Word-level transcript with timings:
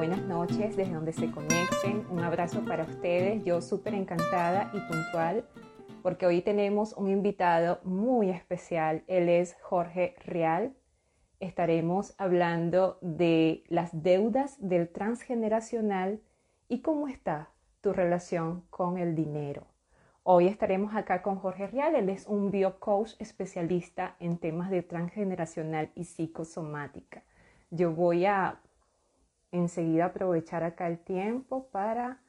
buenas 0.00 0.22
noches 0.22 0.78
desde 0.78 0.94
donde 0.94 1.12
se 1.12 1.30
conecten. 1.30 2.06
Un 2.08 2.20
abrazo 2.20 2.64
para 2.64 2.84
ustedes. 2.84 3.44
Yo 3.44 3.60
súper 3.60 3.92
encantada 3.92 4.70
y 4.72 4.80
puntual 4.90 5.44
porque 6.02 6.24
hoy 6.24 6.40
tenemos 6.40 6.94
un 6.94 7.10
invitado 7.10 7.80
muy 7.84 8.30
especial. 8.30 9.04
Él 9.08 9.28
es 9.28 9.58
Jorge 9.60 10.14
Real. 10.24 10.74
Estaremos 11.38 12.14
hablando 12.16 12.96
de 13.02 13.62
las 13.68 13.90
deudas 13.92 14.56
del 14.58 14.88
transgeneracional 14.88 16.22
y 16.66 16.80
cómo 16.80 17.06
está 17.06 17.50
tu 17.82 17.92
relación 17.92 18.62
con 18.70 18.96
el 18.96 19.14
dinero. 19.14 19.66
Hoy 20.22 20.46
estaremos 20.46 20.94
acá 20.94 21.20
con 21.20 21.36
Jorge 21.36 21.66
Real. 21.66 21.94
Él 21.94 22.08
es 22.08 22.26
un 22.26 22.50
biocoach 22.50 23.16
especialista 23.18 24.16
en 24.18 24.38
temas 24.38 24.70
de 24.70 24.80
transgeneracional 24.80 25.90
y 25.94 26.04
psicosomática. 26.04 27.22
Yo 27.70 27.92
voy 27.92 28.24
a 28.24 28.60
enseguida 29.52 30.06
aprovechar 30.06 30.62
acá 30.62 30.86
el 30.86 30.98
tiempo 30.98 31.68
para 31.70 32.20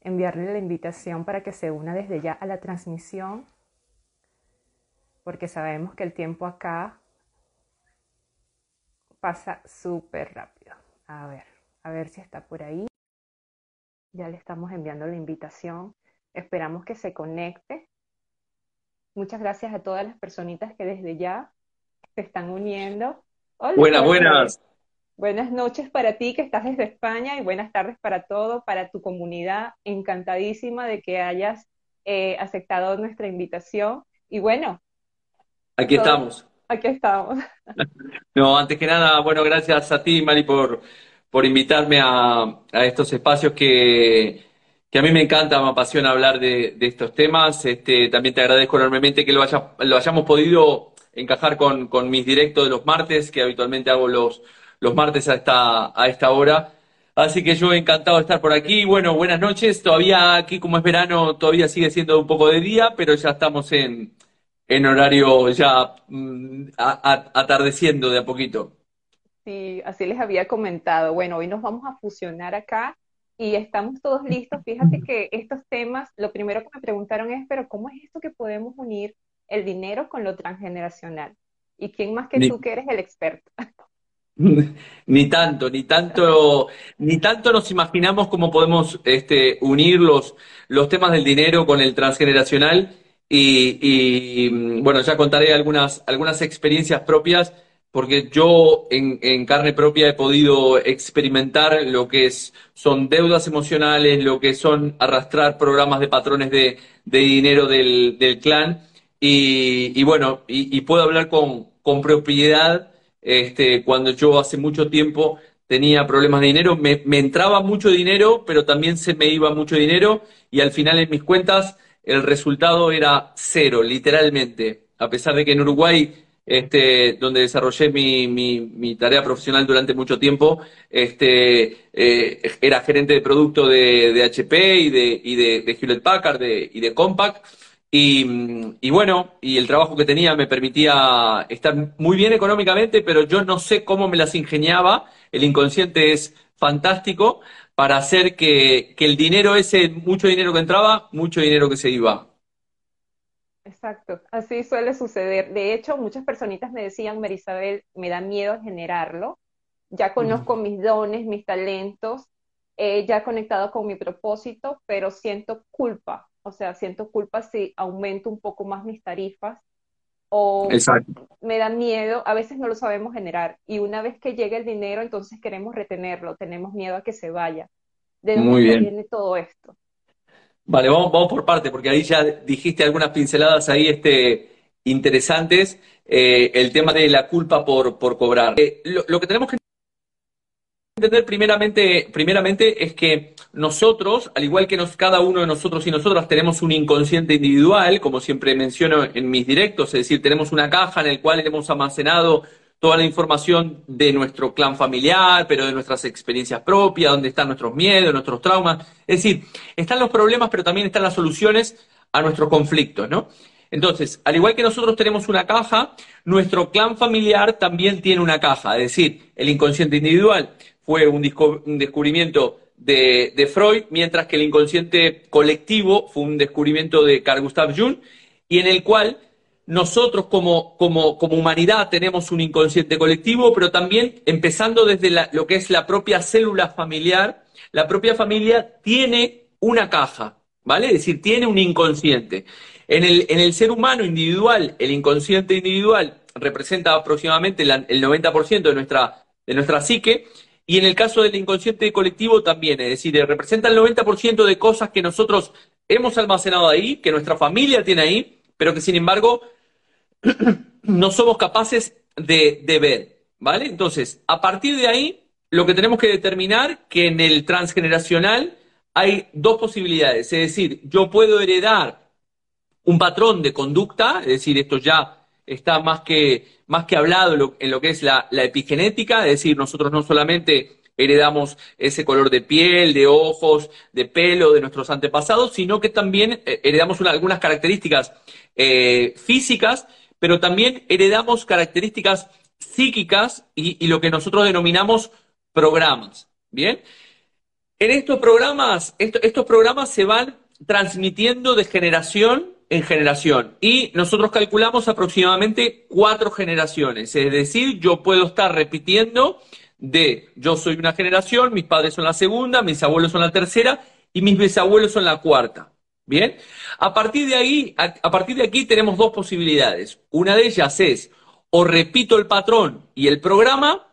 enviarle 0.00 0.52
la 0.52 0.58
invitación 0.58 1.24
para 1.24 1.42
que 1.42 1.52
se 1.52 1.70
una 1.70 1.94
desde 1.94 2.20
ya 2.20 2.32
a 2.32 2.46
la 2.46 2.60
transmisión, 2.60 3.46
porque 5.24 5.48
sabemos 5.48 5.94
que 5.94 6.04
el 6.04 6.12
tiempo 6.12 6.46
acá 6.46 7.00
pasa 9.20 9.60
súper 9.64 10.34
rápido. 10.34 10.74
A 11.06 11.26
ver, 11.26 11.44
a 11.82 11.90
ver 11.90 12.08
si 12.08 12.20
está 12.20 12.46
por 12.46 12.62
ahí. 12.62 12.86
Ya 14.12 14.28
le 14.28 14.36
estamos 14.36 14.72
enviando 14.72 15.06
la 15.06 15.16
invitación. 15.16 15.94
Esperamos 16.32 16.84
que 16.84 16.94
se 16.94 17.12
conecte. 17.12 17.88
Muchas 19.14 19.40
gracias 19.40 19.74
a 19.74 19.80
todas 19.80 20.06
las 20.06 20.16
personitas 20.18 20.74
que 20.76 20.84
desde 20.84 21.16
ya 21.16 21.50
se 22.14 22.20
están 22.20 22.50
uniendo. 22.50 23.22
Hola, 23.58 23.76
buenas, 23.76 24.04
buenas. 24.04 24.67
Buenas 25.18 25.50
noches 25.50 25.90
para 25.90 26.16
ti 26.16 26.32
que 26.32 26.42
estás 26.42 26.62
desde 26.62 26.84
España 26.84 27.36
y 27.36 27.42
buenas 27.42 27.72
tardes 27.72 27.96
para 28.00 28.22
todo, 28.22 28.62
para 28.64 28.88
tu 28.88 29.02
comunidad. 29.02 29.72
Encantadísima 29.82 30.86
de 30.86 31.02
que 31.02 31.20
hayas 31.20 31.66
eh, 32.04 32.36
aceptado 32.38 32.96
nuestra 32.96 33.26
invitación. 33.26 34.04
Y 34.28 34.38
bueno. 34.38 34.80
Aquí 35.76 35.96
estamos. 35.96 36.46
Aquí 36.68 36.86
estamos. 36.86 37.36
No, 38.32 38.56
antes 38.56 38.78
que 38.78 38.86
nada, 38.86 39.18
bueno, 39.18 39.42
gracias 39.42 39.90
a 39.90 40.04
ti, 40.04 40.22
Mari, 40.22 40.44
por, 40.44 40.80
por 41.30 41.44
invitarme 41.44 41.98
a, 42.00 42.60
estos 42.72 43.12
espacios 43.12 43.52
que, 43.54 44.44
a 44.94 45.02
mí 45.02 45.10
me 45.10 45.22
encanta, 45.22 45.60
me 45.60 45.70
apasiona 45.70 46.10
hablar 46.10 46.38
de, 46.38 46.76
estos 46.80 47.12
temas. 47.12 47.64
Este, 47.64 48.08
también 48.08 48.36
te 48.36 48.42
agradezco 48.42 48.76
enormemente 48.76 49.24
que 49.24 49.32
lo, 49.32 49.44
lo 49.80 49.96
hayamos 49.96 50.24
podido 50.24 50.92
encajar 51.12 51.56
con, 51.56 51.88
con 51.88 52.08
mis 52.08 52.24
directos 52.24 52.62
de 52.62 52.70
los 52.70 52.86
martes, 52.86 53.32
que 53.32 53.42
habitualmente 53.42 53.90
hago 53.90 54.06
los 54.06 54.42
los 54.80 54.94
martes 54.94 55.28
a 55.28 55.34
esta, 55.34 56.00
a 56.00 56.08
esta 56.08 56.30
hora. 56.30 56.72
Así 57.14 57.42
que 57.42 57.56
yo 57.56 57.72
encantado 57.72 58.16
de 58.18 58.22
estar 58.22 58.40
por 58.40 58.52
aquí. 58.52 58.84
Bueno, 58.84 59.14
buenas 59.14 59.40
noches. 59.40 59.82
Todavía 59.82 60.36
aquí, 60.36 60.60
como 60.60 60.76
es 60.78 60.82
verano, 60.82 61.36
todavía 61.36 61.68
sigue 61.68 61.90
siendo 61.90 62.20
un 62.20 62.26
poco 62.26 62.48
de 62.48 62.60
día, 62.60 62.94
pero 62.96 63.14
ya 63.14 63.30
estamos 63.30 63.72
en, 63.72 64.14
en 64.68 64.86
horario 64.86 65.48
ya 65.50 65.96
mm, 66.06 66.68
atardeciendo 66.76 68.10
de 68.10 68.18
a 68.18 68.24
poquito. 68.24 68.72
Sí, 69.44 69.82
así 69.84 70.06
les 70.06 70.20
había 70.20 70.46
comentado. 70.46 71.14
Bueno, 71.14 71.38
hoy 71.38 71.48
nos 71.48 71.62
vamos 71.62 71.82
a 71.86 71.96
fusionar 71.98 72.54
acá 72.54 72.96
y 73.38 73.54
estamos 73.54 74.00
todos 74.02 74.22
listos. 74.24 74.60
Fíjate 74.64 75.00
que 75.00 75.28
estos 75.32 75.60
temas, 75.70 76.10
lo 76.16 76.32
primero 76.32 76.60
que 76.62 76.68
me 76.74 76.80
preguntaron 76.80 77.32
es, 77.32 77.46
pero 77.48 77.66
¿cómo 77.68 77.88
es 77.88 78.04
esto 78.04 78.20
que 78.20 78.30
podemos 78.30 78.74
unir 78.76 79.16
el 79.48 79.64
dinero 79.64 80.08
con 80.08 80.22
lo 80.22 80.36
transgeneracional? 80.36 81.34
¿Y 81.78 81.90
quién 81.90 82.12
más 82.12 82.28
que 82.28 82.46
tú 82.46 82.60
que 82.60 82.72
eres 82.72 82.86
el 82.88 82.98
experto? 82.98 83.50
Ni 85.06 85.28
tanto, 85.28 85.70
ni 85.70 85.84
tanto, 85.84 86.68
ni 86.98 87.18
tanto 87.18 87.52
nos 87.52 87.70
imaginamos 87.70 88.28
cómo 88.28 88.50
podemos 88.50 89.00
este, 89.04 89.58
unir 89.62 90.00
los, 90.00 90.34
los 90.68 90.88
temas 90.88 91.12
del 91.12 91.24
dinero 91.24 91.66
con 91.66 91.80
el 91.80 91.94
transgeneracional. 91.94 92.94
Y, 93.28 94.48
mm, 94.52 94.82
bueno, 94.82 95.00
ya 95.00 95.16
contaré 95.16 95.52
algunas, 95.54 96.04
algunas 96.06 96.42
experiencias 96.42 97.00
propias 97.02 97.52
porque 97.90 98.28
yo 98.30 98.86
en, 98.90 99.46
carne 99.46 99.72
propia 99.72 100.08
he 100.08 100.14
podido 100.14 100.78
experimentar 100.78 101.82
lo 101.86 102.06
que 102.06 102.26
es, 102.26 102.52
son 102.74 103.08
deudas 103.08 103.46
emocionales, 103.48 104.22
lo 104.22 104.38
que 104.40 104.54
son 104.54 104.94
arrastrar 104.98 105.58
programas 105.58 106.00
de 106.00 106.08
patrones 106.08 106.50
de, 106.50 106.78
dinero 107.04 107.66
del, 107.66 108.38
clan. 108.42 108.82
Y, 109.20 110.02
bueno, 110.04 110.42
y, 110.46 110.80
puedo 110.82 111.02
hablar 111.02 111.28
con, 111.28 111.68
con 111.82 112.02
propiedad 112.02 112.92
este, 113.22 113.84
cuando 113.84 114.10
yo 114.10 114.38
hace 114.38 114.56
mucho 114.56 114.88
tiempo 114.88 115.38
tenía 115.66 116.06
problemas 116.06 116.40
de 116.40 116.46
dinero, 116.48 116.76
me, 116.76 117.02
entraba 117.18 117.60
mucho 117.60 117.90
dinero, 117.90 118.44
pero 118.46 118.64
también 118.64 118.96
se 118.96 119.14
me 119.14 119.26
iba 119.26 119.54
mucho 119.54 119.76
dinero 119.76 120.22
y 120.50 120.60
al 120.60 120.72
final 120.72 120.98
en 120.98 121.10
mis 121.10 121.22
cuentas 121.22 121.76
el 122.02 122.22
resultado 122.22 122.90
era 122.90 123.32
cero, 123.36 123.82
literalmente. 123.82 124.86
A 124.98 125.10
pesar 125.10 125.34
de 125.34 125.44
que 125.44 125.52
en 125.52 125.60
Uruguay, 125.60 126.14
este, 126.46 127.18
donde 127.20 127.40
desarrollé 127.40 127.90
mi, 127.90 128.96
tarea 128.98 129.22
profesional 129.22 129.66
durante 129.66 129.92
mucho 129.92 130.18
tiempo, 130.18 130.60
este, 130.88 131.90
eh, 131.92 132.40
era 132.62 132.80
gerente 132.80 133.12
de 133.12 133.20
producto 133.20 133.68
de, 133.68 134.22
HP 134.24 134.76
y 134.76 134.90
de, 134.90 135.20
y 135.22 135.36
de, 135.36 135.78
Hewlett 135.80 136.02
Packard 136.02 136.42
y 136.42 136.80
de 136.80 136.94
Compaq. 136.94 137.42
Y, 137.90 138.90
bueno, 138.90 139.32
y 139.40 139.56
el 139.56 139.66
trabajo 139.66 139.96
que 139.96 140.04
tenía 140.04 140.36
me 140.36 140.46
permitía 140.46 141.46
estar 141.48 141.94
muy 141.96 142.16
bien 142.18 142.34
económicamente, 142.34 143.00
pero 143.02 143.22
yo 143.22 143.44
no 143.44 143.58
sé 143.58 143.84
cómo 143.84 144.08
me 144.08 144.18
las 144.18 144.34
ingeniaba. 144.34 145.10
El 145.32 145.44
inconsciente 145.44 146.12
es 146.12 146.34
fantástico 146.56 147.40
para 147.74 147.96
hacer 147.96 148.36
que, 148.36 148.94
el 148.98 149.16
dinero 149.16 149.54
ese, 149.56 149.88
mucho 149.88 150.28
dinero 150.28 150.52
que 150.52 150.58
entraba, 150.58 151.08
mucho 151.12 151.40
dinero 151.40 151.70
que 151.70 151.78
se 151.78 151.88
iba. 151.88 152.28
Exacto, 153.64 154.20
así 154.30 154.64
suele 154.64 154.92
suceder. 154.92 155.54
De 155.54 155.72
hecho, 155.72 155.96
muchas 155.96 156.24
personitas 156.24 156.72
me 156.72 156.82
decían, 156.82 157.20
Marisabel, 157.20 157.84
me 157.94 158.10
da 158.10 158.20
miedo 158.20 158.60
generarlo. 158.62 159.38
Ya 159.90 160.12
conozco 160.12 160.56
mis 160.56 160.82
dones, 160.82 161.24
mis 161.24 161.46
talentos, 161.46 162.26
eh, 162.76 163.06
ya 163.06 163.24
conectado 163.24 163.70
con 163.70 163.86
mi 163.86 163.94
propósito, 163.94 164.82
pero 164.86 165.10
siento 165.10 165.64
culpa 165.70 166.27
o 166.48 166.52
sea, 166.52 166.74
siento 166.74 167.10
culpa 167.10 167.42
si 167.42 167.72
aumento 167.76 168.28
un 168.28 168.40
poco 168.40 168.64
más 168.64 168.84
mis 168.84 169.02
tarifas 169.02 169.58
o 170.30 170.68
me 171.40 171.58
da 171.58 171.70
miedo, 171.70 172.22
a 172.26 172.34
veces 172.34 172.58
no 172.58 172.68
lo 172.68 172.74
sabemos 172.74 173.14
generar 173.14 173.58
y 173.66 173.78
una 173.78 174.02
vez 174.02 174.18
que 174.18 174.34
llega 174.34 174.58
el 174.58 174.64
dinero, 174.64 175.00
entonces 175.00 175.40
queremos 175.40 175.74
retenerlo, 175.74 176.36
tenemos 176.36 176.74
miedo 176.74 176.96
a 176.96 177.02
que 177.02 177.12
se 177.12 177.30
vaya. 177.30 177.68
¿De 178.20 178.36
dónde 178.36 178.78
viene 178.78 179.04
todo 179.04 179.36
esto? 179.36 179.76
Vale, 180.64 180.88
vamos, 180.90 181.10
vamos 181.10 181.28
por 181.28 181.44
parte, 181.44 181.70
porque 181.70 181.88
ahí 181.88 182.02
ya 182.02 182.22
dijiste 182.22 182.84
algunas 182.84 183.08
pinceladas 183.10 183.68
ahí 183.68 183.86
este, 183.86 184.50
interesantes. 184.84 185.80
Eh, 186.04 186.50
el 186.54 186.72
tema 186.72 186.92
de 186.92 187.08
la 187.08 187.28
culpa 187.28 187.64
por, 187.64 187.98
por 187.98 188.18
cobrar. 188.18 188.54
Eh, 188.58 188.82
lo, 188.84 189.20
que 189.20 189.26
tenemos 189.26 189.48
que 189.50 189.56
entender 190.98 191.24
primeramente, 191.24 192.08
primeramente 192.12 192.84
es 192.84 192.94
que 192.94 193.34
nosotros, 193.52 194.30
al 194.34 194.44
igual 194.44 194.66
que 194.66 194.78
cada 194.96 195.20
uno 195.20 195.40
de 195.40 195.46
nosotros 195.46 195.86
y 195.86 195.90
nosotras, 195.90 196.28
tenemos 196.28 196.62
un 196.62 196.72
inconsciente 196.72 197.34
individual, 197.34 198.00
como 198.00 198.20
siempre 198.20 198.54
menciono 198.54 199.04
en 199.04 199.30
mis 199.30 199.46
directos, 199.46 199.88
es 199.88 200.00
decir, 200.00 200.20
tenemos 200.20 200.52
una 200.52 200.68
caja 200.68 201.00
en 201.00 201.08
la 201.08 201.20
cual 201.20 201.40
hemos 201.40 201.68
almacenado 201.70 202.42
toda 202.78 202.96
la 202.96 203.04
información 203.04 203.82
de 203.86 204.12
nuestro 204.12 204.54
clan 204.54 204.76
familiar, 204.76 205.46
pero 205.48 205.66
de 205.66 205.72
nuestras 205.72 206.04
experiencias 206.04 206.60
propias, 206.60 207.12
donde 207.12 207.28
están 207.28 207.48
nuestros 207.48 207.74
miedos, 207.74 208.12
nuestros 208.12 208.40
traumas. 208.40 208.86
Es 209.06 209.22
decir, 209.22 209.44
están 209.74 209.98
los 209.98 210.10
problemas, 210.10 210.48
pero 210.48 210.62
también 210.62 210.86
están 210.86 211.02
las 211.02 211.14
soluciones 211.14 211.88
a 212.12 212.22
nuestros 212.22 212.48
conflictos, 212.48 213.08
¿no? 213.08 213.28
Entonces, 213.70 214.20
al 214.24 214.36
igual 214.36 214.54
que 214.54 214.62
nosotros 214.62 214.96
tenemos 214.96 215.28
una 215.28 215.46
caja, 215.46 215.94
nuestro 216.24 216.70
clan 216.70 216.96
familiar 216.96 217.54
también 217.54 218.00
tiene 218.00 218.22
una 218.22 218.40
caja, 218.40 218.76
es 218.76 218.84
decir, 218.84 219.32
el 219.34 219.48
inconsciente 219.48 219.96
individual 219.96 220.54
fue 220.88 221.06
un, 221.06 221.20
descubrimiento 221.78 222.60
de, 222.78 223.50
Freud, 223.52 223.82
mientras 223.90 224.26
que 224.26 224.36
el 224.36 224.42
inconsciente 224.42 225.24
colectivo 225.28 226.08
fue 226.08 226.22
un 226.22 226.38
descubrimiento 226.38 227.04
de 227.04 227.22
Carl 227.22 227.42
Gustav 227.42 227.76
Jung, 227.76 227.96
y 228.48 228.58
en 228.58 228.66
el 228.66 228.82
cual 228.82 229.18
nosotros 229.66 230.28
como, 230.28 230.78
como, 230.78 231.18
como 231.18 231.36
humanidad 231.36 231.90
tenemos 231.90 232.32
un 232.32 232.40
inconsciente 232.40 232.96
colectivo, 232.96 233.52
pero 233.52 233.70
también 233.70 234.22
empezando 234.24 234.86
desde 234.86 235.10
lo 235.32 235.46
que 235.46 235.56
es 235.56 235.68
la 235.68 235.86
propia 235.86 236.22
célula 236.22 236.68
familiar, 236.68 237.44
la 237.70 237.86
propia 237.86 238.14
familia 238.14 238.80
tiene 238.82 239.48
una 239.60 239.90
caja, 239.90 240.38
¿vale? 240.64 240.86
Es 240.86 240.92
decir, 240.94 241.20
tiene 241.20 241.46
un 241.46 241.58
inconsciente. 241.58 242.46
En 242.86 243.04
el, 243.04 243.26
en 243.28 243.40
el 243.40 243.52
ser 243.52 243.70
humano 243.70 244.06
individual, 244.06 244.74
el 244.78 244.90
inconsciente 244.90 245.56
individual 245.56 246.22
representa 246.34 246.94
aproximadamente 246.94 247.62
el 247.62 248.02
90% 248.02 248.62
de 248.62 248.74
nuestra, 248.74 249.26
de 249.46 249.52
nuestra 249.52 249.82
psique, 249.82 250.24
y 250.70 250.76
en 250.76 250.84
el 250.84 250.94
caso 250.94 251.22
del 251.22 251.34
inconsciente 251.34 251.90
colectivo 251.94 252.42
también, 252.42 252.78
es 252.82 252.90
decir, 252.90 253.14
representa 253.26 253.70
el 253.70 253.78
90% 253.78 254.44
de 254.44 254.58
cosas 254.58 254.90
que 254.90 255.00
nosotros 255.00 255.54
hemos 255.88 256.18
almacenado 256.18 256.68
ahí, 256.68 256.96
que 256.96 257.10
nuestra 257.10 257.38
familia 257.38 257.82
tiene 257.82 258.02
ahí, 258.02 258.42
pero 258.58 258.74
que 258.74 258.82
sin 258.82 258.94
embargo 258.94 259.40
no 260.82 261.10
somos 261.10 261.38
capaces 261.38 261.96
de, 262.16 262.78
ver, 262.82 263.16
¿vale? 263.38 263.64
Entonces, 263.64 264.22
a 264.26 264.42
partir 264.42 264.76
de 264.76 264.88
ahí, 264.88 265.24
lo 265.48 265.64
que 265.64 265.72
tenemos 265.72 265.98
que 265.98 266.08
determinar 266.08 266.86
que 266.88 267.06
en 267.06 267.18
el 267.20 267.46
transgeneracional 267.46 268.58
hay 268.92 269.28
dos 269.32 269.58
posibilidades. 269.58 270.30
Es 270.34 270.50
decir, 270.50 270.82
yo 270.84 271.08
puedo 271.08 271.40
heredar 271.40 272.10
un 272.84 272.98
patrón 272.98 273.40
de 273.40 273.54
conducta, 273.54 274.20
es 274.20 274.26
decir, 274.26 274.58
esto 274.58 274.76
ya 274.76 275.26
está 275.46 275.80
más 275.80 276.02
que, 276.02 276.57
más 276.68 276.84
que 276.84 276.96
hablado 276.96 277.56
en 277.58 277.70
lo 277.70 277.80
que 277.80 277.90
es 277.90 278.02
la, 278.02 278.28
epigenética, 278.30 279.26
es 279.26 279.32
decir, 279.32 279.56
nosotros 279.56 279.90
no 279.90 280.02
solamente 280.02 280.82
heredamos 280.96 281.56
ese 281.78 282.04
color 282.04 282.28
de 282.30 282.42
piel, 282.42 282.92
de 282.92 283.06
ojos, 283.06 283.70
de 283.92 284.04
pelo 284.04 284.52
de 284.52 284.60
nuestros 284.60 284.90
antepasados, 284.90 285.54
sino 285.54 285.80
que 285.80 285.88
también 285.88 286.42
eh, 286.44 286.60
heredamos 286.62 287.00
algunas 287.00 287.38
características 287.38 288.12
eh, 288.54 289.14
físicas, 289.16 289.86
pero 290.18 290.40
también 290.40 290.84
heredamos 290.88 291.46
características 291.46 292.28
psíquicas 292.58 293.44
y, 293.54 293.86
lo 293.86 294.00
que 294.00 294.10
nosotros 294.10 294.44
denominamos 294.44 295.10
programas. 295.52 296.28
¿Bien? 296.50 296.82
En 297.78 297.90
estos 297.90 298.18
programas, 298.18 298.94
estos 298.98 299.44
programas 299.46 299.90
se 299.90 300.04
van 300.04 300.36
transmitiendo 300.66 301.54
de 301.54 301.64
generación 301.64 302.57
en 302.70 302.82
generación 302.82 303.56
y 303.60 303.90
nosotros 303.94 304.30
calculamos 304.30 304.88
aproximadamente 304.88 305.86
cuatro 305.88 306.30
generaciones. 306.30 307.14
Es 307.16 307.32
decir, 307.32 307.80
yo 307.80 308.02
puedo 308.02 308.26
estar 308.26 308.54
repitiendo 308.54 309.40
de 309.78 310.30
yo 310.36 310.56
soy 310.56 310.74
una 310.76 310.92
generación, 310.92 311.54
mis 311.54 311.64
padres 311.64 311.94
son 311.94 312.04
la 312.04 312.12
segunda, 312.12 312.62
mis 312.62 312.82
abuelos 312.82 313.12
son 313.12 313.20
la 313.20 313.32
tercera 313.32 313.80
y 314.12 314.22
mis 314.22 314.36
bisabuelos 314.36 314.92
son 314.92 315.04
la 315.04 315.20
cuarta. 315.20 315.72
Bien, 316.04 316.36
a 316.78 316.94
partir 316.94 317.28
de 317.28 317.34
ahí, 317.34 317.74
a 317.76 318.10
partir 318.10 318.36
de 318.36 318.44
aquí 318.44 318.64
tenemos 318.64 318.96
dos 318.96 319.12
posibilidades. 319.12 320.00
Una 320.10 320.36
de 320.36 320.46
ellas 320.46 320.80
es 320.80 321.10
o 321.50 321.64
repito 321.64 322.16
el 322.16 322.26
patrón 322.26 322.86
y 322.94 323.08
el 323.08 323.20
programa 323.20 323.86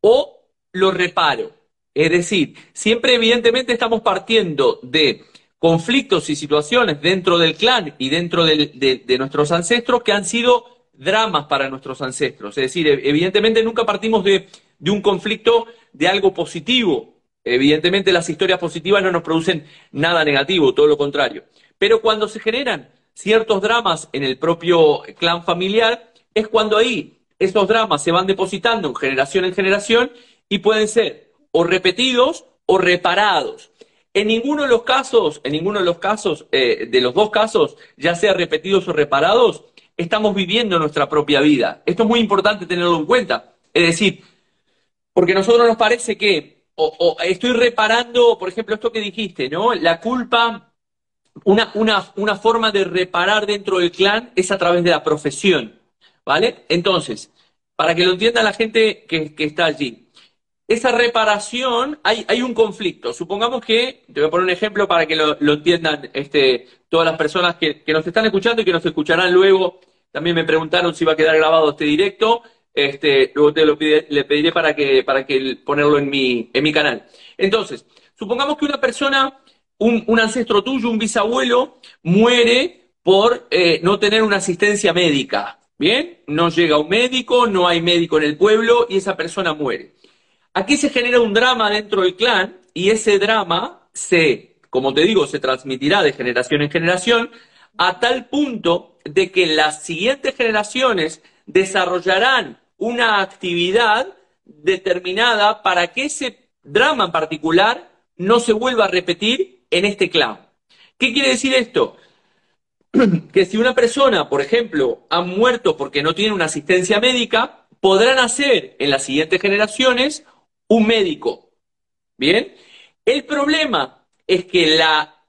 o 0.00 0.46
lo 0.72 0.90
reparo. 0.92 1.52
Es 1.94 2.10
decir, 2.10 2.54
siempre 2.72 3.14
evidentemente 3.14 3.72
estamos 3.72 4.02
partiendo 4.02 4.78
de 4.82 5.24
conflictos 5.58 6.30
y 6.30 6.36
situaciones 6.36 7.00
dentro 7.00 7.38
del 7.38 7.56
clan 7.56 7.94
y 7.98 8.08
dentro 8.10 8.44
de, 8.44 9.16
nuestros 9.18 9.50
ancestros 9.52 10.02
que 10.02 10.12
han 10.12 10.24
sido 10.24 10.86
dramas 10.92 11.46
para 11.46 11.68
nuestros 11.68 12.00
ancestros. 12.02 12.56
Es 12.58 12.62
decir, 12.62 12.86
evidentemente 12.86 13.62
nunca 13.62 13.84
partimos 13.84 14.24
de, 14.24 14.48
de 14.78 14.90
un 14.90 15.02
conflicto 15.02 15.66
de 15.92 16.08
algo 16.08 16.32
positivo. 16.32 17.16
Evidentemente 17.44 18.12
las 18.12 18.28
historias 18.28 18.58
positivas 18.58 19.02
no 19.02 19.10
nos 19.10 19.22
producen 19.22 19.66
nada 19.92 20.24
negativo, 20.24 20.74
todo 20.74 20.86
lo 20.86 20.98
contrario. 20.98 21.44
Pero 21.78 22.00
cuando 22.00 22.28
se 22.28 22.40
generan 22.40 22.90
ciertos 23.14 23.60
dramas 23.60 24.08
en 24.12 24.22
el 24.22 24.38
propio 24.38 25.02
clan 25.18 25.44
familiar, 25.44 26.12
es 26.34 26.46
cuando 26.46 26.76
ahí 26.76 27.18
esos 27.38 27.66
dramas 27.66 28.02
se 28.02 28.12
van 28.12 28.26
depositando 28.26 28.88
en 28.88 28.94
generación 28.94 29.44
en 29.44 29.54
generación 29.54 30.12
y 30.48 30.58
pueden 30.58 30.88
ser 30.88 31.32
o 31.50 31.64
repetidos 31.64 32.44
o 32.66 32.78
reparados. 32.78 33.70
En 34.18 34.26
ninguno 34.26 34.64
de 34.64 34.68
los 34.68 34.82
casos, 34.82 35.40
en 35.44 35.52
ninguno 35.52 35.78
de 35.78 35.84
los 35.84 35.98
casos, 35.98 36.46
eh, 36.50 36.88
de 36.90 37.00
los 37.00 37.14
dos 37.14 37.30
casos, 37.30 37.76
ya 37.96 38.16
sea 38.16 38.34
repetidos 38.34 38.88
o 38.88 38.92
reparados, 38.92 39.66
estamos 39.96 40.34
viviendo 40.34 40.76
nuestra 40.76 41.08
propia 41.08 41.40
vida. 41.40 41.84
Esto 41.86 42.02
es 42.02 42.08
muy 42.08 42.18
importante 42.18 42.66
tenerlo 42.66 42.96
en 42.96 43.06
cuenta. 43.06 43.54
Es 43.72 43.86
decir, 43.86 44.24
porque 45.12 45.30
a 45.30 45.36
nosotros 45.36 45.68
nos 45.68 45.76
parece 45.76 46.18
que, 46.18 46.64
o, 46.74 47.16
estoy 47.22 47.52
reparando, 47.52 48.36
por 48.38 48.48
ejemplo, 48.48 48.74
esto 48.74 48.90
que 48.90 49.00
dijiste, 49.00 49.48
¿no? 49.48 49.72
La 49.72 50.00
culpa, 50.00 50.72
una, 51.44 52.36
forma 52.42 52.72
de 52.72 52.82
reparar 52.82 53.46
dentro 53.46 53.78
del 53.78 53.92
clan 53.92 54.32
es 54.34 54.50
a 54.50 54.58
través 54.58 54.82
de 54.82 54.90
la 54.90 55.04
profesión. 55.04 55.78
¿Vale? 56.24 56.64
Entonces, 56.68 57.30
para 57.76 57.94
que 57.94 58.04
lo 58.04 58.14
entienda 58.14 58.42
la 58.42 58.52
gente 58.52 59.04
que, 59.06 59.32
está 59.38 59.66
allí, 59.66 60.07
esa 60.68 60.92
reparación, 60.92 61.98
hay, 62.04 62.26
hay, 62.28 62.42
un 62.42 62.52
conflicto. 62.52 63.14
Supongamos 63.14 63.64
que, 63.64 64.04
te 64.12 64.20
voy 64.20 64.28
a 64.28 64.30
poner 64.30 64.44
un 64.44 64.50
ejemplo 64.50 64.86
para 64.86 65.06
que 65.06 65.16
lo, 65.16 65.38
entiendan 65.40 66.10
este, 66.12 66.68
todas 66.90 67.06
las 67.06 67.16
personas 67.16 67.56
que, 67.56 67.82
nos 67.88 68.06
están 68.06 68.26
escuchando 68.26 68.60
y 68.60 68.66
que 68.66 68.72
nos 68.72 68.84
escucharán 68.84 69.32
luego. 69.32 69.80
También 70.12 70.36
me 70.36 70.44
preguntaron 70.44 70.94
si 70.94 71.06
va 71.06 71.12
a 71.12 71.16
quedar 71.16 71.36
grabado 71.38 71.70
este 71.70 71.86
directo. 71.86 72.42
Este, 72.74 73.32
luego 73.34 73.54
te 73.54 73.64
lo 73.64 73.78
le 73.80 74.24
pediré 74.24 74.52
para 74.52 74.76
que, 74.76 75.02
para 75.04 75.24
que 75.26 75.56
ponerlo 75.64 75.98
en 75.98 76.10
mi, 76.10 76.50
en 76.52 76.62
mi 76.62 76.72
canal. 76.72 77.06
Entonces, 77.38 77.86
supongamos 78.14 78.58
que 78.58 78.66
una 78.66 78.80
persona, 78.80 79.40
un, 79.78 80.04
un 80.06 80.20
ancestro 80.20 80.62
tuyo, 80.62 80.90
un 80.90 80.98
bisabuelo, 80.98 81.80
muere 82.02 82.92
por 83.02 83.48
eh, 83.50 83.80
no 83.82 83.98
tener 83.98 84.22
una 84.22 84.36
asistencia 84.36 84.92
médica. 84.92 85.60
Bien, 85.78 86.24
no 86.26 86.50
llega 86.50 86.76
un 86.76 86.88
médico, 86.88 87.46
no 87.46 87.66
hay 87.68 87.80
médico 87.80 88.18
en 88.18 88.24
el 88.24 88.36
pueblo 88.36 88.86
y 88.88 88.98
esa 88.98 89.16
persona 89.16 89.54
muere. 89.54 89.94
Aquí 90.54 90.76
se 90.76 90.90
genera 90.90 91.20
un 91.20 91.34
drama 91.34 91.70
dentro 91.70 92.02
del 92.02 92.16
clan 92.16 92.58
y 92.74 92.90
ese 92.90 93.18
drama 93.18 93.88
se, 93.92 94.56
como 94.70 94.94
te 94.94 95.02
digo, 95.02 95.26
se 95.26 95.38
transmitirá 95.38 96.02
de 96.02 96.12
generación 96.12 96.62
en 96.62 96.70
generación 96.70 97.30
a 97.76 98.00
tal 98.00 98.26
punto 98.26 98.98
de 99.04 99.30
que 99.30 99.46
las 99.46 99.84
siguientes 99.84 100.34
generaciones 100.34 101.22
desarrollarán 101.46 102.60
una 102.76 103.20
actividad 103.20 104.16
determinada 104.44 105.62
para 105.62 105.88
que 105.88 106.06
ese 106.06 106.50
drama 106.62 107.06
en 107.06 107.12
particular 107.12 107.90
no 108.16 108.40
se 108.40 108.52
vuelva 108.52 108.86
a 108.86 108.88
repetir 108.88 109.66
en 109.70 109.84
este 109.84 110.10
clan. 110.10 110.48
¿Qué 110.98 111.12
quiere 111.12 111.30
decir 111.30 111.54
esto? 111.54 111.96
que 113.32 113.44
si 113.44 113.56
una 113.56 113.74
persona, 113.74 114.28
por 114.28 114.40
ejemplo, 114.40 115.06
ha 115.10 115.20
muerto 115.20 115.76
porque 115.76 116.02
no 116.02 116.14
tiene 116.14 116.34
una 116.34 116.46
asistencia 116.46 117.00
médica, 117.00 117.66
podrán 117.80 118.18
hacer 118.18 118.76
en 118.78 118.90
las 118.90 119.04
siguientes 119.04 119.40
generaciones 119.40 120.24
un 120.68 120.86
médico. 120.86 121.50
¿Bien? 122.16 122.54
El 123.04 123.24
problema 123.24 124.04
es 124.26 124.44
que 124.44 124.64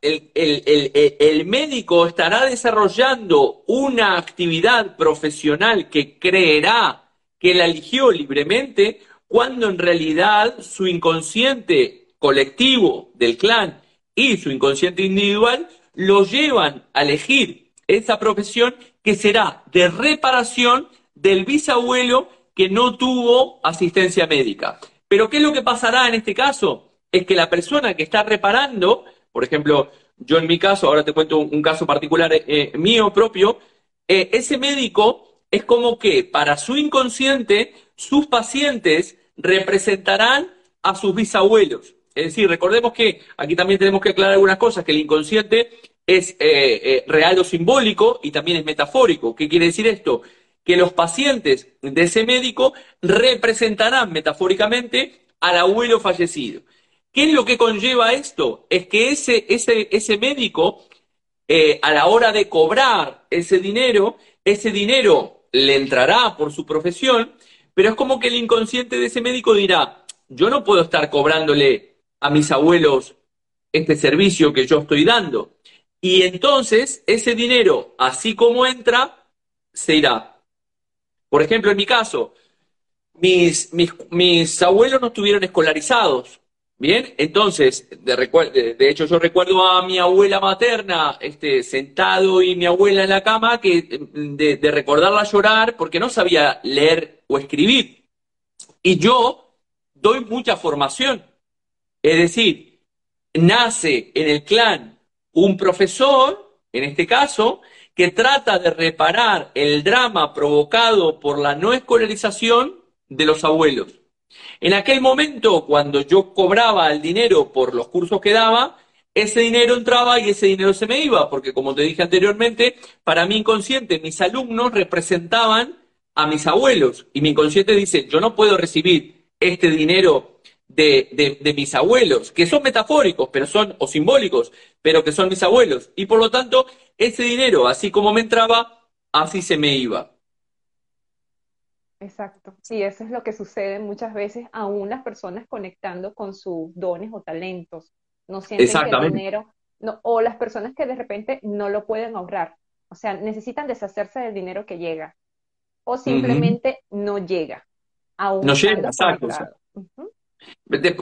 el, 0.02 0.32
el, 0.34 1.46
médico 1.46 2.08
estará 2.08 2.46
desarrollando 2.46 3.64
una 3.68 4.18
actividad 4.18 4.98
profesional 4.98 5.90
que 5.90 6.18
creerá 6.20 7.12
que 7.38 7.54
la 7.54 7.66
eligió 7.66 8.12
libremente, 8.12 9.02
cuando 9.28 9.70
en 9.70 9.78
realidad 9.78 10.62
su 10.62 10.88
inconsciente 10.88 12.10
colectivo 12.18 13.12
del 13.14 13.38
clan 13.38 13.82
y 14.16 14.38
su 14.38 14.52
inconsciente 14.52 15.04
individual 15.04 15.70
lo 15.94 16.26
llevan 16.26 16.84
a 16.94 17.04
elegir 17.04 17.72
esa 17.88 18.20
profesión 18.20 18.76
que 19.02 19.16
será 19.16 19.64
de 19.72 19.90
reparación 19.90 20.90
del 21.16 21.46
bisabuelo 21.46 22.30
que 22.54 22.70
no 22.70 22.98
tuvo 22.98 23.60
asistencia 23.64 24.28
médica. 24.28 24.80
Pero 25.10 25.30
¿qué 25.30 25.38
es 25.38 25.44
lo 25.44 25.52
que 25.52 25.62
pasará 25.62 26.08
en 26.08 26.14
este 26.14 26.34
caso? 26.34 26.94
Es 27.12 27.26
que 27.26 27.36
la 27.36 27.50
persona 27.50 27.96
que 27.96 28.04
está 28.04 28.24
reparando, 28.24 29.04
por 29.34 29.44
ejemplo, 29.44 29.92
yo 30.18 30.38
en 30.38 30.48
mi 30.48 30.58
caso, 30.58 30.88
ahora 30.88 31.04
te 31.04 31.12
cuento 31.12 31.40
un, 31.40 31.62
caso 31.62 31.86
particular 31.86 32.32
eh, 32.34 32.72
mío 32.76 33.12
propio, 33.12 33.60
eh, 34.08 34.30
ese 34.32 34.58
médico 34.58 35.44
es 35.52 35.66
como 35.66 36.00
que 36.00 36.24
para 36.24 36.56
su 36.56 36.78
inconsciente, 36.78 37.74
sus 37.96 38.28
pacientes 38.28 39.18
representarán 39.36 40.54
a 40.84 40.96
sus 40.96 41.14
bisabuelos. 41.16 41.96
Es 42.14 42.26
decir, 42.26 42.48
recordemos 42.48 42.94
que 42.94 43.22
aquí 43.38 43.56
también 43.56 43.80
tenemos 43.80 44.02
que 44.02 44.10
aclarar 44.10 44.34
algunas 44.34 44.58
cosas, 44.58 44.84
que 44.84 44.92
el 44.92 45.00
inconsciente 45.00 45.70
es 46.06 46.32
eh, 46.32 46.36
eh, 46.40 47.04
real 47.08 47.38
o 47.40 47.44
simbólico 47.44 48.20
y 48.24 48.32
también 48.32 48.58
es 48.58 48.66
metafórico. 48.66 49.36
¿Qué 49.36 49.48
quiere 49.48 49.68
decir 49.68 49.88
esto? 49.88 50.24
Que 50.64 50.78
los 50.78 50.94
pacientes 50.94 51.68
de 51.82 52.02
ese 52.04 52.26
médico 52.26 52.74
representarán 53.02 54.12
metafóricamente 54.12 55.28
al 55.40 55.58
abuelo 55.58 56.00
fallecido. 56.00 56.62
¿Qué 57.12 57.26
es 57.26 57.34
lo 57.34 57.46
que 57.46 57.58
conlleva 57.58 58.14
esto? 58.14 58.68
Es 58.70 58.88
que 58.88 59.12
ese, 59.12 59.46
ese, 59.50 59.90
ese 59.92 60.18
médico, 60.18 60.86
eh, 61.48 61.80
a 61.82 61.92
la 61.92 62.06
hora 62.08 62.32
de 62.32 62.48
cobrar 62.50 63.26
ese 63.30 63.60
dinero, 63.60 64.18
ese 64.46 64.72
dinero 64.72 65.48
le 65.52 65.76
entrará 65.76 66.38
por 66.38 66.52
su 66.54 66.66
profesión, 66.66 67.34
pero 67.74 67.90
es 67.90 67.96
como 67.96 68.20
que 68.20 68.28
el 68.28 68.36
inconsciente 68.36 69.00
de 69.00 69.08
ese 69.08 69.22
médico 69.22 69.54
dirá, 69.54 70.06
yo 70.28 70.50
no 70.50 70.64
puedo 70.64 70.82
estar 70.82 71.10
cobrándole 71.10 71.98
a 72.20 72.30
mis 72.30 72.52
abuelos 72.52 73.16
este 73.72 73.96
servicio 73.96 74.54
que 74.54 74.68
yo 74.68 74.80
estoy 74.80 75.06
dando. 75.06 75.58
Y 76.02 76.24
entonces 76.24 77.04
ese 77.08 77.36
dinero, 77.36 77.96
así 77.98 78.36
como 78.36 78.66
entra, 78.66 79.28
se 79.74 79.96
irá. 79.96 80.39
Por 81.30 81.42
ejemplo, 81.42 81.72
en 81.72 81.78
mi 81.78 81.86
caso, 81.86 82.34
mis, 83.16 83.74
mis, 83.74 84.62
abuelos 84.62 85.02
no 85.02 85.08
estuvieron 85.08 85.44
escolarizados. 85.44 86.42
Bien, 86.78 87.14
entonces, 87.18 87.90
de, 87.92 88.78
hecho 88.80 89.06
yo 89.06 89.20
recuerdo 89.20 89.66
a 89.66 89.86
mi 89.86 89.98
abuela 90.00 90.40
materna 90.40 91.18
este, 91.20 91.62
sentado 91.64 92.42
y 92.42 92.56
mi 92.56 92.66
abuela 92.66 93.04
en 93.04 93.10
la 93.10 93.22
cama 93.22 93.60
que 93.60 93.82
de 94.14 94.72
recordarla 94.72 95.24
llorar 95.26 95.76
porque 95.76 96.00
no 96.00 96.10
sabía 96.10 96.62
leer 96.64 97.24
o 97.28 97.38
escribir. 97.38 98.06
Y 98.82 98.98
yo 98.98 99.58
doy 99.94 100.22
mucha 100.22 100.56
formación. 100.56 101.24
Es 102.02 102.18
decir, 102.18 102.82
nace 103.34 104.12
en 104.16 104.30
el 104.30 104.44
clan 104.44 105.00
un 105.34 105.58
profesor, 105.58 106.60
en 106.72 106.84
este 106.86 107.08
caso, 107.08 107.62
que 108.00 108.12
trata 108.12 108.60
de 108.60 108.70
reparar 108.70 109.52
el 109.56 109.84
drama 109.84 110.34
provocado 110.34 111.20
por 111.20 111.38
la 111.38 111.54
no 111.54 111.74
escolarización 111.74 112.76
de 113.10 113.26
los 113.26 113.44
abuelos. 113.44 114.00
En 114.62 114.74
aquel 114.74 115.02
momento, 115.02 115.66
cuando 115.66 116.00
yo 116.00 116.34
cobraba 116.34 116.94
el 116.94 117.02
dinero 117.02 117.52
por 117.52 117.76
los 117.76 117.90
cursos 117.90 118.22
que 118.22 118.32
daba, 118.32 118.78
ese 119.14 119.42
dinero 119.42 119.76
entraba 119.76 120.18
y 120.18 120.30
ese 120.30 120.46
dinero 120.46 120.74
se 120.74 120.88
me 120.88 121.04
iba, 121.04 121.30
porque 121.30 121.54
como 121.54 121.76
te 121.76 121.82
dije 121.82 122.02
anteriormente, 122.02 122.78
para 123.04 123.26
mi 123.26 123.36
inconsciente, 123.36 124.00
mis 124.00 124.22
alumnos 124.22 124.72
representaban 124.72 125.78
a 126.16 126.26
mis 126.26 126.48
abuelos 126.48 127.08
y 127.12 127.20
mi 127.20 127.32
inconsciente 127.32 127.76
dice, 127.76 128.08
yo 128.08 128.22
no 128.22 128.34
puedo 128.34 128.56
recibir 128.56 129.26
este 129.42 129.70
dinero 129.72 130.39
de, 130.70 131.40
de, 131.42 131.54
mis 131.54 131.74
abuelos, 131.76 132.32
que 132.32 132.46
son 132.46 132.64
metafóricos, 132.64 133.30
pero 133.34 133.46
son, 133.48 133.76
o 133.80 133.88
simbólicos, 133.88 134.52
pero 134.82 135.04
que 135.04 135.12
son 135.12 135.28
mis 135.28 135.44
abuelos. 135.44 135.92
Y 135.96 136.06
por 136.06 136.20
lo 136.20 136.30
tanto, 136.30 136.66
ese 136.98 137.24
dinero, 137.24 137.68
así 137.68 137.92
como 137.92 138.14
me 138.14 138.22
entraba, 138.22 138.80
así 139.12 139.42
se 139.42 139.58
me 139.58 139.76
iba. 139.76 140.12
Exacto, 142.00 142.56
sí, 142.62 142.82
eso 142.82 143.04
es 143.04 143.10
lo 143.10 143.24
que 143.24 143.34
sucede 143.34 143.80
muchas 143.80 144.14
veces, 144.14 144.48
aún 144.54 144.90
las 144.90 145.04
personas 145.04 145.46
conectando 145.50 146.14
con 146.14 146.34
sus 146.34 146.74
dones 146.74 147.10
o 147.12 147.22
talentos, 147.22 147.92
no 148.28 148.40
sienten 148.40 148.70
que 148.70 148.90
el 148.90 149.12
dinero, 149.12 149.54
no, 149.80 150.00
o 150.04 150.22
las 150.22 150.38
personas 150.38 150.74
que 150.76 150.86
de 150.86 150.96
repente 150.96 151.40
no 151.42 151.68
lo 151.68 151.86
pueden 151.86 152.16
ahorrar, 152.16 152.56
o 152.88 152.96
sea, 152.96 153.16
necesitan 153.16 153.68
deshacerse 153.68 154.20
del 154.20 154.34
dinero 154.34 154.66
que 154.66 154.78
llega, 154.78 155.18
o 155.84 155.98
simplemente 155.98 156.80
no 156.90 157.18
llega. 157.18 157.68
Aún 158.16 158.46
no 158.46 158.54
llega, 158.54 158.88
exacto. 158.88 159.28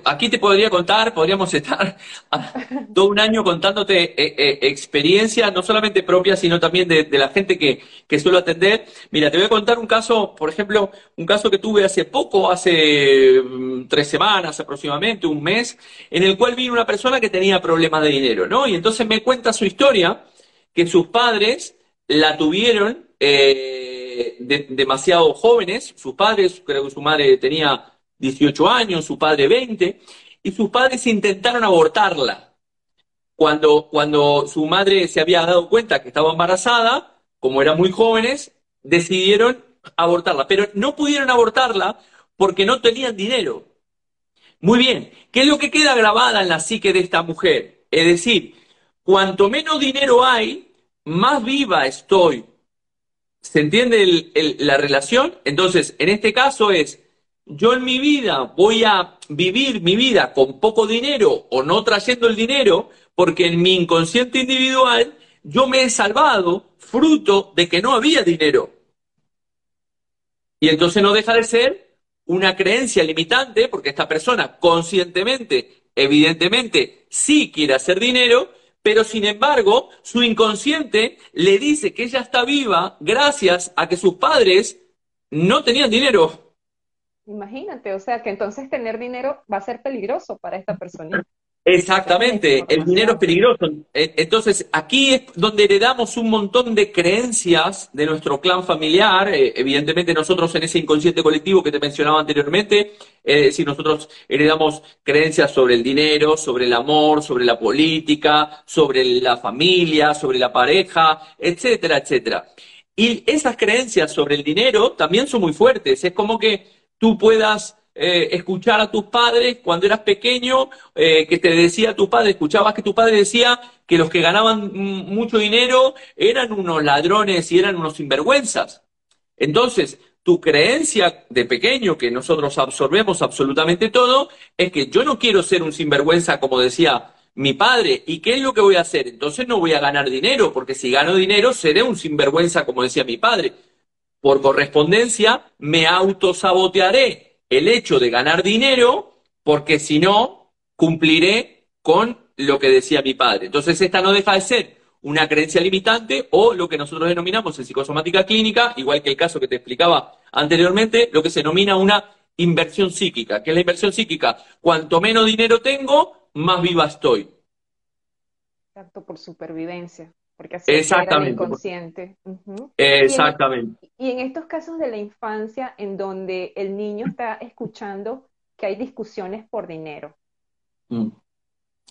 Aquí 0.06 0.30
te 0.30 0.40
podría 0.40 0.70
contar, 0.70 1.14
podríamos 1.14 1.54
estar 1.54 1.98
todo 2.94 3.06
un 3.10 3.20
año 3.20 3.44
contándote 3.44 4.02
eh, 4.22 4.36
eh, 4.38 4.60
experiencias, 4.62 5.52
no 5.54 5.62
solamente 5.62 6.04
propias, 6.04 6.40
sino 6.40 6.58
también 6.60 6.88
de, 6.88 7.08
la 7.12 7.30
gente 7.30 7.58
que, 7.58 7.82
que, 8.08 8.20
suelo 8.20 8.38
atender. 8.38 8.86
Mira, 9.12 9.30
te 9.30 9.38
voy 9.38 9.46
a 9.46 9.50
contar 9.50 9.78
un 9.78 9.86
caso, 9.86 10.34
por 10.36 10.50
ejemplo, 10.50 10.90
un 11.18 11.26
caso 11.26 11.52
que 11.52 11.58
tuve 11.58 11.84
hace 11.84 12.06
poco, 12.06 12.50
hace 12.50 13.42
mm, 13.42 13.88
tres 13.90 14.08
semanas 14.08 14.60
aproximadamente, 14.60 15.28
un 15.28 15.44
mes, 15.44 15.78
en 16.10 16.24
el 16.24 16.38
cual 16.38 16.56
vino 16.56 16.72
una 16.72 16.86
persona 16.86 17.20
que 17.20 17.30
tenía 17.30 17.62
problemas 17.62 18.04
de 18.04 18.10
dinero, 18.10 18.48
¿no? 18.48 18.68
Y 18.68 18.76
entonces 18.76 19.06
me 19.06 19.22
cuenta 19.22 19.52
su 19.52 19.66
historia, 19.66 20.24
que 20.74 20.88
sus 20.88 21.08
padres 21.08 21.76
la 22.08 22.38
tuvieron 22.38 23.10
eh, 23.20 24.38
demasiado 24.70 25.34
jóvenes, 25.34 25.94
sus 25.98 26.14
padres, 26.16 26.62
creo 26.66 26.86
que 26.86 26.92
su 26.92 27.02
madre 27.02 27.38
tenía 27.38 27.97
18 28.20 28.70
años, 28.70 29.06
su 29.06 29.18
padre 29.18 29.48
20, 29.48 30.02
y 30.44 30.52
sus 30.52 30.70
padres 30.70 31.06
intentaron 31.08 31.64
abortarla. 31.64 32.54
Cuando, 33.36 33.88
cuando 33.90 34.48
su 34.48 34.66
madre 34.66 35.08
se 35.08 35.22
había 35.22 35.46
dado 35.46 35.70
cuenta 35.70 36.02
que 36.02 36.08
estaba 36.08 36.32
embarazada, 36.32 37.22
como 37.40 37.62
eran 37.62 37.78
muy 37.78 37.92
jóvenes, 37.92 38.52
decidieron 38.82 39.64
abortarla, 39.96 40.48
pero 40.48 40.68
no 40.74 40.96
pudieron 40.96 41.30
abortarla 41.30 42.00
porque 42.36 42.66
no 42.66 42.82
tenían 42.82 43.16
dinero. 43.16 43.66
Muy 44.60 44.80
bien, 44.80 45.12
¿qué 45.32 45.42
es 45.42 45.48
lo 45.48 45.60
que 45.60 45.70
queda 45.70 45.96
grabada 45.96 46.42
en 46.42 46.50
la 46.50 46.60
psique 46.60 46.94
de 46.94 47.00
esta 47.00 47.22
mujer? 47.22 47.86
Es 47.92 48.06
decir, 48.06 48.56
cuanto 49.04 49.50
menos 49.50 49.80
dinero 49.80 50.26
hay, 50.26 50.74
más 51.06 51.44
viva 51.44 51.86
estoy. 51.86 52.46
¿Se 53.40 53.60
entiende 53.60 54.32
la 54.60 54.78
relación? 54.78 55.36
Entonces, 55.46 55.96
en 56.00 56.10
este 56.10 56.34
caso 56.34 56.72
es, 56.72 57.00
yo 57.50 57.74
en 57.74 57.84
mi 57.84 58.00
vida 58.00 58.54
voy 58.56 58.84
a 58.84 59.18
vivir 59.30 59.82
mi 59.82 59.96
vida 59.96 60.34
con 60.34 60.60
poco 60.60 60.86
dinero 60.86 61.48
o 61.50 61.64
no 61.64 61.84
trayendo 61.84 62.28
el 62.28 62.36
dinero 62.36 62.90
porque 63.16 63.48
en 63.48 63.62
mi 63.62 63.76
inconsciente 63.76 64.40
individual 64.40 65.18
yo 65.44 65.68
me 65.68 65.84
he 65.84 65.90
salvado 65.90 66.72
fruto 66.78 67.54
de 67.56 67.68
que 67.70 67.82
no 67.82 67.94
había 67.94 68.24
dinero. 68.24 68.70
Y 70.60 70.70
entonces 70.70 71.02
no 71.02 71.14
deja 71.14 71.34
de 71.34 71.44
ser 71.44 71.98
una 72.26 72.56
creencia 72.56 73.04
limitante 73.04 73.70
porque 73.70 73.90
esta 73.90 74.08
persona 74.08 74.58
conscientemente, 74.58 75.92
evidentemente, 75.96 77.08
sí 77.10 77.52
quiere 77.52 77.76
hacer 77.76 78.00
dinero, 78.00 78.52
pero 78.82 79.04
sin 79.04 79.26
embargo 79.26 79.90
su 80.02 80.24
inconsciente 80.24 81.18
le 81.34 81.60
dice 81.60 81.94
que 81.94 82.04
ella 82.04 82.20
está 82.20 82.44
viva 82.44 82.98
gracias 83.00 83.72
a 83.76 83.88
que 83.88 83.98
sus 83.98 84.16
padres 84.16 84.80
no 85.30 85.64
tenían 85.64 85.90
dinero. 85.90 86.47
Imagínate, 87.28 87.94
o 87.94 88.00
sea 88.00 88.24
que 88.24 88.30
entonces 88.30 88.70
tener 88.70 88.98
dinero 88.98 89.44
va 89.52 89.58
a 89.58 89.62
ser 89.62 89.82
peligroso 89.82 90.38
para 90.38 90.58
esta 90.58 90.78
persona. 90.78 91.24
Exactamente, 91.70 92.64
el 92.70 92.86
dinero 92.86 93.12
es 93.12 93.18
peligroso. 93.18 93.66
E, 93.94 94.14
entonces, 94.16 94.70
aquí 94.72 95.14
es 95.14 95.24
donde 95.36 95.66
heredamos 95.66 96.16
un 96.16 96.30
montón 96.30 96.74
de 96.74 96.94
creencias 96.94 97.90
de 97.92 98.06
nuestro 98.06 98.40
clan 98.40 98.64
familiar. 98.64 99.28
Eh, 99.34 99.52
evidentemente, 99.54 100.14
nosotros 100.14 100.56
en 100.56 100.64
ese 100.64 100.80
inconsciente 100.80 101.22
colectivo 101.22 101.62
que 101.62 101.74
te 101.74 101.80
mencionaba 101.82 102.22
anteriormente, 102.22 102.94
es 103.22 103.42
decir, 103.48 103.68
nosotros 103.68 104.08
heredamos 104.30 104.82
creencias 105.04 105.52
sobre 105.52 105.74
el 105.74 105.84
dinero, 105.84 106.38
sobre 106.38 106.64
el 106.64 106.72
amor, 106.72 107.22
sobre 107.22 107.44
la 107.44 107.60
política, 107.60 108.64
sobre 108.66 109.04
la 109.20 109.36
familia, 109.36 110.14
sobre 110.14 110.40
la 110.40 110.54
pareja, 110.54 111.20
etcétera, 111.38 111.98
etcétera. 111.98 112.48
Y 112.96 113.24
esas 113.28 113.58
creencias 113.58 114.14
sobre 114.14 114.36
el 114.36 114.44
dinero 114.44 114.94
también 114.94 115.28
son 115.28 115.42
muy 115.42 115.52
fuertes. 115.52 116.04
Es 116.04 116.14
como 116.14 116.40
que 116.40 116.77
tú 116.98 117.18
puedas 117.18 117.78
eh, 118.00 118.30
escuchar 118.36 118.80
a 118.80 118.92
tus 118.92 119.06
padres 119.06 119.58
cuando 119.64 119.88
eras 119.88 120.02
pequeño, 120.02 120.70
eh, 120.94 121.26
que 121.28 121.40
te 121.40 121.50
decía 121.50 121.96
tu 121.96 122.10
padre, 122.10 122.32
escuchabas 122.32 122.76
que 122.76 122.84
tu 122.84 122.94
padre 122.94 123.18
decía 123.18 123.60
que 123.88 123.98
los 123.98 124.10
que 124.10 124.22
ganaban 124.22 124.72
mucho 124.72 125.40
dinero 125.40 125.96
eran 126.16 126.52
unos 126.52 126.84
ladrones 126.84 127.52
y 127.52 127.58
eran 127.58 127.76
unos 127.76 127.96
sinvergüenzas. 127.96 128.84
Entonces, 129.36 130.00
tu 130.22 130.42
creencia 130.42 131.26
de 131.30 131.46
pequeño, 131.46 131.98
que 131.98 132.12
nosotros 132.12 132.58
absorbemos 132.58 133.22
absolutamente 133.22 133.90
todo, 133.90 134.30
es 134.56 134.72
que 134.72 134.88
yo 134.88 135.04
no 135.04 135.18
quiero 135.18 135.42
ser 135.42 135.64
un 135.64 135.74
sinvergüenza, 135.74 136.40
como 136.40 136.60
decía 136.60 137.14
mi 137.34 137.54
padre, 137.54 138.04
¿y 138.06 138.20
qué 138.20 138.34
es 138.36 138.42
lo 138.42 138.54
que 138.54 138.62
voy 138.62 138.76
a 138.76 138.82
hacer? 138.82 139.08
Entonces 139.08 139.48
no 139.48 139.60
voy 139.60 139.74
a 139.74 139.80
ganar 139.80 140.10
dinero, 140.10 140.52
porque 140.52 140.76
si 140.76 140.92
gano 140.92 141.16
dinero 141.16 141.54
seré 141.54 141.82
un 141.82 141.96
sinvergüenza, 141.96 142.66
como 142.66 142.84
decía 142.84 143.04
mi 143.04 143.18
padre. 143.18 143.54
Por 144.20 144.42
correspondencia, 144.42 145.46
me 145.60 145.86
autosabotearé 145.88 147.40
el 147.50 147.68
hecho 147.68 148.00
de 148.00 148.10
ganar 148.10 148.44
dinero 148.44 149.22
porque 149.44 149.80
si 149.80 150.00
no, 150.00 150.54
cumpliré 150.76 151.70
con 151.82 152.18
lo 152.36 152.60
que 152.60 152.70
decía 152.70 153.02
mi 153.02 153.14
padre. 153.14 153.46
Entonces, 153.46 153.80
esta 153.80 154.02
no 154.02 154.12
deja 154.12 154.34
de 154.34 154.42
ser 154.42 154.78
una 155.04 155.28
creencia 155.30 155.62
limitante 155.62 156.28
o 156.32 156.54
lo 156.54 156.68
que 156.68 156.78
nosotros 156.78 157.08
denominamos 157.08 157.58
en 157.58 157.66
psicosomática 157.66 158.26
clínica, 158.26 158.74
igual 158.76 159.02
que 159.02 159.12
el 159.12 159.16
caso 159.16 159.40
que 159.40 159.48
te 159.48 159.56
explicaba 159.56 160.20
anteriormente, 160.32 161.10
lo 161.14 161.24
que 161.24 161.30
se 161.30 161.40
denomina 161.40 161.78
una 161.78 162.04
inversión 162.36 162.92
psíquica. 162.92 163.42
¿Qué 163.42 163.52
es 163.52 163.56
la 163.56 163.62
inversión 163.62 163.94
psíquica? 163.94 164.38
Cuanto 164.60 165.00
menos 165.00 165.26
dinero 165.26 165.62
tengo, 165.62 166.30
más 166.34 166.62
viva 166.62 166.86
estoy. 166.86 167.30
Exacto, 168.74 169.06
por 169.06 169.18
supervivencia 169.18 170.14
porque 170.38 170.58
así 170.58 170.72
Exactamente. 170.72 171.32
inconsciente. 171.32 172.16
Exactamente. 172.78 173.90
Y 173.98 174.12
en, 174.12 174.20
estos 174.20 174.46
casos 174.46 174.78
de 174.78 174.88
la 174.88 174.98
infancia 174.98 175.74
en 175.78 175.98
donde 175.98 176.54
el 176.56 176.78
niño 176.78 177.08
está 177.08 177.34
escuchando 177.36 178.30
que 178.56 178.68
hay 178.68 178.76
discusiones 178.76 179.46
por 179.50 179.68
dinero. 179.68 180.16
Mm. 180.90 181.10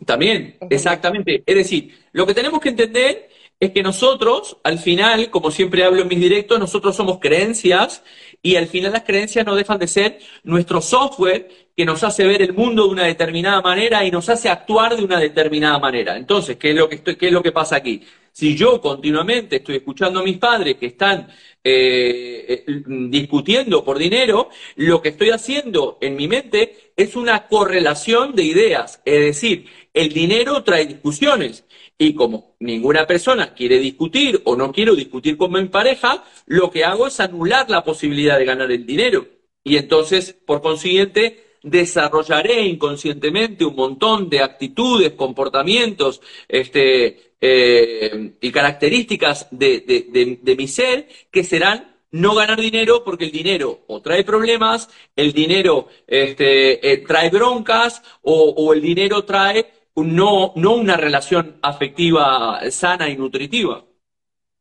También, 0.04 0.56
exactamente. 0.70 1.42
Es 1.44 1.56
decir, 1.56 1.94
lo 2.12 2.26
que 2.26 2.34
tenemos 2.34 2.60
que 2.60 2.68
entender 2.68 3.28
es 3.58 3.70
que 3.70 3.82
nosotros, 3.82 4.58
al 4.62 4.78
final, 4.78 5.30
como 5.30 5.50
siempre 5.50 5.82
hablo 5.82 6.02
en 6.02 6.08
mis 6.08 6.20
directos, 6.20 6.58
nosotros 6.58 6.94
somos 6.94 7.18
creencias 7.18 8.02
y 8.42 8.56
al 8.56 8.66
final 8.66 8.92
las 8.92 9.04
creencias 9.04 9.46
no 9.46 9.56
dejan 9.56 9.78
de 9.78 9.88
ser 9.88 10.18
nuestro 10.44 10.82
software 10.82 11.48
que 11.74 11.86
nos 11.86 12.04
hace 12.04 12.26
ver 12.26 12.42
el 12.42 12.52
mundo 12.52 12.84
de 12.84 12.90
una 12.90 13.04
determinada 13.04 13.62
manera 13.62 14.04
y 14.04 14.10
nos 14.10 14.28
hace 14.28 14.50
actuar 14.50 14.96
de 14.96 15.04
una 15.04 15.18
determinada 15.18 15.78
manera. 15.78 16.16
Entonces, 16.16 16.56
¿qué 16.56 16.70
es 16.70 16.76
lo 16.76 16.88
que, 16.88 16.96
estoy, 16.96 17.16
qué 17.16 17.28
es 17.28 17.32
lo 17.32 17.42
que 17.42 17.52
pasa 17.52 17.76
aquí? 17.76 18.02
Si 18.36 18.54
yo 18.54 18.82
continuamente 18.82 19.56
estoy 19.56 19.76
escuchando 19.76 20.20
a 20.20 20.22
mis 20.22 20.36
padres 20.36 20.76
que 20.76 20.84
están 20.84 21.26
eh, 21.64 22.64
eh, 22.66 22.82
discutiendo 23.08 23.82
por 23.82 23.96
dinero, 23.96 24.50
lo 24.74 25.00
que 25.00 25.08
estoy 25.08 25.30
haciendo 25.30 25.96
en 26.02 26.16
mi 26.16 26.28
mente 26.28 26.92
es 26.94 27.16
una 27.16 27.46
correlación 27.48 28.34
de 28.34 28.42
ideas. 28.42 29.00
Es 29.06 29.20
decir, 29.24 29.64
el 29.94 30.12
dinero 30.12 30.62
trae 30.64 30.84
discusiones. 30.84 31.64
Y 31.96 32.12
como 32.12 32.56
ninguna 32.60 33.06
persona 33.06 33.54
quiere 33.54 33.78
discutir 33.78 34.42
o 34.44 34.54
no 34.54 34.70
quiero 34.70 34.94
discutir 34.94 35.38
con 35.38 35.50
mi 35.52 35.64
pareja, 35.70 36.22
lo 36.44 36.70
que 36.70 36.84
hago 36.84 37.06
es 37.06 37.18
anular 37.20 37.70
la 37.70 37.84
posibilidad 37.84 38.36
de 38.38 38.44
ganar 38.44 38.70
el 38.70 38.84
dinero. 38.84 39.26
Y 39.64 39.78
entonces, 39.78 40.36
por 40.44 40.60
consiguiente, 40.60 41.45
desarrollaré 41.66 42.62
inconscientemente 42.62 43.64
un 43.64 43.75
montón 43.75 44.30
de 44.30 44.40
actitudes, 44.40 45.12
comportamientos, 45.12 46.23
este, 46.46 47.35
eh, 47.40 48.37
y 48.40 48.52
características 48.52 49.49
de, 49.50 50.54
mi 50.56 50.68
ser 50.68 51.08
que 51.30 51.42
serán 51.42 51.96
no 52.12 52.37
ganar 52.37 52.61
dinero 52.61 53.02
porque 53.04 53.25
el 53.25 53.32
dinero 53.32 53.80
o 53.88 54.00
trae 54.00 54.23
problemas, 54.23 54.88
el 55.16 55.32
dinero 55.32 55.88
este, 56.06 56.92
eh, 56.92 56.99
trae 56.99 57.30
broncas 57.30 58.00
o, 58.23 58.73
el 58.73 58.80
dinero 58.80 59.25
trae 59.25 59.66
no, 59.96 60.52
no 60.54 60.75
una 60.75 60.96
relación 60.96 61.58
afectiva 61.62 62.61
sana 62.70 63.08
y 63.08 63.16
nutritiva. 63.16 63.85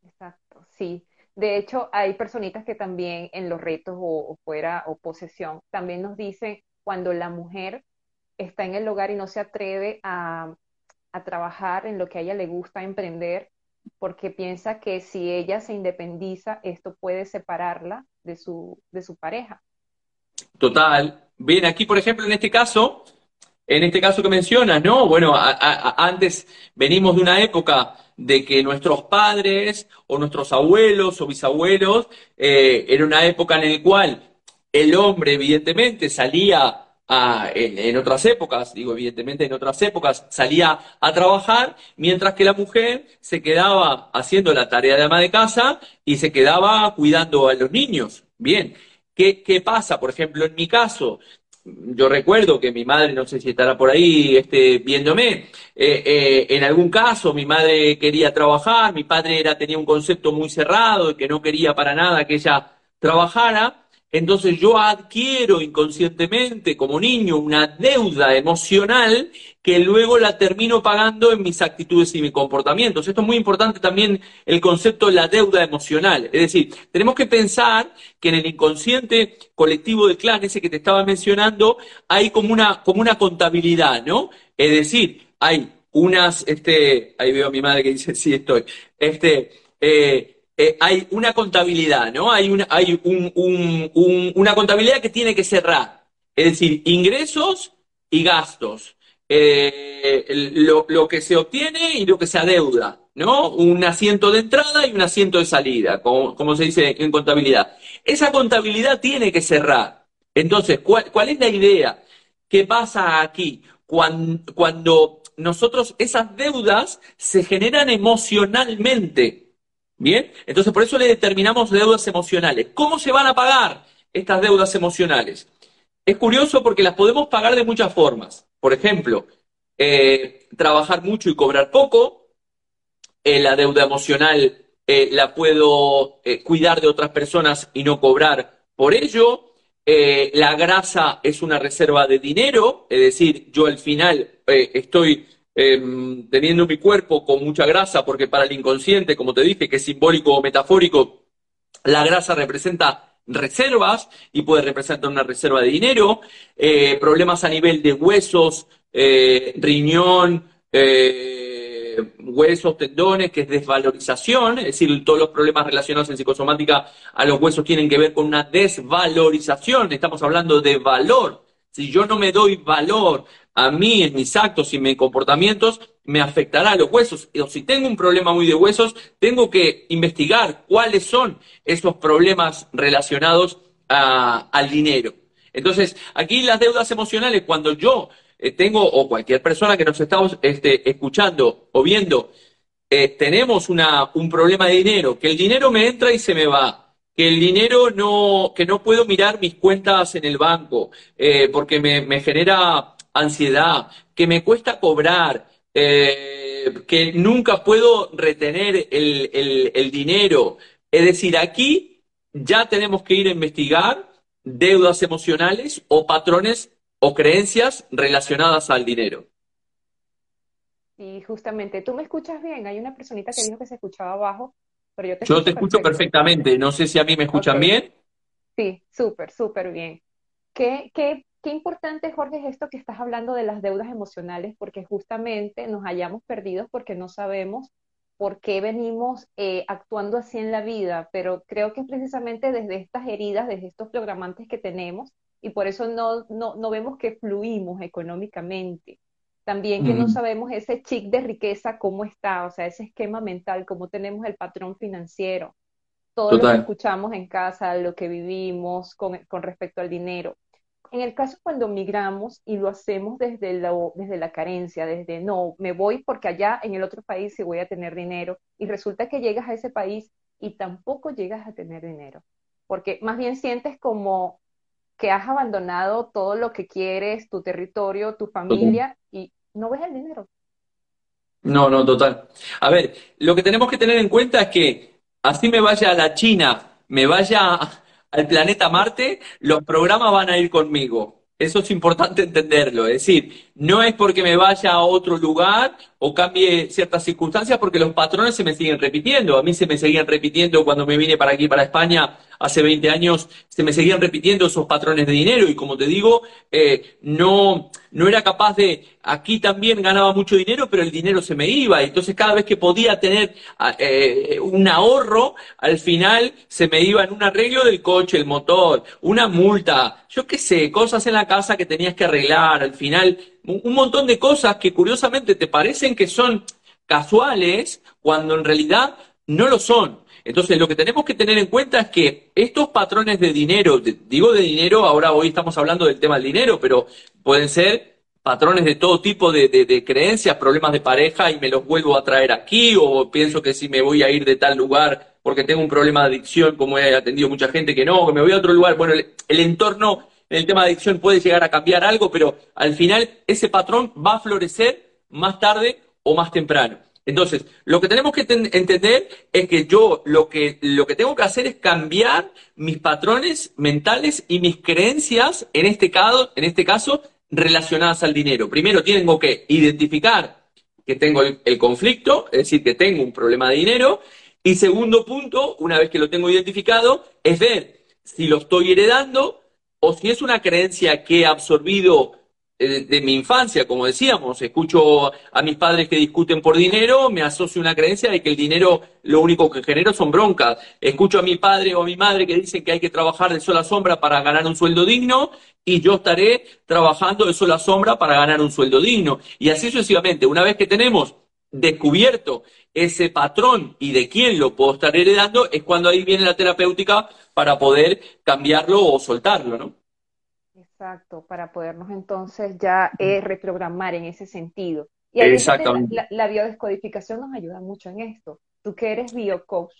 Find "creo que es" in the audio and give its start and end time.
241.45-241.87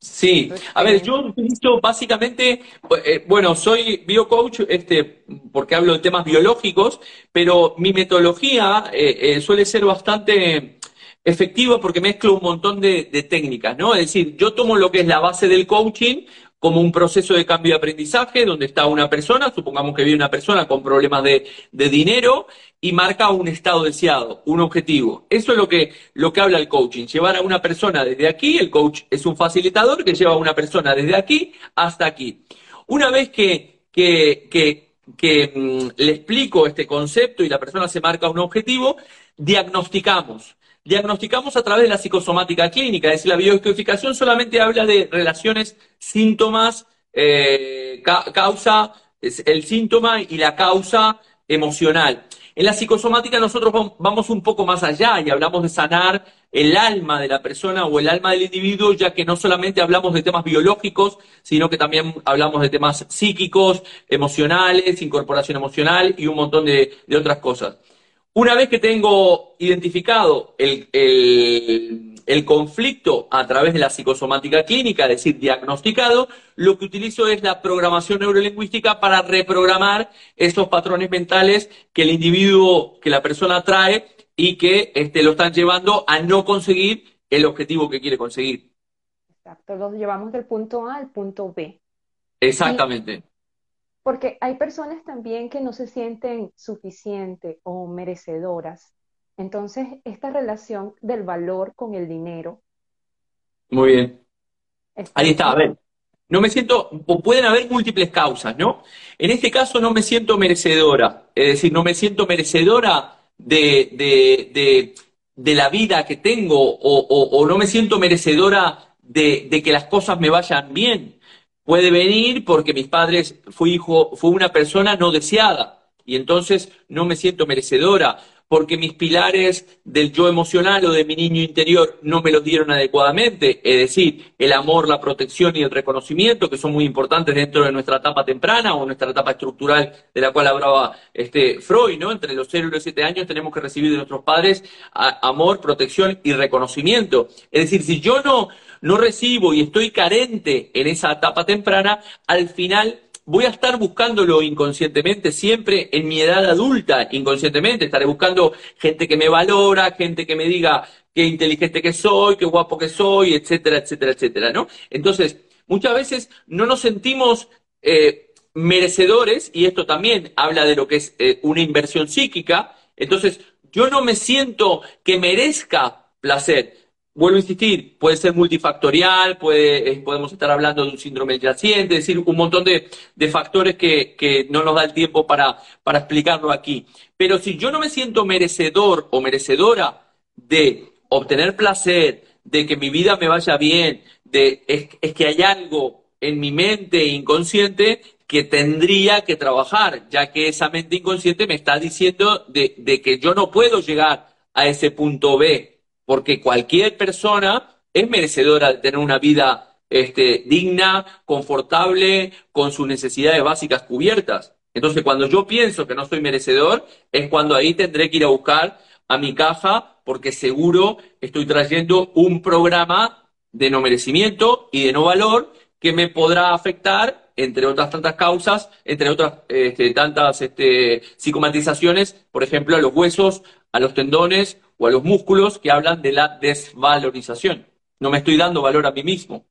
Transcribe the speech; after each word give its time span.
Sí, 0.00 0.52
a 0.74 0.82
ver, 0.82 1.00
yo 1.00 1.20
utilizo 1.20 1.80
básicamente, 1.80 2.60
eh, 3.04 3.24
bueno, 3.28 3.54
soy 3.54 3.98
biocoach 4.04 4.60
este, 4.68 5.24
porque 5.52 5.76
hablo 5.76 5.92
de 5.92 6.00
temas 6.00 6.24
biológicos, 6.24 7.00
pero 7.30 7.76
mi 7.78 7.92
metodología 7.92 8.90
eh, 8.92 9.40
suele 9.40 9.64
ser 9.64 9.84
bastante 9.84 10.80
efectiva 11.24 11.80
porque 11.80 12.00
mezclo 12.00 12.34
un 12.34 12.42
montón 12.42 12.80
de, 12.80 13.08
de, 13.12 13.22
técnicas, 13.22 13.78
¿no? 13.78 13.94
Es 13.94 14.00
decir, 14.00 14.36
yo 14.36 14.54
tomo 14.54 14.76
lo 14.76 14.90
que 14.90 15.00
es 15.00 15.06
la 15.06 15.20
base 15.20 15.46
del 15.46 15.68
coaching, 15.68 16.26
como 16.62 16.80
un 16.80 16.92
proceso 16.92 17.34
de 17.34 17.44
cambio 17.44 17.72
de 17.72 17.78
aprendizaje 17.78 18.44
donde 18.44 18.66
está 18.66 18.86
una 18.86 19.10
persona, 19.10 19.52
supongamos 19.52 19.96
que 19.96 20.04
vive 20.04 20.14
una 20.14 20.30
persona 20.30 20.68
con 20.68 20.80
problemas 20.80 21.24
de, 21.24 21.44
dinero 21.72 22.46
y 22.80 22.92
marca 22.92 23.30
un 23.30 23.48
estado 23.48 23.82
deseado, 23.82 24.44
un 24.46 24.60
objetivo. 24.60 25.26
Eso 25.28 25.50
es 25.50 25.58
lo 25.58 25.68
que, 25.68 25.92
lo 26.14 26.32
que 26.32 26.40
habla 26.40 26.58
el 26.58 26.68
coaching, 26.68 27.06
llevar 27.06 27.34
a 27.34 27.40
una 27.40 27.60
persona 27.60 28.04
desde 28.04 28.28
aquí, 28.28 28.58
el 28.58 28.70
coach 28.70 29.02
es 29.10 29.26
un 29.26 29.36
facilitador 29.36 30.04
que 30.04 30.14
lleva 30.14 30.34
a 30.34 30.36
una 30.36 30.54
persona 30.54 30.94
desde 30.94 31.16
aquí 31.16 31.52
hasta 31.74 32.06
aquí. 32.06 32.44
Una 32.86 33.10
vez 33.10 33.30
que, 33.30 33.86
que, 33.90 34.46
que, 34.48 34.94
que 35.16 35.52
mm, 35.52 36.00
le 36.00 36.12
explico 36.12 36.68
este 36.68 36.86
concepto 36.86 37.42
y 37.42 37.48
la 37.48 37.58
persona 37.58 37.88
se 37.88 38.00
marca 38.00 38.30
un 38.30 38.38
objetivo, 38.38 38.98
diagnosticamos 39.36 40.54
diagnosticamos 40.84 41.56
a 41.56 41.62
través 41.62 41.84
de 41.84 41.88
la 41.88 41.98
psicosomática 41.98 42.70
clínica, 42.70 43.08
es 43.08 43.14
decir, 43.14 43.30
la 43.30 43.36
biodescodificación 43.36 44.14
solamente 44.14 44.60
habla 44.60 44.84
de 44.84 45.08
relaciones, 45.10 45.76
síntomas, 45.98 46.86
eh, 47.12 48.02
causa, 48.32 48.92
el 49.20 49.64
síntoma 49.64 50.20
y 50.20 50.36
la 50.38 50.56
causa 50.56 51.20
emocional. 51.46 52.24
En 52.54 52.66
la 52.66 52.74
psicosomática 52.74 53.38
nosotros 53.38 53.72
vamos 53.98 54.28
un 54.28 54.42
poco 54.42 54.66
más 54.66 54.82
allá 54.82 55.20
y 55.20 55.30
hablamos 55.30 55.62
de 55.62 55.70
sanar 55.70 56.24
el 56.50 56.76
alma 56.76 57.18
de 57.18 57.28
la 57.28 57.40
persona 57.40 57.86
o 57.86 57.98
el 57.98 58.08
alma 58.08 58.32
del 58.32 58.42
individuo, 58.42 58.92
ya 58.92 59.14
que 59.14 59.24
no 59.24 59.36
solamente 59.36 59.80
hablamos 59.80 60.12
de 60.12 60.22
temas 60.22 60.44
biológicos, 60.44 61.16
sino 61.42 61.70
que 61.70 61.78
también 61.78 62.14
hablamos 62.26 62.60
de 62.60 62.68
temas 62.68 63.06
psíquicos, 63.08 63.82
emocionales, 64.06 65.00
incorporación 65.00 65.56
emocional 65.56 66.14
y 66.18 66.26
un 66.26 66.36
montón 66.36 66.66
de 66.66 67.16
otras 67.16 67.38
cosas. 67.38 67.78
Una 68.34 68.54
vez 68.54 68.70
que 68.70 68.78
tengo 68.78 69.56
identificado 69.58 70.54
el, 70.56 70.88
conflicto 72.46 73.28
a 73.30 73.46
través 73.46 73.74
de 73.74 73.78
la 73.78 73.90
psicosomática 73.90 74.64
clínica, 74.64 75.04
es 75.04 75.10
decir, 75.10 75.38
diagnosticado, 75.38 76.28
lo 76.56 76.78
que 76.78 76.86
utilizo 76.86 77.28
es 77.28 77.42
la 77.42 77.60
programación 77.60 78.20
neurolingüística 78.20 79.00
para 79.00 79.20
reprogramar 79.20 80.10
esos 80.36 80.68
patrones 80.68 81.10
mentales 81.10 81.68
que 81.92 82.02
el 82.02 82.10
individuo, 82.10 82.98
que 83.00 83.10
la 83.10 83.20
persona 83.20 83.62
trae 83.62 84.06
y 84.34 84.56
que 84.56 84.92
este, 84.94 85.22
lo 85.22 85.32
están 85.32 85.52
llevando 85.52 86.04
a 86.06 86.20
no 86.20 86.46
conseguir 86.46 87.04
el 87.28 87.44
objetivo 87.44 87.90
que 87.90 88.00
quiere 88.00 88.16
conseguir. 88.16 88.72
Exacto, 89.28 89.76
los 89.76 89.92
llevamos 89.92 90.32
del 90.32 90.46
punto 90.46 90.86
A 90.88 90.96
al 90.96 91.10
punto 91.10 91.52
B. 91.52 91.78
Exactamente. 92.40 93.22
Porque 94.02 94.38
hay 94.40 94.56
personas 94.56 95.04
también 95.04 95.48
que 95.48 95.60
no 95.60 95.72
se 95.72 95.86
sienten 95.86 96.52
suficientes 96.56 97.58
o 97.62 97.86
merecedoras. 97.86 98.94
Entonces, 99.36 99.86
esta 100.04 100.30
relación 100.30 100.94
del 101.00 101.22
valor 101.22 101.74
con 101.74 101.94
el 101.94 102.08
dinero. 102.08 102.60
Muy 103.70 103.92
bien. 103.92 104.20
Ahí 105.14 105.30
está, 105.30 105.50
a 105.50 105.54
ver. 105.54 105.76
No 106.28 106.40
me 106.40 106.48
siento, 106.48 106.88
pueden 107.22 107.44
haber 107.44 107.68
múltiples 107.70 108.10
causas, 108.10 108.56
¿no? 108.56 108.82
En 109.18 109.30
este 109.30 109.50
caso 109.50 109.80
no 109.80 109.92
me 109.92 110.02
siento 110.02 110.38
merecedora, 110.38 111.24
es 111.34 111.46
decir, 111.48 111.72
no 111.72 111.84
me 111.84 111.92
siento 111.92 112.26
merecedora 112.26 113.18
de, 113.36 113.90
de, 113.92 114.94
de, 115.36 115.54
la 115.54 115.68
vida 115.68 116.06
que 116.06 116.16
tengo 116.16 116.58
o, 116.58 117.28
o, 117.38 117.46
no 117.46 117.58
me 117.58 117.66
siento 117.66 117.98
merecedora 117.98 118.96
de, 119.02 119.62
que 119.62 119.72
las 119.72 119.84
cosas 119.84 120.18
me 120.20 120.30
vayan 120.30 120.72
bien 120.72 121.20
puede 121.64 121.90
venir 121.90 122.44
porque 122.44 122.74
mis 122.74 122.88
padres 122.88 123.40
fui 123.50 123.74
hijo, 123.74 124.16
fue 124.16 124.30
una 124.30 124.50
persona 124.50 124.96
no 124.96 125.10
deseada 125.10 125.88
y 126.04 126.16
entonces 126.16 126.72
no 126.88 127.04
me 127.04 127.16
siento 127.16 127.46
merecedora, 127.46 128.18
porque 128.52 128.76
mis 128.76 128.92
pilares 128.92 129.80
del 129.82 130.12
yo 130.12 130.28
emocional 130.28 130.84
o 130.84 130.92
de 130.92 131.06
mi 131.06 131.16
niño 131.16 131.40
interior 131.40 131.98
no 132.02 132.20
me 132.20 132.30
los 132.30 132.44
dieron 132.44 132.70
adecuadamente, 132.70 133.62
es 133.64 133.78
decir, 133.78 134.34
el 134.36 134.52
amor, 134.52 134.86
la 134.88 135.00
protección 135.00 135.56
y 135.56 135.62
el 135.62 135.70
reconocimiento, 135.70 136.50
que 136.50 136.58
son 136.58 136.72
muy 136.72 136.84
importantes 136.84 137.34
dentro 137.34 137.64
de 137.64 137.72
nuestra 137.72 137.96
etapa 137.96 138.26
temprana 138.26 138.74
o 138.74 138.84
nuestra 138.84 139.10
etapa 139.10 139.30
estructural 139.30 139.94
de 140.14 140.20
la 140.20 140.32
cual 140.32 140.48
hablaba 140.48 140.94
este 141.14 141.60
Freud, 141.60 141.98
¿no? 141.98 142.12
Entre 142.12 142.34
los 142.34 142.46
0 142.50 142.68
y 142.68 142.70
los 142.72 142.82
7 142.82 143.02
años 143.02 143.26
tenemos 143.26 143.54
que 143.54 143.60
recibir 143.60 143.90
de 143.90 143.96
nuestros 143.96 144.22
padres 144.22 144.62
amor, 144.92 145.62
protección 145.62 146.20
y 146.22 146.34
reconocimiento. 146.34 147.28
Es 147.50 147.70
decir, 147.70 147.82
si 147.82 148.00
yo 148.00 148.20
no, 148.20 148.50
no 148.82 148.98
recibo 148.98 149.54
y 149.54 149.62
estoy 149.62 149.90
carente 149.90 150.70
en 150.74 150.86
esa 150.86 151.12
etapa 151.12 151.46
temprana, 151.46 152.00
al 152.26 152.48
final 152.48 153.00
voy 153.24 153.44
a 153.44 153.50
estar 153.50 153.78
buscándolo 153.78 154.42
inconscientemente 154.42 155.32
siempre 155.32 155.88
en 155.92 156.08
mi 156.08 156.20
edad 156.20 156.44
adulta, 156.44 157.08
inconscientemente, 157.10 157.86
estaré 157.86 158.04
buscando 158.04 158.52
gente 158.78 159.08
que 159.08 159.16
me 159.16 159.28
valora, 159.28 159.92
gente 159.92 160.26
que 160.26 160.36
me 160.36 160.44
diga 160.44 160.88
qué 161.14 161.24
inteligente 161.24 161.80
que 161.80 161.92
soy, 161.92 162.36
qué 162.36 162.44
guapo 162.44 162.76
que 162.76 162.88
soy, 162.88 163.34
etcétera, 163.34 163.78
etcétera, 163.78 164.12
etcétera, 164.12 164.52
¿no? 164.52 164.66
Entonces, 164.90 165.36
muchas 165.66 165.94
veces 165.94 166.30
no 166.46 166.66
nos 166.66 166.80
sentimos 166.80 167.48
eh, 167.80 168.32
merecedores, 168.54 169.50
y 169.54 169.66
esto 169.66 169.86
también 169.86 170.32
habla 170.36 170.64
de 170.64 170.76
lo 170.76 170.88
que 170.88 170.96
es 170.96 171.14
eh, 171.18 171.38
una 171.42 171.60
inversión 171.60 172.08
psíquica, 172.08 172.76
entonces 172.96 173.40
yo 173.70 173.88
no 173.88 174.02
me 174.02 174.16
siento 174.16 174.82
que 175.02 175.18
merezca 175.18 176.10
placer. 176.20 176.81
Vuelvo 177.14 177.36
a 177.36 177.40
insistir, 177.40 177.98
puede 177.98 178.16
ser 178.16 178.32
multifactorial, 178.34 179.36
puede, 179.36 179.90
eh, 179.90 179.96
podemos 180.00 180.32
estar 180.32 180.50
hablando 180.50 180.84
de 180.84 180.92
un 180.92 180.98
síndrome 180.98 181.38
yaciente, 181.38 181.94
es 181.94 182.00
decir, 182.06 182.18
un 182.18 182.36
montón 182.36 182.64
de, 182.64 182.88
factores 183.28 183.76
que, 183.76 184.46
no 184.50 184.62
nos 184.62 184.74
da 184.74 184.84
el 184.84 184.94
tiempo 184.94 185.26
para, 185.26 185.58
explicarlo 185.94 186.50
aquí. 186.50 186.86
Pero 187.16 187.38
si 187.38 187.58
yo 187.58 187.70
no 187.70 187.80
me 187.80 187.90
siento 187.90 188.24
merecedor 188.24 189.08
o 189.10 189.20
merecedora 189.20 190.14
de 190.36 190.92
obtener 191.10 191.54
placer, 191.56 192.24
de 192.44 192.66
que 192.66 192.76
mi 192.76 192.90
vida 192.90 193.16
me 193.16 193.28
vaya 193.28 193.56
bien, 193.58 194.02
de 194.24 194.64
es 194.66 195.12
que 195.14 195.26
hay 195.26 195.42
algo 195.42 196.02
en 196.22 196.40
mi 196.40 196.52
mente 196.52 197.04
inconsciente 197.04 198.00
que 198.32 198.44
tendría 198.44 199.24
que 199.24 199.36
trabajar, 199.36 200.08
ya 200.08 200.32
que 200.32 200.48
esa 200.48 200.70
mente 200.70 200.96
inconsciente 200.96 201.46
me 201.46 201.54
está 201.54 201.78
diciendo 201.78 202.46
de, 202.48 203.02
que 203.04 203.18
yo 203.18 203.34
no 203.34 203.50
puedo 203.50 203.80
llegar 203.80 204.34
a 204.54 204.66
ese 204.66 204.90
punto 204.90 205.36
B, 205.36 205.71
porque 206.04 206.40
cualquier 206.40 206.96
persona 206.96 207.76
es 207.92 208.08
merecedora 208.08 208.72
de 208.72 208.78
tener 208.78 208.98
una 208.98 209.18
vida 209.18 209.78
este, 209.90 210.42
digna, 210.46 211.22
confortable, 211.24 212.32
con 212.50 212.72
sus 212.72 212.86
necesidades 212.86 213.42
básicas 213.42 213.82
cubiertas. 213.82 214.54
Entonces, 214.74 215.02
cuando 215.02 215.26
yo 215.26 215.46
pienso 215.46 215.86
que 215.86 215.94
no 215.94 216.06
soy 216.06 216.20
merecedor, 216.20 216.86
es 217.10 217.28
cuando 217.28 217.54
ahí 217.54 217.74
tendré 217.74 218.10
que 218.10 218.16
ir 218.16 218.24
a 218.24 218.28
buscar 218.28 218.78
a 219.08 219.18
mi 219.18 219.34
caja, 219.34 220.00
porque 220.04 220.32
seguro 220.32 220.96
estoy 221.20 221.44
trayendo 221.46 222.10
un 222.14 222.40
programa 222.40 223.28
de 223.52 223.70
no 223.70 223.80
merecimiento 223.82 224.68
y 224.72 224.84
de 224.84 224.92
no 224.92 225.04
valor 225.04 225.52
que 225.78 225.92
me 225.92 226.08
podrá 226.08 226.54
afectar 226.54 227.32
entre 227.36 227.66
otras 227.66 227.90
tantas 227.90 228.14
causas, 228.14 228.70
entre 228.84 229.08
otras 229.08 229.34
este, 229.48 229.92
tantas 229.92 230.40
este, 230.42 231.02
psicomatizaciones, 231.16 232.26
por 232.30 232.42
ejemplo, 232.42 232.76
a 232.76 232.80
los 232.80 232.94
huesos, 232.94 233.42
a 233.72 233.80
los 233.80 233.94
tendones 233.94 234.60
o 234.78 234.86
a 234.86 234.90
los 234.90 235.02
músculos 235.02 235.58
que 235.58 235.70
hablan 235.70 236.02
de 236.02 236.12
la 236.12 236.38
desvalorización. 236.38 237.66
No 237.98 238.10
me 238.10 238.18
estoy 238.18 238.36
dando 238.36 238.62
valor 238.62 238.86
a 238.86 238.92
mí 238.92 239.02
mismo. 239.02 239.44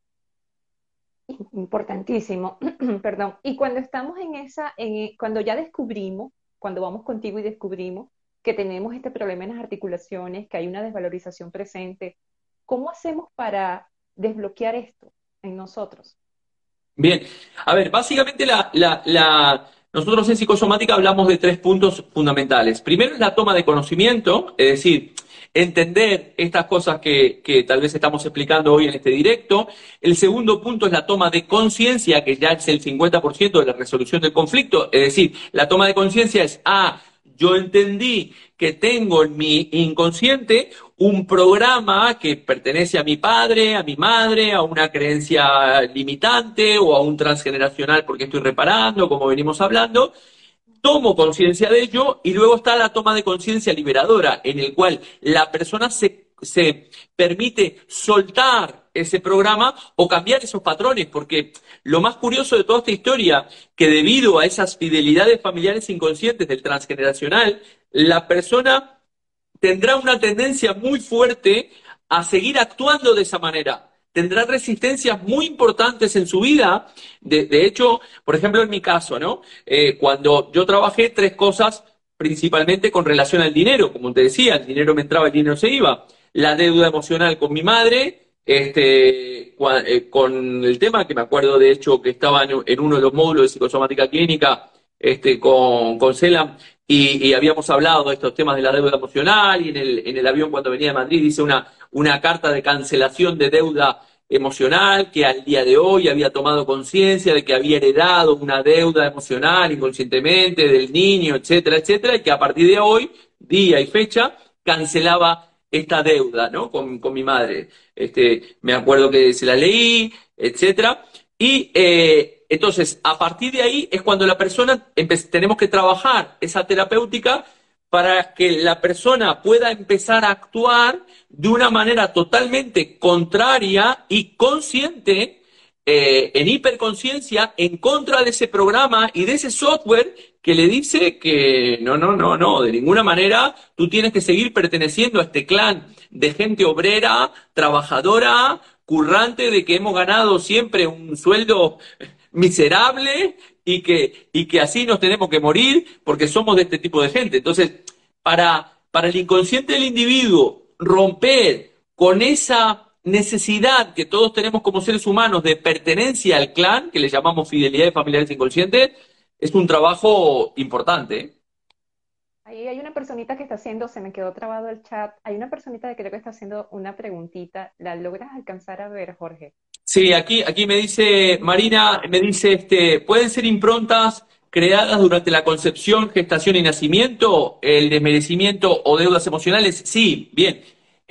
Importantísimo, 1.53 2.59
perdón. 3.01 3.35
Y 3.43 3.55
cuando 3.55 3.79
estamos 3.79 4.17
en 4.19 4.35
esa, 4.35 4.73
en, 4.77 5.15
cuando 5.17 5.41
ya 5.41 5.55
descubrimos, 5.55 6.31
cuando 6.59 6.81
vamos 6.81 7.03
contigo 7.03 7.39
y 7.39 7.43
descubrimos 7.43 8.09
que 8.41 8.53
tenemos 8.53 8.93
este 8.93 9.11
problema 9.11 9.43
en 9.43 9.51
las 9.51 9.59
articulaciones, 9.59 10.47
que 10.49 10.57
hay 10.57 10.67
una 10.67 10.81
desvalorización 10.81 11.51
presente, 11.51 12.17
¿cómo 12.65 12.89
hacemos 12.89 13.29
para 13.35 13.89
desbloquear 14.15 14.75
esto 14.75 15.13
en 15.41 15.55
nosotros? 15.55 16.17
Bien, 16.95 17.21
a 17.65 17.73
ver, 17.73 17.89
básicamente 17.89 18.45
la, 18.45 19.67
nosotros 19.93 20.29
en 20.29 20.37
psicosomática 20.37 20.93
hablamos 20.93 21.27
de 21.27 21.37
tres 21.37 21.57
puntos 21.57 22.05
fundamentales. 22.13 22.81
Primero 22.81 23.13
es 23.13 23.19
la 23.19 23.35
toma 23.35 23.53
de 23.53 23.65
conocimiento, 23.65 24.55
es 24.57 24.69
decir, 24.69 25.13
entender 25.53 26.33
estas 26.37 26.65
cosas 26.65 26.99
que, 27.01 27.41
que, 27.43 27.63
tal 27.63 27.81
vez 27.81 27.93
estamos 27.93 28.23
explicando 28.25 28.73
hoy 28.73 28.87
en 28.87 28.93
este 28.93 29.09
directo. 29.09 29.67
El 29.99 30.15
segundo 30.15 30.61
punto 30.61 30.85
es 30.85 30.93
la 30.93 31.05
toma 31.05 31.29
de 31.29 31.45
conciencia, 31.45 32.23
que 32.23 32.37
ya 32.37 32.51
es 32.51 32.67
el 32.69 32.81
50% 32.81 33.59
de 33.59 33.65
la 33.65 33.73
resolución 33.73 34.21
del 34.21 34.31
conflicto. 34.31 34.89
Es 34.93 35.01
decir, 35.01 35.35
la 35.51 35.67
toma 35.67 35.87
de 35.87 35.93
conciencia 35.93 36.43
es, 36.43 36.61
ah, 36.63 37.01
yo 37.41 37.55
entendí 37.55 38.35
que 38.55 38.73
tengo 38.73 39.23
en 39.23 39.35
mi 39.35 39.67
inconsciente 39.71 40.69
un 40.97 41.25
programa 41.25 42.19
que 42.19 42.37
pertenece 42.37 42.99
a 42.99 43.03
mi 43.03 43.17
padre, 43.17 43.75
a 43.75 43.81
mi 43.81 43.95
madre, 43.95 44.53
a 44.53 44.61
una 44.61 44.91
creencia 44.91 45.81
limitante 45.81 46.77
o 46.77 46.95
a 46.95 47.01
un 47.01 47.17
transgeneracional 47.17 48.05
porque 48.05 48.25
estoy 48.25 48.41
reparando, 48.41 49.09
como 49.09 49.25
venimos 49.25 49.59
hablando. 49.59 50.13
Tomo 50.81 51.15
conciencia 51.15 51.67
de 51.67 51.81
ello 51.81 52.21
y 52.23 52.31
luego 52.31 52.57
está 52.57 52.75
la 52.75 52.89
toma 52.89 53.15
de 53.15 53.23
conciencia 53.23 53.73
liberadora, 53.73 54.41
en 54.43 54.59
el 54.59 54.75
cual 54.75 54.99
la 55.21 55.51
persona 55.51 55.89
se, 55.89 56.33
se 56.43 56.91
permite 57.15 57.81
soltar 57.87 58.80
ese 58.93 59.19
programa 59.19 59.75
o 59.95 60.07
cambiar 60.07 60.43
esos 60.43 60.61
patrones, 60.61 61.07
porque 61.07 61.53
lo 61.83 62.01
más 62.01 62.17
curioso 62.17 62.57
de 62.57 62.63
toda 62.63 62.79
esta 62.79 62.91
historia, 62.91 63.47
que 63.75 63.87
debido 63.87 64.39
a 64.39 64.45
esas 64.45 64.77
fidelidades 64.77 65.41
familiares 65.41 65.89
inconscientes 65.89 66.47
del 66.47 66.61
transgeneracional, 66.61 67.61
la 67.91 68.27
persona 68.27 68.99
tendrá 69.59 69.95
una 69.95 70.19
tendencia 70.19 70.73
muy 70.73 70.99
fuerte 70.99 71.71
a 72.09 72.23
seguir 72.23 72.59
actuando 72.59 73.13
de 73.13 73.21
esa 73.21 73.39
manera. 73.39 73.89
Tendrá 74.11 74.43
resistencias 74.43 75.23
muy 75.23 75.45
importantes 75.45 76.15
en 76.17 76.27
su 76.27 76.41
vida. 76.41 76.93
De, 77.21 77.65
hecho, 77.65 78.01
por 78.25 78.35
ejemplo, 78.35 78.61
en 78.61 78.69
mi 78.69 78.81
caso, 78.81 79.17
¿no? 79.17 79.41
Eh, 79.65 79.97
cuando 79.97 80.51
yo 80.51 80.65
trabajé 80.65 81.09
tres 81.09 81.35
cosas 81.35 81.85
principalmente 82.17 82.91
con 82.91 83.05
relación 83.05 83.41
al 83.41 83.53
dinero, 83.53 83.93
como 83.93 84.13
te 84.13 84.23
decía, 84.23 84.55
el 84.55 84.65
dinero 84.67 84.93
me 84.93 85.03
entraba, 85.03 85.27
el 85.27 85.31
dinero 85.31 85.55
se 85.55 85.69
iba. 85.69 86.05
La 86.33 86.55
deuda 86.55 86.87
emocional 86.87 87.37
con 87.37 87.53
mi 87.53 87.63
madre, 87.63 88.30
este, 88.45 89.55
eh, 89.87 90.09
con 90.09 90.65
el 90.65 90.79
tema 90.79 91.07
que 91.07 91.15
me 91.15 91.21
acuerdo 91.21 91.59
de 91.59 91.71
hecho 91.71 92.01
que 92.01 92.11
estaba 92.11 92.43
en, 92.43 92.79
uno 92.79 92.95
de 92.95 93.01
los 93.01 93.13
módulos 93.13 93.43
de 93.43 93.49
psicosomática 93.49 94.09
clínica 94.09 94.71
este, 94.99 95.39
con, 95.39 95.97
con 95.99 96.15
CELAM 96.15 96.57
y, 96.87 97.33
habíamos 97.33 97.69
hablado 97.69 98.03
de 98.05 98.15
estos 98.15 98.33
temas 98.33 98.55
de 98.57 98.63
la 98.63 98.71
deuda 98.71 98.97
emocional 98.97 99.65
y 99.65 99.69
en 99.69 99.77
el, 99.77 99.99
en 100.05 100.17
el 100.17 100.27
avión 100.27 100.51
cuando 100.51 100.71
venía 100.71 100.87
de 100.89 100.93
Madrid 100.93 101.23
hice 101.23 101.41
una, 101.41 101.71
una 101.91 102.19
carta 102.19 102.51
de 102.51 102.61
cancelación 102.61 103.37
de 103.37 103.49
deuda 103.49 104.01
emocional 104.27 105.11
que 105.11 105.25
al 105.25 105.43
día 105.43 105.63
de 105.63 105.77
hoy 105.77 106.07
había 106.07 106.31
tomado 106.31 106.65
conciencia 106.65 107.33
de 107.33 107.43
que 107.43 107.53
había 107.53 107.77
heredado 107.77 108.35
una 108.35 108.63
deuda 108.63 109.05
emocional 109.05 109.71
inconscientemente 109.71 110.67
del 110.67 110.91
niño, 110.91 111.35
etcétera, 111.35 111.77
etcétera, 111.77 112.15
y 112.15 112.21
que 112.21 112.31
a 112.31 112.39
partir 112.39 112.67
de 112.67 112.79
hoy, 112.79 113.11
día 113.39 113.79
y 113.79 113.87
fecha, 113.87 114.35
cancelaba 114.63 115.50
esta 115.71 116.03
deuda, 116.03 116.49
¿no? 116.49 116.69
Con, 116.69 116.99
mi 117.13 117.23
madre. 117.23 117.69
Este, 117.95 118.57
me 118.61 118.73
acuerdo 118.73 119.09
que 119.09 119.33
se 119.33 119.45
la 119.45 119.55
leí, 119.55 120.13
etcétera. 120.37 121.05
Y 121.37 121.71
eh, 121.73 122.45
entonces, 122.49 122.99
a 123.03 123.17
partir 123.17 123.53
de 123.53 123.61
ahí 123.61 123.89
es 123.91 124.01
cuando 124.01 124.27
la 124.27 124.37
persona 124.37 124.91
tenemos 125.31 125.57
que 125.57 125.69
trabajar 125.69 126.37
esa 126.41 126.67
terapéutica 126.67 127.45
para 127.89 128.33
que 128.33 128.51
la 128.51 128.79
persona 128.79 129.41
pueda 129.41 129.71
empezar 129.71 130.23
a 130.23 130.31
actuar 130.31 131.05
de 131.29 131.49
una 131.49 131.69
manera 131.69 132.13
totalmente 132.13 132.97
contraria 132.99 134.05
y 134.07 134.35
consciente, 134.35 135.40
eh, 135.93 136.31
en 136.35 136.47
hiperconciencia, 136.47 137.53
en 137.57 137.75
contra 137.75 138.23
de 138.23 138.29
ese 138.29 138.47
programa 138.47 139.09
y 139.13 139.25
de 139.25 139.33
ese 139.33 139.51
software 139.51 140.15
que 140.41 140.55
le 140.55 140.67
dice 140.67 141.19
que 141.19 141.79
no, 141.81 141.97
no, 141.97 142.15
no, 142.15 142.37
no, 142.37 142.61
de 142.61 142.71
ninguna 142.71 143.03
manera 143.03 143.53
tú 143.75 143.89
tienes 143.89 144.13
que 144.13 144.21
seguir 144.21 144.53
perteneciendo 144.53 145.19
a 145.19 145.23
este 145.23 145.45
clan 145.45 145.93
de 146.09 146.33
gente 146.33 146.63
obrera, 146.63 147.33
trabajadora, 147.53 148.61
currante, 148.85 149.51
de 149.51 149.65
que 149.65 149.75
hemos 149.75 149.93
ganado 149.93 150.39
siempre 150.39 150.87
un 150.87 151.17
sueldo 151.17 151.79
miserable 152.31 153.35
y 153.65 153.81
que, 153.81 154.29
y 154.31 154.45
que 154.45 154.61
así 154.61 154.85
nos 154.85 155.01
tenemos 155.01 155.27
que 155.27 155.41
morir 155.41 155.99
porque 156.05 156.29
somos 156.29 156.55
de 156.55 156.61
este 156.61 156.79
tipo 156.79 157.01
de 157.01 157.09
gente. 157.09 157.37
Entonces, 157.37 157.81
para, 158.23 158.79
para 158.91 159.09
el 159.09 159.15
inconsciente 159.17 159.73
del 159.73 159.83
individuo 159.83 160.67
romper 160.79 161.73
con 161.95 162.21
esa 162.21 162.90
necesidad 163.03 163.93
que 163.93 164.05
todos 164.05 164.33
tenemos 164.33 164.61
como 164.61 164.81
seres 164.81 165.07
humanos 165.07 165.43
de 165.43 165.55
pertenencia 165.55 166.37
al 166.37 166.53
clan, 166.53 166.91
que 166.91 166.99
le 166.99 167.09
llamamos 167.09 167.49
fidelidad 167.49 167.85
de 167.85 167.91
familiares 167.91 168.31
inconscientes, 168.31 168.91
es 169.39 169.53
un 169.55 169.67
trabajo 169.67 170.53
importante. 170.55 171.19
¿eh? 171.19 171.33
Ahí 172.43 172.67
hay 172.67 172.79
una 172.79 172.93
personita 172.93 173.37
que 173.37 173.43
está 173.43 173.55
haciendo, 173.55 173.87
se 173.87 174.01
me 174.01 174.11
quedó 174.11 174.33
trabado 174.33 174.69
el 174.69 174.83
chat, 174.83 175.15
hay 175.23 175.35
una 175.35 175.49
personita 175.49 175.89
que 175.89 175.95
creo 175.95 176.11
que 176.11 176.17
está 176.17 176.31
haciendo 176.31 176.67
una 176.71 176.95
preguntita, 176.95 177.73
¿la 177.77 177.95
logras 177.95 178.29
alcanzar 178.35 178.81
a 178.81 178.89
ver, 178.89 179.15
Jorge? 179.15 179.53
Sí, 179.83 180.13
aquí, 180.13 180.43
aquí 180.43 180.67
me 180.67 180.75
dice 180.75 181.39
Marina, 181.41 182.01
me 182.09 182.19
dice, 182.19 182.53
este, 182.53 183.01
¿pueden 183.01 183.29
ser 183.29 183.45
improntas 183.45 184.25
creadas 184.49 184.99
durante 184.99 185.31
la 185.31 185.43
concepción, 185.43 186.09
gestación 186.09 186.55
y 186.55 186.61
nacimiento, 186.61 187.57
el 187.61 187.89
desmerecimiento 187.89 188.81
o 188.83 188.97
deudas 188.97 189.25
emocionales? 189.25 189.81
Sí, 189.85 190.29
bien. 190.33 190.61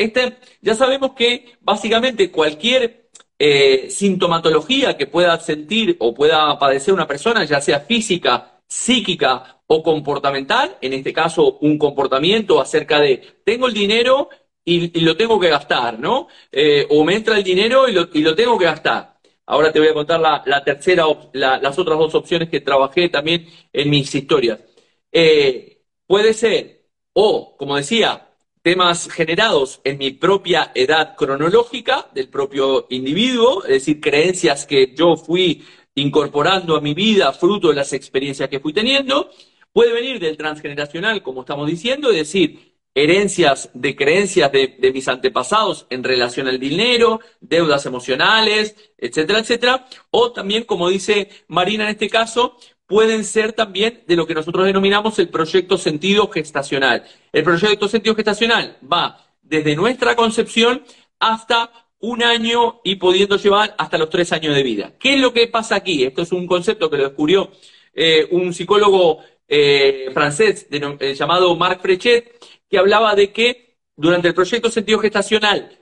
Este, 0.01 0.39
ya 0.63 0.75
sabemos 0.75 1.13
que 1.13 1.59
básicamente 1.61 2.31
cualquier 2.31 3.11
eh, 3.39 3.91
sintomatología 3.91 4.97
que 4.97 5.07
pueda 5.07 5.39
sentir 5.41 5.97
o 5.99 6.15
pueda 6.15 6.59
padecer 6.59 6.95
una 6.95 7.07
persona, 7.07 7.45
ya 7.45 7.61
sea 7.61 7.81
física, 7.81 8.63
psíquica 8.67 9.61
o 9.67 9.83
comportamental, 9.83 10.79
en 10.81 10.95
este 10.95 11.13
caso 11.13 11.59
un 11.61 11.77
comportamiento 11.77 12.63
acerca 12.63 12.99
de 12.99 13.43
tengo 13.45 13.67
el 13.67 13.75
dinero 13.75 14.31
y, 14.65 14.99
lo 15.01 15.15
tengo 15.19 15.39
que 15.39 15.51
gastar, 15.51 15.99
¿no? 15.99 16.29
Eh, 16.51 16.87
o 16.89 17.05
me 17.05 17.17
entra 17.17 17.37
el 17.37 17.45
dinero 17.45 17.87
y 17.87 17.93
lo, 17.93 18.35
tengo 18.35 18.59
que 18.59 18.65
gastar. 18.65 19.19
Ahora 19.45 19.71
te 19.71 19.81
voy 19.81 19.89
a 19.89 19.95
contar 19.95 20.19
la, 20.19 20.65
tercera, 20.65 21.05
las 21.35 21.79
otras 21.79 21.99
dos 21.99 22.15
opciones 22.15 22.49
que 22.49 22.61
trabajé 22.61 23.11
también 23.11 23.47
en 23.71 23.91
mis 23.91 24.15
historias. 24.15 24.61
Eh, 25.13 25.83
puede 26.07 26.33
ser, 26.33 26.87
o, 27.13 27.55
como 27.59 27.77
decía, 27.77 28.30
temas 28.63 29.09
generados 29.11 29.81
en 29.85 29.99
mi 29.99 30.11
propia 30.11 30.71
edad 30.75 31.17
cronológica 31.17 32.09
del 32.15 32.29
propio 32.29 32.87
individuo, 32.91 33.65
es 33.65 33.71
decir, 33.71 34.01
creencias 34.01 34.67
que 34.67 34.95
yo 34.95 35.17
fui 35.17 35.65
incorporando 35.95 36.77
a 36.77 36.81
mi 36.81 36.95
vida 36.95 37.33
fruto 37.33 37.69
de 37.69 37.75
las 37.75 37.93
experiencias 37.93 38.49
que 38.49 38.61
fui 38.61 38.73
teniendo. 38.73 39.31
Puede 39.73 39.93
venir 39.93 40.19
del 40.21 40.37
transgeneracional, 40.37 41.23
como 41.23 41.41
estamos 41.41 41.69
diciendo, 41.69 42.11
es 42.11 42.17
decir, 42.17 42.71
herencias 42.95 43.71
de 43.73 43.95
creencias 43.95 44.51
de, 44.51 44.77
de, 44.79 44.93
mis 44.93 45.07
antepasados 45.09 45.87
en 45.91 46.03
relación 46.03 46.49
al 46.49 46.59
dinero, 46.59 47.21
deudas 47.41 47.87
emocionales, 47.87 48.75
etcétera, 48.99 49.39
etcétera. 49.39 49.87
O 50.11 50.33
también, 50.33 50.65
como 50.65 50.89
dice 50.89 51.29
Marina 51.47 51.85
en 51.85 51.91
este 51.91 52.11
caso, 52.11 52.57
pueden 52.91 53.25
ser 53.25 53.53
también 53.53 54.03
de 54.09 54.17
lo 54.17 54.27
que 54.27 54.35
nosotros 54.35 54.67
denominamos 54.67 55.17
el 55.21 55.29
proyecto 55.29 55.79
sentido 55.79 56.29
gestacional. 56.29 57.05
El 57.33 57.45
proyecto 57.45 57.87
sentido 57.87 58.17
gestacional 58.17 58.79
va 58.93 59.25
desde 59.43 59.77
nuestra 59.77 60.17
concepción 60.17 60.83
hasta 61.21 61.71
un 62.01 62.25
año 62.25 62.81
y 62.83 62.97
pudiendo 62.97 63.37
llevar 63.37 63.77
hasta 63.79 63.97
los 63.97 64.11
tres 64.11 64.33
años 64.33 64.57
de 64.57 64.65
vida. 64.65 64.93
¿Qué 64.99 65.15
es 65.15 65.21
lo 65.21 65.33
que 65.33 65.47
pasa 65.47 65.77
aquí? 65.77 66.03
Esto 66.03 66.23
es 66.23 66.33
un 66.33 66.49
concepto 66.49 66.91
que 66.91 66.97
lo 66.97 67.05
descubrió 67.05 67.53
eh, 67.95 68.27
un 68.33 68.53
psicólogo 68.53 69.21
eh, 69.47 70.11
francés 70.13 70.67
eh, 70.69 71.15
llamado 71.15 71.55
Marc 71.55 71.81
Frechet, 71.81 72.45
que 72.69 72.77
hablaba 72.77 73.15
de 73.15 73.31
que 73.31 73.77
durante 73.95 74.27
el 74.27 74.35
proyecto 74.35 74.69
sentido 74.69 74.99
gestacional, 74.99 75.79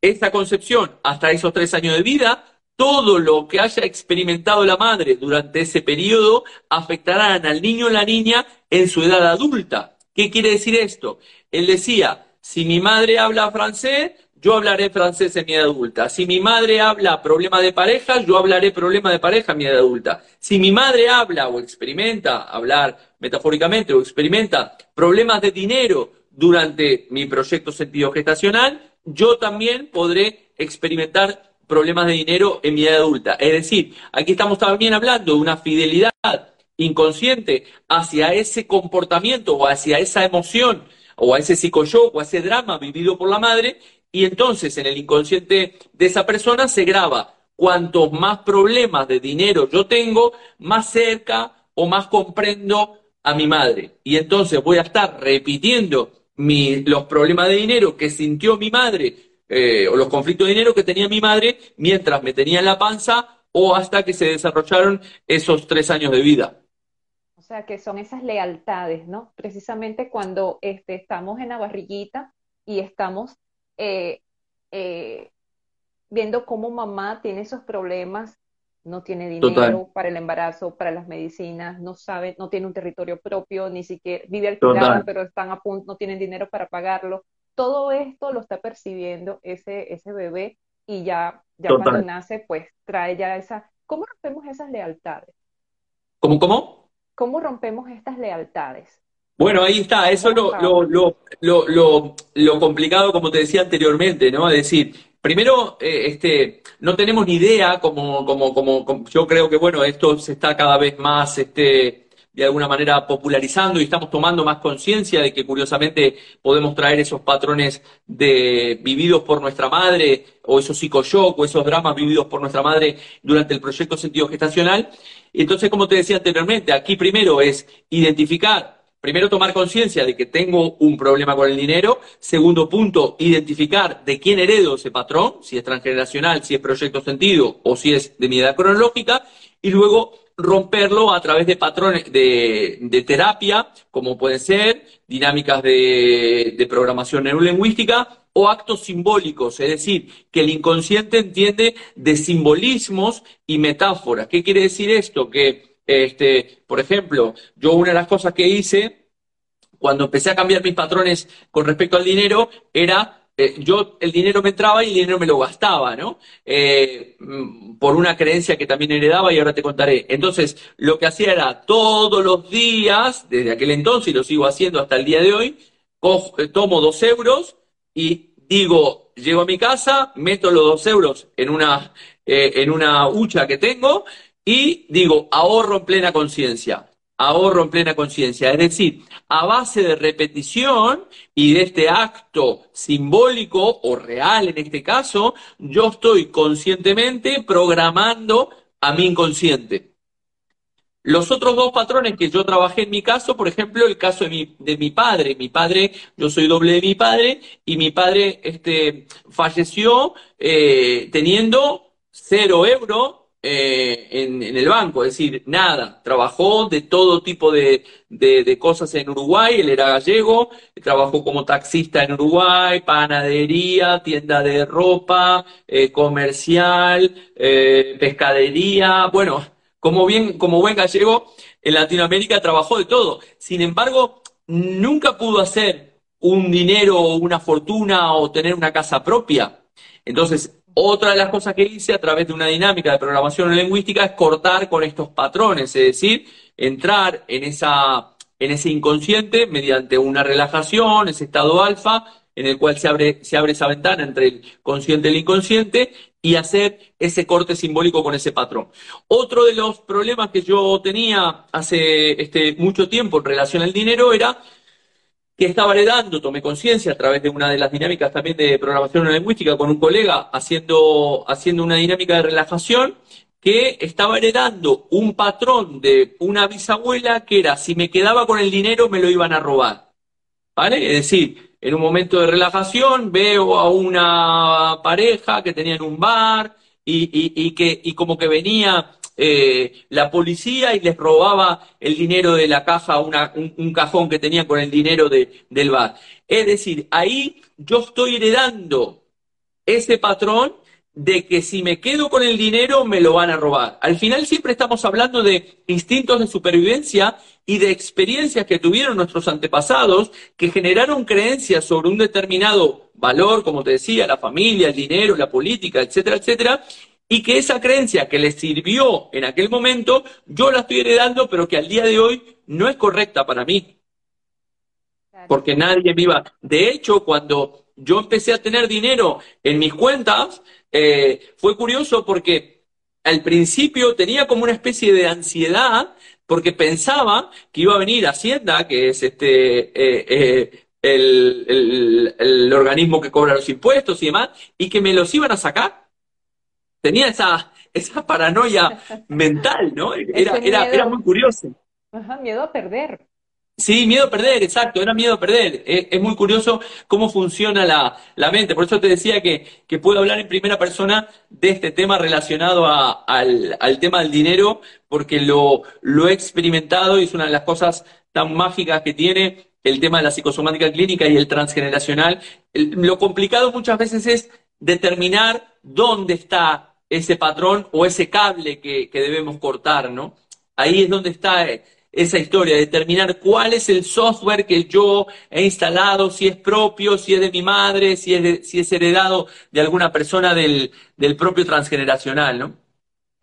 esta 0.00 0.30
concepción 0.30 0.92
hasta 1.02 1.32
esos 1.32 1.52
tres 1.52 1.74
años 1.74 1.96
de 1.96 2.02
vida, 2.04 2.55
todo 2.76 3.18
lo 3.18 3.48
que 3.48 3.58
haya 3.58 3.84
experimentado 3.84 4.64
la 4.64 4.76
madre 4.76 5.16
durante 5.16 5.60
ese 5.60 5.82
periodo 5.82 6.44
afectarán 6.68 7.46
al 7.46 7.62
niño 7.62 7.86
o 7.86 7.90
la 7.90 8.04
niña 8.04 8.46
en 8.70 8.88
su 8.88 9.02
edad 9.02 9.26
adulta. 9.26 9.96
¿Qué 10.14 10.30
quiere 10.30 10.50
decir 10.50 10.74
esto? 10.76 11.18
Él 11.50 11.66
decía, 11.66 12.26
si 12.40 12.64
mi 12.64 12.80
madre 12.80 13.18
habla 13.18 13.50
francés, 13.50 14.12
yo 14.34 14.54
hablaré 14.54 14.90
francés 14.90 15.34
en 15.36 15.46
mi 15.46 15.54
edad 15.54 15.64
adulta. 15.64 16.08
Si 16.08 16.26
mi 16.26 16.40
madre 16.40 16.80
habla 16.80 17.22
problema 17.22 17.60
de 17.60 17.72
pareja, 17.72 18.20
yo 18.20 18.36
hablaré 18.36 18.70
problema 18.70 19.10
de 19.10 19.18
pareja 19.18 19.52
en 19.52 19.58
mi 19.58 19.64
edad 19.64 19.78
adulta. 19.78 20.22
Si 20.38 20.58
mi 20.58 20.70
madre 20.70 21.08
habla 21.08 21.48
o 21.48 21.58
experimenta, 21.58 22.42
hablar 22.42 23.16
metafóricamente 23.18 23.94
o 23.94 24.00
experimenta 24.00 24.76
problemas 24.94 25.40
de 25.40 25.50
dinero 25.50 26.12
durante 26.30 27.06
mi 27.10 27.26
proyecto 27.26 27.72
sentido 27.72 28.12
gestacional, 28.12 28.92
yo 29.04 29.38
también 29.38 29.88
podré 29.90 30.52
experimentar 30.56 31.45
problemas 31.66 32.06
de 32.06 32.12
dinero 32.12 32.60
en 32.62 32.74
mi 32.74 32.84
edad 32.84 32.96
adulta. 32.96 33.34
Es 33.34 33.52
decir, 33.52 33.94
aquí 34.12 34.32
estamos 34.32 34.58
también 34.58 34.94
hablando 34.94 35.34
de 35.34 35.40
una 35.40 35.56
fidelidad 35.56 36.12
inconsciente 36.76 37.64
hacia 37.88 38.32
ese 38.34 38.66
comportamiento 38.66 39.56
o 39.56 39.66
hacia 39.66 39.98
esa 39.98 40.24
emoción 40.24 40.84
o 41.16 41.34
a 41.34 41.38
ese 41.38 41.56
psicoyoc 41.56 42.14
o 42.14 42.20
a 42.20 42.22
ese 42.22 42.42
drama 42.42 42.78
vivido 42.78 43.16
por 43.16 43.30
la 43.30 43.38
madre 43.38 43.80
y 44.12 44.24
entonces 44.24 44.76
en 44.78 44.86
el 44.86 44.96
inconsciente 44.96 45.78
de 45.92 46.06
esa 46.06 46.26
persona 46.26 46.68
se 46.68 46.84
graba 46.84 47.34
cuantos 47.56 48.12
más 48.12 48.38
problemas 48.40 49.08
de 49.08 49.20
dinero 49.20 49.68
yo 49.68 49.86
tengo, 49.86 50.32
más 50.58 50.90
cerca 50.90 51.66
o 51.74 51.86
más 51.86 52.06
comprendo 52.08 52.98
a 53.22 53.34
mi 53.34 53.46
madre. 53.46 53.98
Y 54.04 54.16
entonces 54.16 54.62
voy 54.62 54.78
a 54.78 54.82
estar 54.82 55.18
repitiendo 55.20 56.12
los 56.36 57.04
problemas 57.04 57.48
de 57.48 57.56
dinero 57.56 57.96
que 57.96 58.10
sintió 58.10 58.56
mi 58.56 58.70
madre 58.70 59.35
eh, 59.48 59.86
o 59.88 59.96
los 59.96 60.08
conflictos 60.08 60.46
de 60.46 60.54
dinero 60.54 60.74
que 60.74 60.82
tenía 60.82 61.08
mi 61.08 61.20
madre 61.20 61.58
mientras 61.76 62.22
me 62.22 62.32
tenía 62.32 62.58
en 62.58 62.64
la 62.64 62.78
panza 62.78 63.36
o 63.52 63.74
hasta 63.74 64.02
que 64.02 64.12
se 64.12 64.26
desarrollaron 64.26 65.00
esos 65.26 65.66
tres 65.66 65.90
años 65.90 66.12
de 66.12 66.20
vida. 66.20 66.60
O 67.36 67.42
sea, 67.42 67.64
que 67.64 67.78
son 67.78 67.98
esas 67.98 68.22
lealtades, 68.22 69.06
¿no? 69.06 69.32
Precisamente 69.36 70.10
cuando 70.10 70.58
este, 70.62 70.96
estamos 70.96 71.38
en 71.38 71.50
la 71.50 71.58
barriguita 71.58 72.34
y 72.64 72.80
estamos 72.80 73.36
eh, 73.76 74.20
eh, 74.72 75.30
viendo 76.10 76.44
cómo 76.44 76.70
mamá 76.70 77.20
tiene 77.22 77.42
esos 77.42 77.62
problemas, 77.62 78.36
no 78.84 79.02
tiene 79.02 79.28
dinero 79.28 79.90
para 79.92 80.08
el 80.08 80.16
embarazo, 80.16 80.76
para 80.76 80.90
las 80.90 81.08
medicinas, 81.08 81.80
no 81.80 81.94
sabe, 81.94 82.36
no 82.38 82.48
tiene 82.48 82.66
un 82.66 82.74
territorio 82.74 83.20
propio, 83.20 83.68
ni 83.68 83.84
siquiera 83.84 84.24
vive 84.28 84.48
alquilado, 84.48 85.04
pero 85.04 85.22
están 85.22 85.50
a 85.50 85.60
punto, 85.60 85.84
no 85.86 85.96
tienen 85.96 86.18
dinero 86.18 86.48
para 86.48 86.68
pagarlo 86.68 87.24
todo 87.56 87.90
esto 87.90 88.32
lo 88.32 88.40
está 88.40 88.60
percibiendo 88.60 89.40
ese, 89.42 89.92
ese 89.92 90.12
bebé 90.12 90.58
y 90.86 91.02
ya, 91.02 91.42
ya 91.58 91.70
cuando 91.70 92.02
nace, 92.02 92.44
pues 92.46 92.68
trae 92.84 93.16
ya 93.16 93.36
esa... 93.36 93.68
¿Cómo 93.86 94.04
rompemos 94.04 94.46
esas 94.46 94.70
lealtades? 94.70 95.34
¿Cómo, 96.20 96.38
cómo? 96.38 96.90
¿Cómo 97.14 97.40
rompemos 97.40 97.88
estas 97.90 98.18
lealtades? 98.18 99.00
Bueno, 99.38 99.62
ahí 99.62 99.80
está, 99.80 100.10
eso 100.10 100.30
es 100.30 100.36
lo, 100.36 100.52
lo, 100.60 101.16
lo, 101.40 102.14
lo, 102.34 102.60
complicado, 102.60 103.12
como 103.12 103.30
te 103.30 103.38
decía 103.38 103.62
anteriormente, 103.62 104.30
¿no? 104.30 104.48
Es 104.48 104.56
decir, 104.56 104.94
primero, 105.20 105.76
eh, 105.80 106.06
este, 106.06 106.62
no 106.80 106.96
tenemos 106.96 107.26
ni 107.26 107.34
idea, 107.34 107.78
como, 107.80 108.24
como, 108.24 108.54
como, 108.54 109.04
yo 109.08 109.26
creo 109.26 109.50
que, 109.50 109.56
bueno, 109.56 109.84
esto 109.84 110.18
se 110.18 110.32
está 110.32 110.56
cada 110.56 110.78
vez 110.78 110.98
más, 110.98 111.36
este, 111.36 112.05
de 112.36 112.44
alguna 112.44 112.68
manera 112.68 113.06
popularizando 113.06 113.80
y 113.80 113.84
estamos 113.84 114.10
tomando 114.10 114.44
más 114.44 114.58
conciencia 114.58 115.22
de 115.22 115.32
que 115.32 115.46
curiosamente 115.46 116.16
podemos 116.42 116.74
traer 116.74 117.00
esos 117.00 117.22
patrones 117.22 117.82
de 118.06 118.78
vividos 118.82 119.22
por 119.22 119.40
nuestra 119.40 119.70
madre 119.70 120.26
o 120.42 120.58
esos 120.58 120.78
psicoyoc 120.78 121.38
o 121.38 121.44
esos 121.46 121.64
dramas 121.64 121.94
vividos 121.96 122.26
por 122.26 122.42
nuestra 122.42 122.62
madre 122.62 122.98
durante 123.22 123.54
el 123.54 123.60
proyecto 123.60 123.96
sentido 123.96 124.28
gestacional. 124.28 124.90
Entonces, 125.32 125.70
como 125.70 125.88
te 125.88 125.96
decía 125.96 126.18
anteriormente, 126.18 126.74
aquí 126.74 126.96
primero 126.96 127.40
es 127.40 127.66
identificar 127.88 128.76
Primero, 128.98 129.28
tomar 129.28 129.52
conciencia 129.52 130.04
de 130.04 130.16
que 130.16 130.26
tengo 130.26 130.72
un 130.80 130.96
problema 130.96 131.36
con 131.36 131.48
el 131.48 131.56
dinero. 131.56 132.00
Segundo 132.18 132.68
punto, 132.68 133.14
identificar 133.20 134.04
de 134.04 134.18
quién 134.18 134.40
heredo 134.40 134.74
ese 134.74 134.90
patrón, 134.90 135.36
si 135.42 135.56
es 135.56 135.62
transgeneracional, 135.62 136.42
si 136.42 136.56
es 136.56 136.60
proyecto 136.60 137.00
sentido 137.00 137.60
o 137.62 137.76
si 137.76 137.94
es 137.94 138.18
de 138.18 138.28
mi 138.28 138.40
edad 138.40 138.56
cronológica. 138.56 139.24
Y 139.62 139.70
luego, 139.70 140.25
romperlo 140.36 141.12
a 141.12 141.20
través 141.20 141.46
de 141.46 141.56
patrones 141.56 142.12
de, 142.12 143.04
terapia, 143.06 143.68
como 143.90 144.18
pueden 144.18 144.38
ser 144.38 144.86
dinámicas 145.06 145.62
de, 145.62 146.54
de, 146.56 146.66
programación 146.66 147.24
neurolingüística 147.24 148.26
o 148.34 148.48
actos 148.48 148.80
simbólicos, 148.84 149.58
es 149.60 149.70
decir, 149.70 150.26
que 150.30 150.40
el 150.40 150.50
inconsciente 150.50 151.18
entiende 151.18 151.74
de 151.94 152.16
simbolismos 152.16 153.22
y 153.46 153.58
metáforas. 153.58 154.26
¿Qué 154.26 154.42
quiere 154.42 154.60
decir 154.60 154.90
esto? 154.90 155.30
Que, 155.30 155.78
este, 155.86 156.62
por 156.66 156.80
ejemplo, 156.80 157.34
yo 157.54 157.72
una 157.72 157.88
de 157.88 157.94
las 157.94 158.06
cosas 158.06 158.34
que 158.34 158.46
hice 158.46 159.06
cuando 159.78 160.04
empecé 160.04 160.30
a 160.30 160.36
cambiar 160.36 160.62
mis 160.62 160.74
patrones 160.74 161.28
con 161.50 161.64
respecto 161.64 161.96
al 161.96 162.04
dinero 162.04 162.50
era 162.72 163.25
eh, 163.38 163.54
yo 163.58 163.98
el 164.00 164.12
dinero 164.12 164.42
me 164.42 164.50
entraba 164.50 164.82
y 164.82 164.88
el 164.88 164.94
dinero 164.94 165.18
me 165.18 165.26
lo 165.26 165.38
gastaba, 165.38 165.94
¿no? 165.94 166.18
Eh, 166.44 167.16
mm, 167.18 167.76
por 167.78 167.94
una 167.96 168.16
creencia 168.16 168.56
que 168.56 168.66
también 168.66 168.92
heredaba 168.92 169.32
y 169.32 169.38
ahora 169.38 169.54
te 169.54 169.62
contaré. 169.62 170.06
Entonces, 170.08 170.56
lo 170.78 170.98
que 170.98 171.06
hacía 171.06 171.32
era 171.32 171.62
todos 171.66 172.24
los 172.24 172.48
días, 172.50 173.28
desde 173.28 173.52
aquel 173.52 173.72
entonces 173.72 174.08
y 174.08 174.16
lo 174.16 174.24
sigo 174.24 174.46
haciendo 174.46 174.80
hasta 174.80 174.96
el 174.96 175.04
día 175.04 175.20
de 175.22 175.34
hoy, 175.34 175.58
eh, 176.38 176.48
tomo 176.48 176.80
dos 176.80 177.02
euros 177.02 177.56
y 177.94 178.30
digo, 178.48 179.12
llego 179.16 179.42
a 179.42 179.46
mi 179.46 179.58
casa, 179.58 180.12
meto 180.16 180.50
los 180.50 180.64
dos 180.64 180.86
euros 180.86 181.28
en 181.36 181.50
una, 181.50 181.92
en 182.26 182.70
una 182.70 183.08
hucha 183.08 183.46
que 183.46 183.58
tengo 183.58 184.04
y 184.44 184.86
digo, 184.88 185.28
ahorro 185.32 185.78
en 185.78 185.84
plena 185.84 186.12
conciencia 186.12 186.88
ahorro 187.18 187.62
en 187.62 187.70
plena 187.70 187.94
conciencia. 187.94 188.50
Es 188.52 188.58
decir, 188.58 189.04
a 189.28 189.46
base 189.46 189.82
de 189.82 189.96
repetición 189.96 191.04
y 191.34 191.54
de 191.54 191.62
este 191.62 191.88
acto 191.88 192.62
simbólico 192.72 193.80
o 193.82 193.96
real 193.96 194.48
en 194.48 194.58
este 194.58 194.82
caso, 194.82 195.34
yo 195.58 195.88
estoy 195.88 196.26
conscientemente 196.26 197.42
programando 197.42 198.50
a 198.80 198.92
mi 198.92 199.06
inconsciente. 199.06 199.96
Los 201.02 201.30
otros 201.30 201.54
dos 201.54 201.70
patrones 201.70 202.16
que 202.16 202.30
yo 202.30 202.44
trabajé 202.44 202.82
en 202.82 202.90
mi 202.90 203.00
caso, 203.00 203.36
por 203.36 203.46
ejemplo, 203.46 203.86
el 203.86 203.96
caso 203.96 204.24
de 204.24 204.30
mi, 204.30 204.56
de 204.58 204.76
mi 204.76 204.90
padre. 204.90 205.36
Mi 205.36 205.48
padre, 205.48 205.92
yo 206.16 206.28
soy 206.28 206.48
doble 206.48 206.72
de 206.72 206.80
mi 206.80 206.94
padre, 206.96 207.40
y 207.64 207.76
mi 207.76 207.92
padre 207.92 208.40
este, 208.42 209.06
falleció 209.30 210.14
eh, 210.36 211.08
teniendo 211.12 211.94
cero 212.10 212.66
euros 212.66 213.25
eh, 213.48 214.08
en, 214.10 214.42
el 214.42 214.68
banco, 214.68 215.04
es 215.04 215.16
decir, 215.16 215.44
nada, 215.46 216.02
trabajó 216.02 216.68
de 216.68 216.80
todo 216.82 217.22
tipo 217.22 217.52
de, 217.52 217.84
cosas 218.58 218.92
en 218.96 219.08
Uruguay, 219.08 219.60
él 219.60 219.68
era 219.70 219.90
gallego, 219.90 220.50
trabajó 220.82 221.22
como 221.22 221.44
taxista 221.44 222.02
en 222.02 222.12
Uruguay, 222.14 222.80
panadería, 222.80 224.02
tienda 224.02 224.42
de 224.42 224.64
ropa, 224.64 225.44
eh, 225.68 225.92
comercial, 225.92 227.14
eh, 227.36 227.96
pescadería, 228.00 229.06
bueno, 229.12 229.46
como 229.78 230.06
bien, 230.06 230.38
como 230.38 230.60
buen 230.60 230.74
gallego, 230.74 231.32
en 231.62 231.74
Latinoamérica 231.74 232.40
trabajó 232.40 232.78
de 232.78 232.86
todo. 232.86 233.20
Sin 233.38 233.60
embargo, 233.62 234.22
nunca 234.48 235.16
pudo 235.16 235.40
hacer 235.40 236.00
un 236.18 236.50
dinero 236.50 236.98
o 236.98 237.16
una 237.16 237.38
fortuna 237.38 238.12
o 238.14 238.32
tener 238.32 238.54
una 238.54 238.72
casa 238.72 239.04
propia. 239.04 239.60
Entonces, 240.04 240.56
otra 240.78 241.10
de 241.12 241.16
las 241.16 241.30
cosas 241.30 241.54
que 241.54 241.62
hice 241.62 241.94
a 241.94 241.98
través 241.98 242.26
de 242.26 242.34
una 242.34 242.46
dinámica 242.48 242.92
de 242.92 242.98
programación 242.98 243.56
lingüística 243.56 244.04
es 244.04 244.12
cortar 244.12 244.68
con 244.68 244.84
estos 244.84 245.08
patrones, 245.08 245.74
es 245.74 245.86
decir, 245.86 246.26
entrar 246.54 247.24
en, 247.28 247.44
esa, 247.44 248.14
en 248.38 248.50
ese 248.50 248.68
inconsciente 248.68 249.46
mediante 249.46 249.96
una 249.96 250.22
relajación, 250.22 251.08
ese 251.08 251.24
estado 251.24 251.64
alfa, 251.64 252.04
en 252.34 252.46
el 252.46 252.58
cual 252.58 252.76
se 252.76 252.88
abre, 252.88 253.24
se 253.24 253.38
abre 253.38 253.52
esa 253.52 253.68
ventana 253.68 254.02
entre 254.02 254.26
el 254.26 254.42
consciente 254.62 255.08
y 255.08 255.12
el 255.12 255.18
inconsciente, 255.18 255.92
y 256.20 256.34
hacer 256.34 256.92
ese 256.98 257.26
corte 257.26 257.56
simbólico 257.56 258.02
con 258.02 258.14
ese 258.14 258.32
patrón. 258.32 258.68
Otro 259.08 259.44
de 259.44 259.54
los 259.54 259.80
problemas 259.80 260.28
que 260.28 260.42
yo 260.42 260.78
tenía 260.82 261.46
hace 261.52 262.20
este, 262.20 262.54
mucho 262.58 262.88
tiempo 262.90 263.18
en 263.18 263.24
relación 263.24 263.62
al 263.62 263.72
dinero 263.72 264.12
era 264.12 264.42
que 265.36 265.46
estaba 265.46 265.74
heredando, 265.74 266.20
tomé 266.20 266.40
conciencia 266.40 266.92
a 266.92 266.96
través 266.96 267.22
de 267.22 267.28
una 267.28 267.50
de 267.50 267.58
las 267.58 267.70
dinámicas 267.70 268.12
también 268.12 268.36
de 268.36 268.58
programación 268.58 269.12
lingüística 269.12 269.56
con 269.56 269.70
un 269.70 269.78
colega 269.78 270.30
haciendo, 270.32 271.24
haciendo 271.28 271.62
una 271.64 271.76
dinámica 271.76 272.16
de 272.16 272.22
relajación, 272.22 272.94
que 273.40 273.78
estaba 273.80 274.18
heredando 274.18 274.88
un 274.90 275.14
patrón 275.14 275.80
de 275.80 276.16
una 276.20 276.46
bisabuela 276.48 277.24
que 277.24 277.38
era 277.40 277.56
si 277.56 277.74
me 277.74 277.90
quedaba 277.90 278.26
con 278.26 278.38
el 278.38 278.50
dinero 278.50 278.88
me 278.88 278.98
lo 278.98 279.10
iban 279.10 279.32
a 279.32 279.40
robar. 279.40 279.92
¿Vale? 280.56 280.84
Es 280.86 281.02
decir, 281.02 281.56
en 281.60 281.74
un 281.74 281.80
momento 281.80 282.18
de 282.18 282.26
relajación 282.26 283.12
veo 283.12 283.58
a 283.58 283.70
una 283.70 284.80
pareja 284.82 285.42
que 285.42 285.52
tenía 285.52 285.74
en 285.76 285.82
un 285.82 285.98
bar 285.98 286.56
y, 286.86 287.50
que, 287.50 287.80
y 287.82 287.94
como 287.94 288.16
que 288.16 288.28
venía 288.28 288.96
eh, 289.16 289.86
la 289.88 290.10
policía 290.10 290.74
y 290.74 290.80
les 290.80 290.96
robaba 290.96 291.66
el 291.80 291.96
dinero 291.96 292.34
de 292.34 292.46
la 292.46 292.64
caja, 292.64 293.00
un, 293.00 293.72
cajón 293.72 294.08
que 294.08 294.18
tenía 294.18 294.46
con 294.46 294.60
el 294.60 294.70
dinero 294.70 295.08
del 295.08 295.70
bar. 295.70 295.96
Es 296.28 296.46
decir, 296.46 296.86
ahí 296.90 297.42
yo 297.56 297.80
estoy 297.80 298.16
heredando 298.16 299.02
ese 299.64 299.98
patrón 299.98 300.54
de 300.96 301.26
que 301.26 301.42
si 301.42 301.62
me 301.62 301.78
quedo 301.78 302.08
con 302.08 302.22
el 302.22 302.38
dinero 302.38 302.86
me 302.86 303.02
lo 303.02 303.12
van 303.12 303.28
a 303.28 303.36
robar. 303.36 303.78
Al 303.82 303.98
final 303.98 304.26
siempre 304.26 304.52
estamos 304.52 304.82
hablando 304.86 305.22
de 305.22 305.62
instintos 305.66 306.18
de 306.18 306.26
supervivencia 306.26 307.18
y 307.44 307.58
de 307.58 307.70
experiencias 307.70 308.46
que 308.46 308.58
tuvieron 308.58 308.96
nuestros 308.96 309.28
antepasados 309.28 310.10
que 310.38 310.50
generaron 310.50 311.04
creencias 311.04 311.66
sobre 311.66 311.90
un 311.90 311.98
determinado 311.98 312.90
valor, 312.94 313.44
como 313.44 313.62
te 313.62 313.72
decía, 313.72 314.06
la 314.06 314.16
familia, 314.16 314.68
el 314.68 314.74
dinero, 314.74 315.16
la 315.16 315.30
política, 315.30 315.82
etcétera, 315.82 316.16
etcétera, 316.16 316.64
y 317.06 317.22
que 317.22 317.36
esa 317.36 317.60
creencia 317.60 318.08
que 318.08 318.18
les 318.18 318.36
sirvió 318.36 319.10
en 319.12 319.26
aquel 319.26 319.50
momento, 319.50 320.02
yo 320.24 320.50
la 320.50 320.60
estoy 320.60 320.80
heredando, 320.80 321.28
pero 321.28 321.46
que 321.46 321.58
al 321.58 321.68
día 321.68 321.84
de 321.84 321.98
hoy 321.98 322.38
no 322.46 322.70
es 322.70 322.76
correcta 322.76 323.26
para 323.26 323.44
mí. 323.44 323.78
Porque 325.28 325.54
nadie 325.54 325.92
viva. 325.92 326.24
De 326.40 326.70
hecho, 326.70 327.04
cuando 327.04 327.66
yo 327.76 327.98
empecé 327.98 328.32
a 328.32 328.42
tener 328.42 328.66
dinero 328.66 329.18
en 329.42 329.58
mis 329.58 329.74
cuentas, 329.74 330.42
eh, 330.72 331.34
fue 331.36 331.56
curioso 331.56 332.04
porque 332.04 332.64
al 333.04 333.22
principio 333.22 333.94
tenía 333.94 334.26
como 334.26 334.42
una 334.44 334.52
especie 334.52 334.92
de 334.92 335.06
ansiedad 335.06 335.94
porque 336.26 336.52
pensaba 336.52 337.30
que 337.52 337.62
iba 337.62 337.74
a 337.74 337.78
venir 337.78 338.06
Hacienda, 338.06 338.66
que 338.66 338.88
es 338.88 339.02
este 339.02 339.70
eh, 339.70 340.06
eh, 340.08 340.66
el, 340.82 342.52
organismo 342.52 343.00
que 343.00 343.10
cobra 343.10 343.34
los 343.34 343.48
impuestos 343.48 344.02
y 344.02 344.06
demás, 344.06 344.30
y 344.58 344.68
que 344.68 344.80
me 344.80 344.92
los 344.92 345.14
iban 345.14 345.32
a 345.32 345.36
sacar. 345.36 345.88
Tenía 346.80 347.08
esa, 347.08 347.52
esa 347.72 348.06
paranoia 348.06 348.80
mental, 349.08 349.72
¿no? 349.74 349.94
Era, 349.94 350.36
era, 350.38 350.68
era 350.68 350.88
muy 350.88 351.02
curioso. 351.02 351.54
Ajá, 351.92 352.16
miedo 352.18 352.42
a 352.42 352.52
perder. 352.52 353.05
Sí, 353.58 353.86
miedo 353.86 354.04
a 354.04 354.10
perder, 354.10 354.42
exacto, 354.42 354.82
era 354.82 354.92
miedo 354.92 355.14
a 355.14 355.20
perder. 355.20 355.62
Es, 355.66 356.00
muy 356.00 356.14
curioso 356.14 356.60
cómo 356.86 357.08
funciona 357.08 357.64
la, 357.64 358.30
mente. 358.30 358.54
Por 358.54 358.64
eso 358.64 358.80
te 358.80 358.88
decía 358.88 359.22
que, 359.22 359.46
puedo 359.80 360.00
hablar 360.00 360.18
en 360.18 360.28
primera 360.28 360.58
persona 360.58 361.08
de 361.30 361.50
este 361.50 361.70
tema 361.70 361.96
relacionado 361.96 362.66
al, 362.66 363.78
tema 363.80 364.02
del 364.02 364.10
dinero, 364.10 364.60
porque 364.88 365.20
lo, 365.20 365.62
lo 365.80 366.08
he 366.08 366.12
experimentado 366.12 366.98
y 367.00 367.04
es 367.04 367.14
una 367.14 367.24
de 367.24 367.30
las 367.30 367.42
cosas 367.42 367.86
tan 368.12 368.34
mágicas 368.34 368.82
que 368.82 368.92
tiene 368.92 369.52
el 369.64 369.80
tema 369.80 369.98
de 369.98 370.04
la 370.04 370.10
psicosomática 370.10 370.70
clínica 370.70 371.06
y 371.06 371.16
el 371.16 371.26
transgeneracional. 371.26 372.20
lo 372.52 372.98
complicado 372.98 373.52
muchas 373.52 373.78
veces 373.78 374.06
es 374.06 374.30
determinar 374.60 375.54
dónde 375.62 376.14
está 376.14 376.76
ese 376.90 377.16
patrón 377.16 377.68
o 377.72 377.86
ese 377.86 378.10
cable 378.10 378.60
que, 378.60 378.90
que 378.90 379.00
debemos 379.00 379.38
cortar, 379.38 379.90
¿no? 379.90 380.14
Ahí 380.56 380.82
es 380.82 380.88
donde 380.90 381.10
está 381.10 381.46
esa 381.96 382.18
historia, 382.18 382.56
determinar 382.56 383.18
cuál 383.18 383.54
es 383.54 383.70
el 383.70 383.82
software 383.82 384.44
que 384.44 384.64
yo 384.64 385.06
he 385.30 385.42
instalado, 385.42 386.10
si 386.10 386.28
es 386.28 386.36
propio, 386.36 386.98
si 386.98 387.14
es 387.14 387.20
de 387.20 387.30
mi 387.30 387.42
madre, 387.42 387.96
si 387.96 388.14
es, 388.14 388.48
si 388.48 388.60
es 388.60 388.70
heredado 388.70 389.26
de 389.50 389.62
alguna 389.62 389.90
persona 389.90 390.34
del, 390.34 390.70
propio 391.18 391.46
transgeneracional, 391.46 392.38
¿no? 392.38 392.52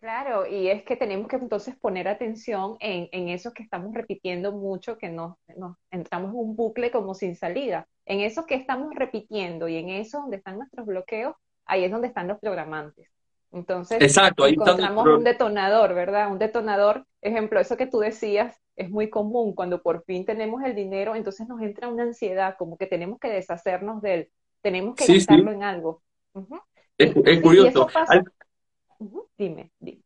Claro, 0.00 0.44
y 0.46 0.68
es 0.68 0.82
que 0.82 0.96
tenemos 0.96 1.28
que 1.28 1.36
entonces 1.36 1.76
poner 1.76 2.08
atención 2.08 2.76
en, 2.80 3.08
en 3.12 3.28
eso 3.28 3.52
que 3.52 3.62
estamos 3.62 3.94
repitiendo 3.94 4.52
mucho, 4.52 4.98
que 4.98 5.08
nos, 5.08 5.36
nos 5.56 5.76
entramos 5.90 6.32
en 6.32 6.36
un 6.36 6.56
bucle 6.56 6.90
como 6.90 7.14
sin 7.14 7.36
salida. 7.36 7.86
En 8.04 8.20
eso 8.20 8.44
que 8.44 8.56
estamos 8.56 8.92
repitiendo 8.94 9.68
y 9.68 9.76
en 9.76 9.88
eso 9.88 10.20
donde 10.20 10.38
están 10.38 10.58
nuestros 10.58 10.84
bloqueos, 10.84 11.34
ahí 11.64 11.84
es 11.84 11.92
donde 11.92 12.08
están 12.08 12.28
los 12.28 12.38
programantes. 12.38 13.08
Entonces, 13.52 14.02
Exacto, 14.02 14.44
ahí 14.44 14.54
encontramos 14.54 15.06
un 15.06 15.22
detonador, 15.22 15.94
¿verdad? 15.94 16.30
Un 16.30 16.40
detonador, 16.40 17.06
ejemplo, 17.22 17.60
eso 17.60 17.76
que 17.76 17.86
tú 17.86 18.00
decías 18.00 18.60
es 18.76 18.90
muy 18.90 19.10
común 19.10 19.54
cuando 19.54 19.82
por 19.82 20.04
fin 20.04 20.24
tenemos 20.24 20.62
el 20.62 20.74
dinero, 20.74 21.14
entonces 21.14 21.48
nos 21.48 21.60
entra 21.60 21.88
una 21.88 22.04
ansiedad, 22.04 22.56
como 22.58 22.76
que 22.76 22.86
tenemos 22.86 23.18
que 23.18 23.28
deshacernos 23.28 24.02
de 24.02 24.14
él, 24.14 24.28
tenemos 24.62 24.96
que 24.96 25.06
gastarlo 25.06 25.52
en 25.52 25.62
algo. 25.62 26.02
es, 26.98 27.40
curioso. 27.40 27.88
Dime, 29.36 29.70
dime. 29.78 30.00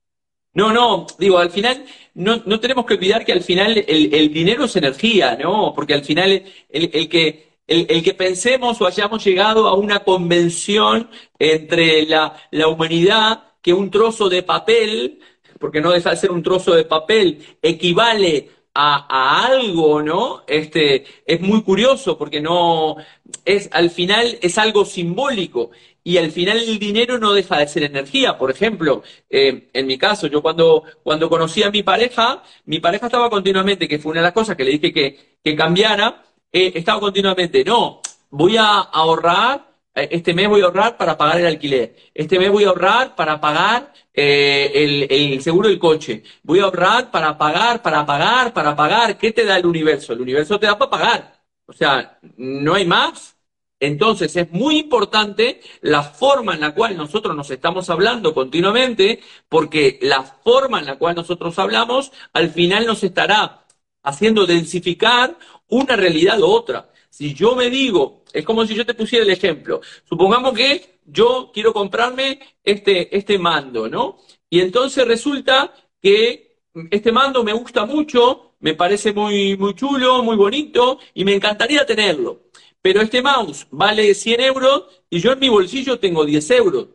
No, 0.55 0.73
no, 0.73 1.07
digo, 1.19 1.39
al 1.39 1.51
final 1.51 1.85
no, 2.15 2.43
no 2.45 2.59
tenemos 2.59 2.85
que 2.85 2.95
olvidar 2.95 3.25
que 3.25 3.33
al 3.33 3.43
final 3.43 3.79
el, 3.87 4.13
el 4.13 4.33
dinero 4.33 4.65
es 4.65 4.75
energía, 4.75 5.37
¿no? 5.37 5.73
Porque 5.75 5.95
al 5.95 6.03
final 6.03 6.43
el, 6.69 6.91
el 6.93 7.09
que 7.09 7.49
el, 7.69 8.03
que 8.03 8.15
pensemos 8.15 8.81
o 8.81 8.87
hayamos 8.87 9.23
llegado 9.25 9.69
a 9.69 9.75
una 9.75 10.01
convención 10.01 11.11
entre 11.39 12.07
la, 12.07 12.35
humanidad 12.67 13.45
que 13.63 13.75
un 13.75 13.91
trozo 13.91 14.29
de 14.29 14.43
papel, 14.43 15.21
porque 15.61 15.81
no 15.81 15.93
deja 15.93 16.11
de 16.11 16.17
ser 16.17 16.31
un 16.31 16.43
trozo 16.43 16.75
de 16.75 16.85
papel, 16.85 17.45
equivale 17.61 18.51
a, 18.75 19.47
algo, 19.47 20.03
¿no? 20.03 20.43
Este, 20.47 21.05
es 21.27 21.41
muy 21.41 21.63
curioso 21.63 22.17
porque 22.17 22.41
no, 22.41 22.97
es, 23.45 23.69
al 23.73 23.91
final 23.91 24.39
es 24.41 24.59
algo 24.59 24.85
simbólico 24.85 25.71
y 26.05 26.17
al 26.17 26.31
final 26.31 26.59
el 26.59 26.79
dinero 26.79 27.19
no 27.19 27.33
deja 27.33 27.59
de 27.59 27.69
ser 27.69 27.83
energía. 27.83 28.39
Por 28.39 28.51
ejemplo, 28.51 29.03
eh, 29.29 29.69
en 29.73 29.87
mi 29.87 29.99
caso, 29.99 30.27
yo 30.27 30.43
cuando, 30.43 30.85
cuando 31.03 31.29
conocí 31.29 31.63
a 31.63 31.71
mi 31.71 31.83
pareja, 31.83 32.43
mi 32.65 32.81
pareja 32.81 33.07
estaba 33.07 33.29
continuamente, 33.29 33.89
que 33.89 33.99
fue 33.99 34.13
una 34.13 34.21
de 34.21 34.27
las 34.27 34.33
cosas 34.33 34.57
que 34.57 34.65
le 34.65 34.73
dije 34.73 34.93
que, 34.93 35.39
que 35.45 35.57
cambiara, 35.57 36.25
he 36.53 36.79
estado 36.79 37.01
continuamente, 37.01 37.65
no, 37.65 38.01
voy 38.31 38.57
a 38.57 38.79
ahorrar, 38.79 39.68
eh, 39.68 39.68
este 40.03 40.35
mes 40.35 40.49
voy 40.49 40.63
a 40.63 40.65
ahorrar 40.65 40.97
para 40.97 41.17
pagar 41.17 41.41
el 41.41 41.47
alquiler, 41.47 41.97
este 42.15 42.39
mes 42.39 42.51
voy 42.51 42.65
a 42.65 42.69
ahorrar 42.69 43.15
para 43.17 43.41
pagar 43.41 43.93
eh, 44.15 45.07
el, 45.09 45.43
seguro 45.43 45.69
del 45.69 45.79
coche, 45.79 46.23
voy 46.43 46.61
a 46.61 46.65
ahorrar 46.65 47.11
para 47.11 47.39
pagar, 47.39 47.83
para 47.83 48.05
pagar, 48.05 48.53
para 48.53 48.75
pagar. 48.75 49.19
¿Qué 49.19 49.33
te 49.33 49.45
da 49.45 49.57
el 49.57 49.67
universo? 49.67 50.13
El 50.13 50.21
universo 50.21 50.59
te 50.59 50.67
da 50.67 50.77
para 50.79 50.91
pagar. 50.91 51.43
O 51.67 51.73
sea, 51.73 52.19
no 52.37 52.75
hay 52.75 52.85
más. 52.85 53.37
Entonces 53.81 54.35
es 54.35 54.51
muy 54.51 54.79
importante 54.79 55.61
la 55.83 56.03
forma 56.03 56.55
en 56.55 56.61
la 56.61 56.75
cual 56.75 56.97
nosotros 56.97 57.37
nos 57.37 57.51
estamos 57.51 57.89
hablando 57.91 58.35
continuamente, 58.35 59.21
porque 59.49 59.99
la 60.03 60.23
forma 60.25 60.81
en 60.81 60.87
la 60.87 60.97
cual 60.97 61.15
nosotros 61.15 61.57
hablamos 61.59 62.11
al 62.33 62.51
final 62.51 62.87
nos 62.87 63.05
estará 63.05 63.65
haciendo 64.03 64.47
densificar 64.47 65.39
una 65.69 65.97
realidad 65.97 66.41
u 66.41 66.47
otra. 66.47 66.91
Si 67.09 67.35
yo 67.35 67.55
me 67.55 67.71
digo, 67.71 68.18
es 68.33 68.45
como 68.45 68.67
si 68.67 68.75
yo 68.75 68.85
te 68.87 68.95
pusiera 68.95 69.25
el 69.25 69.31
ejemplo, 69.31 69.81
supongamos 70.09 70.53
que 70.55 71.01
yo 71.05 71.51
quiero 71.53 71.73
comprarme 71.73 72.39
este, 72.63 73.17
este 73.17 73.39
mando, 73.39 73.89
¿no? 73.89 74.19
Y 74.51 74.61
entonces 74.61 75.07
resulta 75.07 75.73
que 76.01 76.59
este 76.91 77.13
mando 77.13 77.43
me 77.43 77.53
gusta 77.53 77.87
mucho, 77.87 78.55
me 78.61 78.75
parece 78.75 79.13
muy, 79.13 79.57
muy 79.57 79.75
chulo, 79.75 80.23
muy 80.23 80.37
bonito 80.37 80.99
y 81.15 81.25
me 81.25 81.35
encantaría 81.35 81.87
tenerlo. 81.87 82.43
Pero 82.81 83.01
este 83.01 83.23
mouse 83.23 83.67
vale 83.71 84.15
100 84.15 84.41
euros 84.41 84.85
y 85.11 85.21
yo 85.21 85.33
en 85.33 85.41
mi 85.41 85.49
bolsillo 85.49 85.99
tengo 85.99 86.25
10 86.25 86.51
euros. 86.53 86.89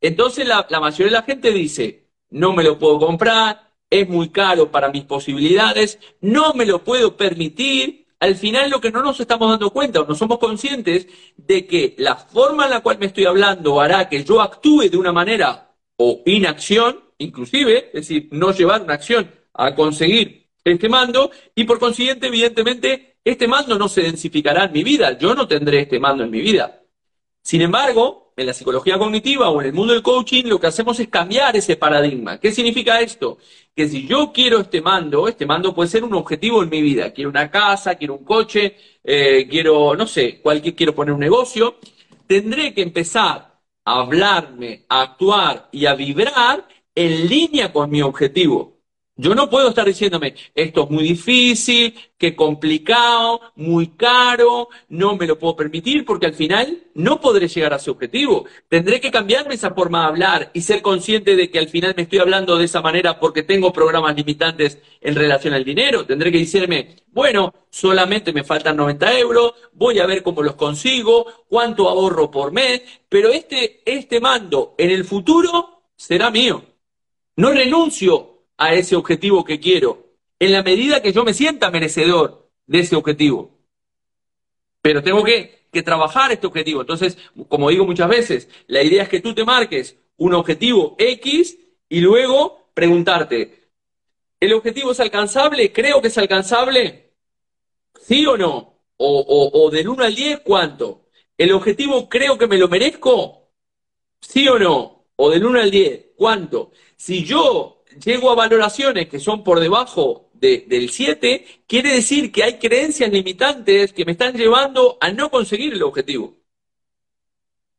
Entonces 0.00 0.46
la, 0.46 0.66
la 0.68 0.80
mayoría 0.80 1.06
de 1.06 1.10
la 1.12 1.22
gente 1.22 1.50
dice, 1.50 2.08
no 2.30 2.52
me 2.52 2.62
lo 2.62 2.78
puedo 2.78 2.98
comprar, 2.98 3.72
es 3.90 4.08
muy 4.08 4.30
caro 4.30 4.70
para 4.70 4.90
mis 4.90 5.04
posibilidades, 5.04 5.98
no 6.20 6.52
me 6.54 6.66
lo 6.66 6.82
puedo 6.84 7.16
permitir, 7.16 8.03
al 8.24 8.36
final 8.36 8.70
lo 8.70 8.80
que 8.80 8.90
no 8.90 9.02
nos 9.02 9.20
estamos 9.20 9.50
dando 9.50 9.70
cuenta 9.70 10.00
o 10.00 10.06
no 10.06 10.14
somos 10.14 10.38
conscientes 10.38 11.06
de 11.36 11.66
que 11.66 11.94
la 11.98 12.16
forma 12.16 12.64
en 12.64 12.70
la 12.70 12.80
cual 12.80 12.98
me 12.98 13.06
estoy 13.06 13.26
hablando 13.26 13.80
hará 13.82 14.08
que 14.08 14.24
yo 14.24 14.40
actúe 14.40 14.88
de 14.90 14.96
una 14.96 15.12
manera 15.12 15.74
o 15.98 16.22
inacción, 16.24 17.00
inclusive, 17.18 17.88
es 17.88 18.08
decir, 18.08 18.28
no 18.32 18.52
llevar 18.52 18.80
una 18.82 18.94
acción 18.94 19.30
a 19.52 19.74
conseguir 19.74 20.48
este 20.64 20.88
mando 20.88 21.30
y 21.54 21.64
por 21.64 21.78
consiguiente, 21.78 22.28
evidentemente, 22.28 23.18
este 23.22 23.46
mando 23.46 23.78
no 23.78 23.88
se 23.88 24.00
densificará 24.00 24.64
en 24.64 24.72
mi 24.72 24.82
vida, 24.82 25.18
yo 25.18 25.34
no 25.34 25.46
tendré 25.46 25.80
este 25.80 26.00
mando 26.00 26.24
en 26.24 26.30
mi 26.30 26.40
vida. 26.40 26.80
Sin 27.42 27.60
embargo, 27.60 28.23
en 28.36 28.46
la 28.46 28.54
psicología 28.54 28.98
cognitiva 28.98 29.50
o 29.50 29.60
en 29.60 29.68
el 29.68 29.72
mundo 29.72 29.92
del 29.92 30.02
coaching, 30.02 30.44
lo 30.44 30.60
que 30.60 30.66
hacemos 30.66 30.98
es 31.00 31.08
cambiar 31.08 31.56
ese 31.56 31.76
paradigma. 31.76 32.38
¿Qué 32.38 32.52
significa 32.52 33.00
esto? 33.00 33.38
Que 33.74 33.88
si 33.88 34.06
yo 34.06 34.32
quiero 34.32 34.60
este 34.60 34.80
mando, 34.80 35.28
este 35.28 35.46
mando 35.46 35.74
puede 35.74 35.88
ser 35.88 36.04
un 36.04 36.14
objetivo 36.14 36.62
en 36.62 36.68
mi 36.68 36.82
vida. 36.82 37.12
Quiero 37.12 37.30
una 37.30 37.50
casa, 37.50 37.94
quiero 37.96 38.14
un 38.14 38.24
coche, 38.24 38.76
eh, 39.02 39.46
quiero, 39.48 39.94
no 39.96 40.06
sé, 40.06 40.40
cualquier, 40.40 40.74
quiero 40.74 40.94
poner 40.94 41.14
un 41.14 41.20
negocio. 41.20 41.76
Tendré 42.26 42.74
que 42.74 42.82
empezar 42.82 43.54
hablarme, 43.84 44.84
a 44.88 45.02
actuar 45.02 45.68
y 45.72 45.86
a 45.86 45.94
vibrar 45.94 46.66
en 46.94 47.28
línea 47.28 47.72
con 47.72 47.90
mi 47.90 48.02
objetivo. 48.02 48.73
Yo 49.16 49.32
no 49.32 49.48
puedo 49.48 49.68
estar 49.68 49.86
diciéndome, 49.86 50.34
esto 50.56 50.82
es 50.82 50.90
muy 50.90 51.04
difícil, 51.04 51.94
qué 52.18 52.34
complicado, 52.34 53.40
muy 53.54 53.90
caro, 53.90 54.68
no 54.88 55.14
me 55.14 55.28
lo 55.28 55.38
puedo 55.38 55.54
permitir 55.54 56.04
porque 56.04 56.26
al 56.26 56.34
final 56.34 56.82
no 56.94 57.20
podré 57.20 57.46
llegar 57.46 57.72
a 57.72 57.76
ese 57.76 57.92
objetivo. 57.92 58.44
Tendré 58.68 59.00
que 59.00 59.12
cambiarme 59.12 59.54
esa 59.54 59.72
forma 59.72 60.00
de 60.00 60.06
hablar 60.06 60.50
y 60.52 60.62
ser 60.62 60.82
consciente 60.82 61.36
de 61.36 61.48
que 61.48 61.60
al 61.60 61.68
final 61.68 61.94
me 61.96 62.02
estoy 62.02 62.18
hablando 62.18 62.58
de 62.58 62.64
esa 62.64 62.82
manera 62.82 63.20
porque 63.20 63.44
tengo 63.44 63.72
programas 63.72 64.16
limitantes 64.16 64.78
en 65.00 65.14
relación 65.14 65.54
al 65.54 65.64
dinero. 65.64 66.04
Tendré 66.04 66.32
que 66.32 66.38
decirme, 66.38 66.96
bueno, 67.12 67.54
solamente 67.70 68.32
me 68.32 68.42
faltan 68.42 68.76
90 68.76 69.16
euros, 69.20 69.54
voy 69.74 70.00
a 70.00 70.06
ver 70.06 70.24
cómo 70.24 70.42
los 70.42 70.56
consigo, 70.56 71.44
cuánto 71.48 71.88
ahorro 71.88 72.32
por 72.32 72.50
mes, 72.50 72.82
pero 73.08 73.28
este, 73.28 73.80
este 73.86 74.18
mando 74.18 74.74
en 74.76 74.90
el 74.90 75.04
futuro 75.04 75.82
será 75.94 76.32
mío. 76.32 76.64
No 77.36 77.52
renuncio 77.52 78.33
a 78.56 78.74
ese 78.74 78.96
objetivo 78.96 79.44
que 79.44 79.60
quiero, 79.60 80.14
en 80.38 80.52
la 80.52 80.62
medida 80.62 81.02
que 81.02 81.12
yo 81.12 81.24
me 81.24 81.34
sienta 81.34 81.70
merecedor 81.70 82.50
de 82.66 82.80
ese 82.80 82.96
objetivo. 82.96 83.58
Pero 84.82 85.02
tengo 85.02 85.24
que, 85.24 85.66
que 85.72 85.82
trabajar 85.82 86.32
este 86.32 86.46
objetivo. 86.46 86.80
Entonces, 86.80 87.18
como 87.48 87.70
digo 87.70 87.84
muchas 87.84 88.08
veces, 88.08 88.48
la 88.66 88.82
idea 88.82 89.02
es 89.02 89.08
que 89.08 89.20
tú 89.20 89.34
te 89.34 89.44
marques 89.44 89.96
un 90.16 90.34
objetivo 90.34 90.94
X 90.98 91.58
y 91.88 92.00
luego 92.00 92.70
preguntarte, 92.74 93.68
¿el 94.40 94.52
objetivo 94.52 94.92
es 94.92 95.00
alcanzable? 95.00 95.72
¿Creo 95.72 96.00
que 96.00 96.08
es 96.08 96.18
alcanzable? 96.18 97.12
¿Sí 98.00 98.26
o 98.26 98.36
no? 98.36 98.74
O, 98.96 99.20
o, 99.20 99.64
o 99.64 99.70
del 99.70 99.88
1 99.88 100.04
al 100.04 100.14
10, 100.14 100.40
¿cuánto? 100.40 101.06
¿El 101.36 101.52
objetivo 101.52 102.08
creo 102.08 102.38
que 102.38 102.46
me 102.46 102.58
lo 102.58 102.68
merezco? 102.68 103.50
¿Sí 104.20 104.46
o 104.48 104.58
no? 104.58 105.06
O 105.16 105.30
del 105.30 105.44
1 105.44 105.60
al 105.60 105.70
10, 105.70 106.06
¿cuánto? 106.16 106.72
Si 106.96 107.24
yo 107.24 107.83
llego 107.98 108.30
a 108.30 108.34
valoraciones 108.34 109.08
que 109.08 109.18
son 109.18 109.44
por 109.44 109.60
debajo 109.60 110.30
de, 110.34 110.64
del 110.68 110.90
7, 110.90 111.44
quiere 111.66 111.92
decir 111.92 112.32
que 112.32 112.44
hay 112.44 112.58
creencias 112.58 113.10
limitantes 113.10 113.92
que 113.92 114.04
me 114.04 114.12
están 114.12 114.34
llevando 114.34 114.98
a 115.00 115.10
no 115.10 115.30
conseguir 115.30 115.72
el 115.72 115.82
objetivo. 115.82 116.34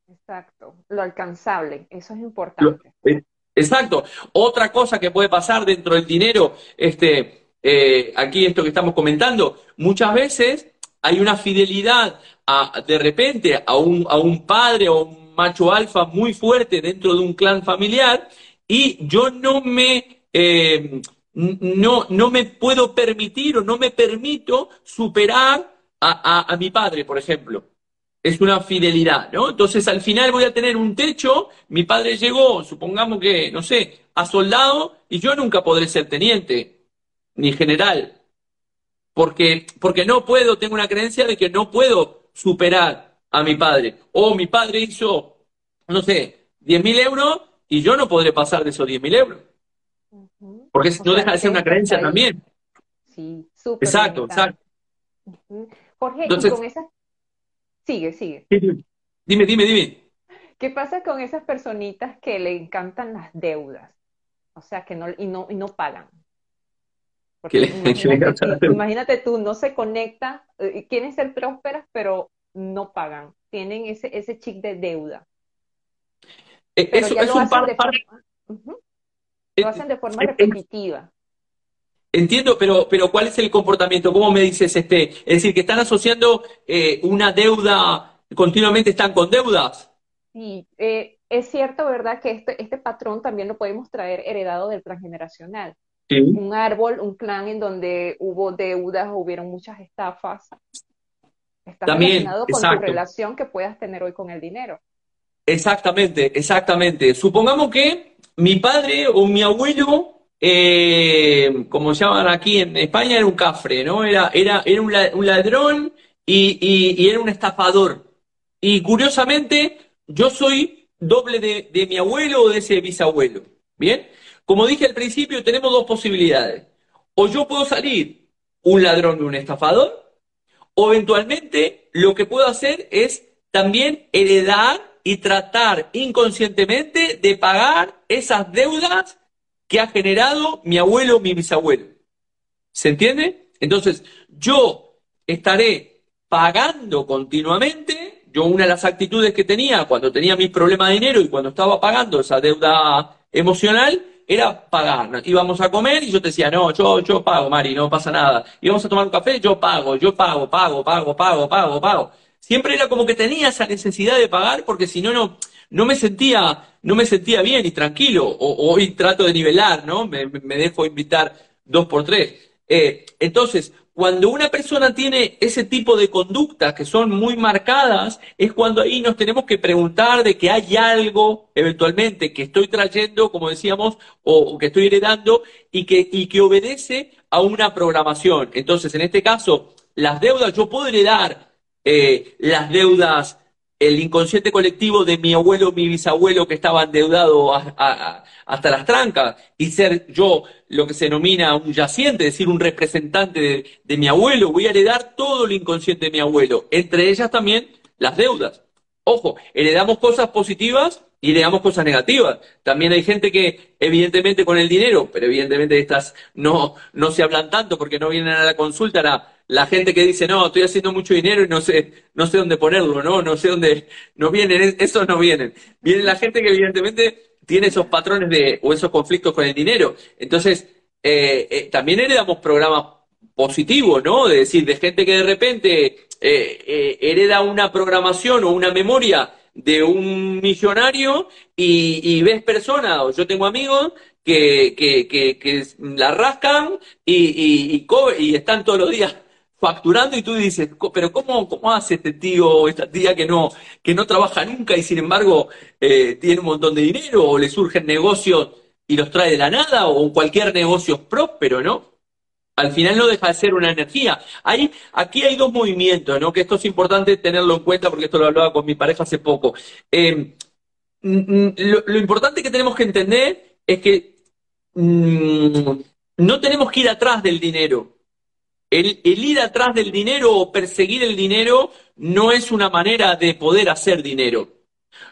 Exacto, 0.08 0.76
lo 0.90 1.02
alcanzable, 1.02 1.88
eso 1.90 2.14
es 2.14 2.20
importante. 2.20 2.94
Exacto. 3.56 4.04
Otra 4.34 4.72
cosa 4.72 5.00
que 5.00 5.12
puede 5.12 5.30
pasar 5.30 5.66
dentro 5.66 5.96
del 5.96 6.06
dinero, 6.06 6.56
este, 6.76 7.52
eh, 7.64 8.14
aquí 8.16 8.46
esto 8.46 8.64
que 8.64 8.70
estamos 8.70 8.94
comentando, 8.94 9.62
muchas 9.78 10.14
veces 10.14 10.72
hay 11.02 11.20
una 11.20 11.38
fidelidad 11.38 12.20
a, 12.46 12.84
de 12.86 12.98
repente 12.98 13.64
a 13.66 13.78
un, 13.78 14.06
a 14.10 14.18
un 14.18 14.46
padre 14.46 14.90
o 14.90 15.04
un 15.06 15.36
macho 15.36 15.72
alfa 15.72 16.06
muy 16.06 16.34
fuerte 16.34 16.82
dentro 16.82 17.14
de 17.14 17.20
un 17.20 17.34
clan 17.34 17.64
familiar 17.64 18.28
y 18.68 19.08
yo 19.08 19.30
no 19.30 19.62
me, 19.62 20.26
eh, 20.32 21.02
no, 21.34 22.08
no 22.10 22.32
me 22.32 22.46
puedo 22.46 22.96
permitir 22.96 23.58
o 23.58 23.62
no 23.62 23.78
me 23.78 23.92
permito 23.92 24.70
superar 24.84 25.76
a, 26.02 26.54
a, 26.54 26.58
mi 26.58 26.70
padre, 26.72 27.06
por 27.06 27.18
ejemplo. 27.18 27.64
Es 28.22 28.42
una 28.42 28.60
fidelidad, 28.60 29.32
¿no? 29.32 29.52
Entonces 29.52 29.88
al 29.88 30.02
final 30.02 30.32
voy 30.32 30.46
a 30.46 30.54
tener 30.54 30.76
un 30.78 30.96
techo, 30.96 31.50
mi 31.70 31.84
padre 31.84 32.18
llegó, 32.18 32.64
supongamos 32.64 33.20
que, 33.20 33.52
no 33.52 33.62
sé, 33.62 34.06
a 34.16 34.26
soldado, 34.26 34.98
y 35.10 35.20
yo 35.20 35.36
nunca 35.36 35.64
podré 35.64 35.88
ser 35.88 36.10
teniente, 36.10 36.88
ni 37.36 37.54
general, 37.54 38.22
porque, 39.14 39.68
porque 39.80 40.06
no 40.06 40.26
puedo, 40.26 40.58
tengo 40.58 40.74
una 40.74 40.88
creencia 40.88 41.26
de 41.26 41.38
que 41.38 41.50
no 41.50 41.70
puedo 41.70 42.30
superar 42.34 43.20
a 43.32 43.44
mi 43.44 43.56
padre. 43.56 44.00
O 44.14 44.36
mi 44.36 44.48
padre 44.48 44.80
hizo, 44.80 45.38
no 45.88 46.02
sé, 46.02 46.50
10.000 46.62 47.00
euros 47.06 47.42
y 47.68 47.82
yo 47.82 47.96
no 47.96 48.08
podré 48.08 48.32
pasar 48.34 48.64
de 48.64 48.70
esos 48.70 48.88
10.000 48.88 49.16
euros. 49.16 49.42
Porque 50.72 50.92
no 51.04 51.14
deja 51.14 51.32
de 51.32 51.38
ser 51.38 51.50
una 51.50 51.64
creencia 51.64 52.00
también. 52.00 52.44
Sí, 53.08 53.50
súper. 53.56 53.88
Exacto, 53.88 54.26
exacto. 54.26 54.64
Jorge, 55.98 56.24
Entonces, 56.24 56.52
y 56.52 56.56
con 56.56 56.66
esas... 56.66 56.86
Sigue, 57.86 58.14
sigue. 58.14 58.46
Dime, 59.26 59.46
dime, 59.46 59.64
dime. 59.64 60.06
¿Qué 60.58 60.70
pasa 60.70 61.04
con 61.04 61.20
esas 61.20 61.44
personitas 61.44 62.18
que 62.20 62.40
le 62.40 62.56
encantan 62.56 63.14
las 63.14 63.30
deudas? 63.34 63.92
O 64.54 64.62
sea, 64.62 64.86
que 64.86 64.96
no, 64.96 65.08
y 65.18 65.28
no, 65.28 65.48
y 65.50 65.56
no 65.56 65.68
pagan. 65.68 66.08
Porque 67.42 67.60
imagínate, 67.60 68.34
tú, 68.60 68.66
imagínate, 68.72 69.18
tú, 69.18 69.38
no 69.38 69.54
se 69.54 69.76
conecta, 69.76 70.48
eh, 70.58 70.88
quieren 70.88 71.14
ser 71.14 71.34
prósperas, 71.34 71.86
pero 71.92 72.32
no 72.54 72.92
pagan. 72.94 73.34
Tienen 73.50 73.86
ese, 73.86 74.18
ese 74.18 74.40
chic 74.40 74.62
de 74.62 74.76
deuda. 74.76 75.28
Eh, 76.76 76.90
eso 76.92 77.20
es 77.20 77.34
un 77.34 77.50
par, 77.50 77.66
Lo 79.56 79.68
hacen 79.68 79.88
de 79.88 79.98
forma 79.98 80.24
repetitiva. 80.24 81.12
Entiendo, 82.12 82.58
pero, 82.58 82.88
pero 82.90 83.12
¿cuál 83.12 83.28
es 83.28 83.38
el 83.40 83.52
comportamiento? 83.52 84.14
¿Cómo 84.14 84.32
me 84.32 84.40
dices 84.40 84.74
este? 84.76 85.10
Es 85.10 85.26
decir, 85.26 85.54
que 85.54 85.62
están 85.62 85.80
asociando 85.80 86.44
eh, 86.66 87.02
una 87.04 87.34
deuda, 87.34 88.22
continuamente 88.34 88.92
están 88.92 89.12
con 89.12 89.30
deudas. 89.30 89.92
Sí, 90.32 90.66
eh, 90.78 91.18
es 91.30 91.50
cierto, 91.50 91.86
¿verdad? 91.86 92.22
Que 92.22 92.32
este, 92.32 92.62
este 92.62 92.78
patrón 92.78 93.22
también 93.22 93.48
lo 93.48 93.58
podemos 93.58 93.90
traer 93.90 94.22
heredado 94.26 94.70
del 94.70 94.84
transgeneracional. 94.84 95.76
Sí. 96.08 96.22
Un 96.22 96.54
árbol, 96.54 97.00
un 97.00 97.16
clan 97.16 97.48
en 97.48 97.60
donde 97.60 98.16
hubo 98.20 98.52
deudas, 98.52 99.10
hubieron 99.12 99.48
muchas 99.48 99.80
estafas. 99.80 100.50
Está 101.66 101.86
también, 101.86 102.12
relacionado 102.12 102.46
con 102.46 102.62
tu 102.62 102.82
relación 102.82 103.36
que 103.36 103.46
puedas 103.46 103.78
tener 103.80 104.04
hoy 104.04 104.14
con 104.14 104.30
el 104.30 104.40
dinero. 104.40 104.80
Exactamente, 105.46 106.38
exactamente. 106.38 107.14
Supongamos 107.14 107.70
que 107.70 108.16
mi 108.38 108.58
padre 108.58 109.08
o 109.08 109.28
mi 109.28 109.42
abuelo, 109.44 110.28
eh, 110.40 111.66
como 111.70 111.94
llaman 111.94 112.28
aquí 112.28 112.60
en 112.60 112.76
España, 112.78 113.18
era 113.18 113.26
un 113.26 113.36
cafre, 113.36 113.84
¿no? 113.84 114.04
Era, 114.04 114.32
era, 114.34 114.64
era 114.66 114.82
un, 114.82 114.92
ladrón 115.26 115.94
y, 116.26 116.58
y, 116.98 117.10
era 117.10 117.20
un 117.20 117.30
estafador. 117.30 118.12
Y 118.60 118.82
curiosamente, 118.82 119.78
yo 120.08 120.30
soy 120.30 120.90
doble 121.00 121.40
de, 121.40 121.70
de 121.72 121.88
mi 121.88 121.98
abuelo 121.98 122.44
o 122.44 122.50
de 122.50 122.60
ese 122.60 122.82
bisabuelo. 122.82 123.44
¿Bien? 123.78 124.08
Como 124.46 124.66
dije 124.68 124.86
al 124.86 124.94
principio, 124.94 125.44
tenemos 125.44 125.72
dos 125.72 125.86
posibilidades. 125.86 126.64
O 127.14 127.28
yo 127.28 127.48
puedo 127.48 127.66
salir 127.66 128.30
un 128.64 128.84
ladrón 128.84 129.20
de 129.20 129.26
un 129.26 129.36
estafador, 129.36 130.06
o 130.74 130.92
eventualmente 130.92 131.90
lo 131.94 132.16
que 132.16 132.26
puedo 132.26 132.48
hacer 132.48 132.88
es 132.92 133.24
también 133.52 134.10
heredar 134.12 134.82
y 135.08 135.18
tratar 135.18 135.92
inconscientemente 135.94 137.20
de 137.22 137.38
pagar 137.38 137.94
esas 138.10 138.52
deudas 138.52 139.20
que 139.68 139.80
ha 139.80 139.86
generado 139.88 140.62
mi 140.64 140.80
abuelo 140.80 141.18
o 141.18 141.20
mi 141.20 141.36
bisabuelo. 141.36 141.86
¿Se 142.72 142.90
entiende? 142.90 143.52
Entonces, 143.60 144.04
yo 144.28 144.98
estaré 145.28 146.02
pagando 146.28 147.06
continuamente. 147.06 148.24
Yo 148.34 148.46
una 148.46 148.64
de 148.64 148.70
las 148.70 148.84
actitudes 148.84 149.32
que 149.32 149.44
tenía 149.44 149.86
cuando 149.86 150.12
tenía 150.12 150.36
mis 150.36 150.50
problemas 150.50 150.88
de 150.88 150.96
dinero 150.96 151.22
y 151.22 151.30
cuando 151.30 151.50
estaba 151.50 151.80
pagando 151.80 152.20
esa 152.20 152.42
deuda 152.42 153.16
emocional 153.32 154.04
era 154.28 154.68
pagar. 154.68 155.22
Íbamos 155.24 155.62
a 155.62 155.70
comer 155.70 156.02
y 156.02 156.10
yo 156.10 156.20
te 156.20 156.30
decía, 156.30 156.50
no, 156.50 156.72
yo, 156.74 157.00
yo 157.02 157.24
pago, 157.24 157.48
Mari, 157.48 157.76
no 157.76 157.92
pasa 157.92 158.12
nada. 158.12 158.44
Íbamos 158.60 158.84
a 158.84 158.90
tomar 158.90 159.06
un 159.06 159.12
café, 159.12 159.40
yo 159.40 159.60
pago, 159.60 159.98
yo 159.98 160.16
pago, 160.16 160.50
pago, 160.50 160.84
pago, 160.84 161.16
pago, 161.16 161.48
pago, 161.48 161.80
pago 161.80 162.12
siempre 162.46 162.76
era 162.76 162.88
como 162.88 163.08
que 163.08 163.16
tenía 163.16 163.48
esa 163.50 163.66
necesidad 163.66 164.20
de 164.20 164.28
pagar 164.28 164.66
porque 164.66 164.86
si 164.86 165.02
no, 165.02 165.12
no, 165.12 165.40
no 165.72 165.86
me 165.86 165.96
sentía, 165.96 166.78
no 166.84 166.94
me 166.94 167.08
sentía 167.08 167.42
bien 167.42 167.66
y 167.66 167.72
tranquilo. 167.72 168.28
O, 168.28 168.72
hoy 168.72 168.92
trato 168.92 169.24
de 169.24 169.34
nivelar, 169.34 169.84
¿no? 169.88 170.06
Me, 170.06 170.28
dejo 170.28 170.86
invitar 170.86 171.34
dos 171.64 171.88
por 171.88 172.04
tres. 172.04 172.36
Eh, 172.68 173.04
entonces, 173.20 173.74
cuando 173.96 174.30
una 174.30 174.50
persona 174.50 174.94
tiene 174.94 175.40
ese 175.42 175.64
tipo 175.64 175.98
de 175.98 176.12
conductas 176.12 176.76
que 176.76 176.86
son 176.86 177.10
muy 177.10 177.36
marcadas, 177.36 178.20
es 178.38 178.54
cuando 178.54 178.82
ahí 178.82 179.02
nos 179.02 179.18
tenemos 179.18 179.46
que 179.46 179.58
preguntar 179.58 180.24
de 180.24 180.38
que 180.38 180.52
hay 180.52 180.76
algo 180.76 181.50
eventualmente 181.56 182.32
que 182.32 182.44
estoy 182.44 182.68
trayendo, 182.68 183.32
como 183.32 183.50
decíamos, 183.50 183.98
o, 184.22 184.38
o 184.38 184.58
que 184.60 184.68
estoy 184.68 184.86
heredando 184.86 185.42
y 185.72 185.86
que, 185.86 186.08
y 186.12 186.28
que 186.28 186.42
obedece 186.42 187.12
a 187.32 187.42
una 187.42 187.74
programación. 187.74 188.52
Entonces, 188.54 188.94
en 188.94 189.02
este 189.02 189.24
caso, 189.24 189.74
las 189.96 190.22
deudas 190.22 190.54
yo 190.54 190.70
puedo 190.70 190.86
heredar 190.86 191.55
eh, 191.86 192.36
las 192.40 192.70
deudas, 192.70 193.40
el 193.80 194.00
inconsciente 194.00 194.52
colectivo 194.52 195.06
de 195.06 195.18
mi 195.18 195.34
abuelo, 195.34 195.72
mi 195.72 195.88
bisabuelo 195.88 196.48
que 196.48 196.56
estaba 196.56 196.84
endeudado 196.84 197.54
hasta 197.54 198.70
las 198.72 198.86
trancas 198.86 199.36
y 199.58 199.72
ser 199.72 200.08
yo 200.12 200.44
lo 200.68 200.88
que 200.88 200.94
se 200.94 201.06
denomina 201.06 201.56
un 201.56 201.72
yaciente, 201.74 202.28
es 202.28 202.34
decir, 202.34 202.48
un 202.48 202.60
representante 202.60 203.40
de, 203.40 203.66
de 203.84 203.98
mi 203.98 204.08
abuelo, 204.08 204.52
voy 204.52 204.68
a 204.68 204.72
heredar 204.72 205.16
todo 205.16 205.46
el 205.46 205.52
inconsciente 205.54 206.06
de 206.08 206.12
mi 206.12 206.20
abuelo, 206.20 206.66
entre 206.72 207.10
ellas 207.10 207.30
también 207.32 207.70
las 207.98 208.18
deudas. 208.18 208.62
Ojo, 209.04 209.36
heredamos 209.54 210.00
cosas 210.00 210.30
positivas 210.30 211.05
y 211.22 211.34
digamos 211.34 211.62
cosas 211.62 211.86
negativas. 211.86 212.40
También 212.64 212.92
hay 212.92 213.04
gente 213.04 213.32
que, 213.32 213.76
evidentemente, 213.80 214.46
con 214.46 214.58
el 214.58 214.70
dinero, 214.70 215.10
pero 215.12 215.26
evidentemente 215.26 215.80
estas 215.80 216.14
no, 216.34 216.76
no 216.94 217.12
se 217.12 217.24
hablan 217.24 217.50
tanto 217.50 217.78
porque 217.78 218.00
no 218.00 218.10
vienen 218.10 218.34
a 218.34 218.44
la 218.44 218.56
consulta, 218.56 219.02
la, 219.02 219.36
la 219.48 219.68
gente 219.68 219.94
que 219.94 220.04
dice, 220.04 220.28
no, 220.28 220.48
estoy 220.48 220.64
haciendo 220.64 220.92
mucho 220.92 221.14
dinero 221.14 221.44
y 221.44 221.48
no 221.48 221.62
sé, 221.62 221.92
no 222.14 222.28
sé 222.28 222.38
dónde 222.38 222.58
ponerlo, 222.58 223.04
¿no? 223.04 223.22
No 223.22 223.38
sé 223.38 223.50
dónde, 223.50 223.88
no 224.16 224.32
vienen, 224.32 224.76
esos 224.80 225.08
no 225.08 225.18
vienen. 225.18 225.54
Viene 225.82 226.04
la 226.04 226.16
gente 226.16 226.42
que 226.42 226.50
evidentemente 226.50 227.38
tiene 227.46 227.68
esos 227.68 227.86
patrones 227.88 228.30
de, 228.30 228.60
o 228.64 228.74
esos 228.74 228.90
conflictos 228.90 229.34
con 229.34 229.46
el 229.46 229.54
dinero. 229.54 229.96
Entonces, 230.18 230.68
eh, 231.02 231.48
eh, 231.52 231.70
también 231.72 232.00
heredamos 232.00 232.38
programas 232.38 232.86
positivos, 233.36 234.04
¿no? 234.04 234.28
De 234.28 234.38
decir, 234.38 234.66
de 234.66 234.78
gente 234.78 235.06
que 235.06 235.18
de 235.18 235.24
repente 235.24 236.08
eh, 236.22 236.98
hereda 237.02 237.42
una 237.42 237.72
programación 237.72 238.44
o 238.44 238.50
una 238.52 238.72
memoria 238.72 239.32
de 239.56 239.84
un 239.84 240.42
millonario 240.42 241.30
y, 241.56 242.22
ves 242.24 242.44
personas, 242.44 243.16
yo 243.16 243.26
tengo 243.26 243.46
amigos 243.46 243.94
que, 244.24 244.76
que, 244.78 245.08
que, 245.08 245.66
la 245.80 246.12
rascan 246.12 246.80
y, 247.06 247.16
y, 247.16 247.88
y, 248.20 248.36
están 248.36 248.64
todos 248.66 248.80
los 248.80 248.92
días 248.92 249.16
facturando 249.58 250.18
y 250.18 250.22
tú 250.22 250.36
dices, 250.36 250.70
pero 250.94 251.12
¿cómo, 251.12 251.48
cómo 251.48 251.74
hace 251.74 251.96
este 251.96 252.14
tío 252.14 252.48
o 252.50 252.68
esta 252.68 252.92
tía 252.92 253.16
que 253.16 253.26
no, 253.26 253.50
que 253.82 253.96
no 253.96 254.06
trabaja 254.06 254.46
nunca 254.46 254.76
y 254.78 254.84
sin 254.84 255.00
embargo 255.00 255.50
eh, 255.80 256.16
tiene 256.16 256.40
un 256.42 256.46
montón 256.48 256.76
de 256.76 256.82
dinero 256.84 257.24
o 257.30 257.38
le 257.40 257.50
surgen 257.50 257.86
negocios 257.86 258.50
y 258.88 258.98
los 258.98 259.10
trae 259.10 259.32
de 259.32 259.38
la 259.38 259.50
nada 259.50 259.88
o 259.88 260.12
cualquier 260.14 260.54
negocio 260.54 261.08
próspero, 261.10 261.62
¿no? 261.62 261.95
Al 262.56 262.72
final 262.72 262.98
no 262.98 263.08
deja 263.08 263.28
de 263.28 263.34
ser 263.34 263.54
una 263.54 263.72
energía. 263.72 264.20
Aquí 264.94 265.24
hay 265.24 265.36
dos 265.36 265.52
movimientos, 265.52 266.20
¿no? 266.22 266.32
Que 266.32 266.42
esto 266.42 266.56
es 266.56 266.66
importante 266.66 267.18
tenerlo 267.18 267.56
en 267.56 267.64
cuenta 267.64 267.90
porque 267.90 268.06
esto 268.06 268.18
lo 268.18 268.28
hablaba 268.28 268.54
con 268.54 268.66
mi 268.66 268.76
pareja 268.76 269.04
hace 269.04 269.20
poco. 269.20 269.54
Mm, 271.06 271.50
lo, 271.86 271.98
importante 272.00 272.42
que 272.42 272.50
tenemos 272.50 272.76
que 272.76 272.84
entender 272.84 273.60
es 273.68 273.80
que 273.80 274.16
mm, 274.74 275.72
no 276.18 276.40
tenemos 276.40 276.72
que 276.72 276.80
ir 276.80 276.90
atrás 276.90 277.22
del 277.22 277.40
dinero. 277.40 277.98
El, 278.70 279.02
ir 279.04 279.40
atrás 279.40 279.76
del 279.76 279.92
dinero 279.92 280.36
o 280.36 280.52
perseguir 280.52 281.04
el 281.04 281.16
dinero 281.16 281.72
no 281.98 282.32
es 282.32 282.52
una 282.52 282.70
manera 282.70 283.16
de 283.16 283.36
poder 283.36 283.70
hacer 283.70 284.02
dinero. 284.02 284.50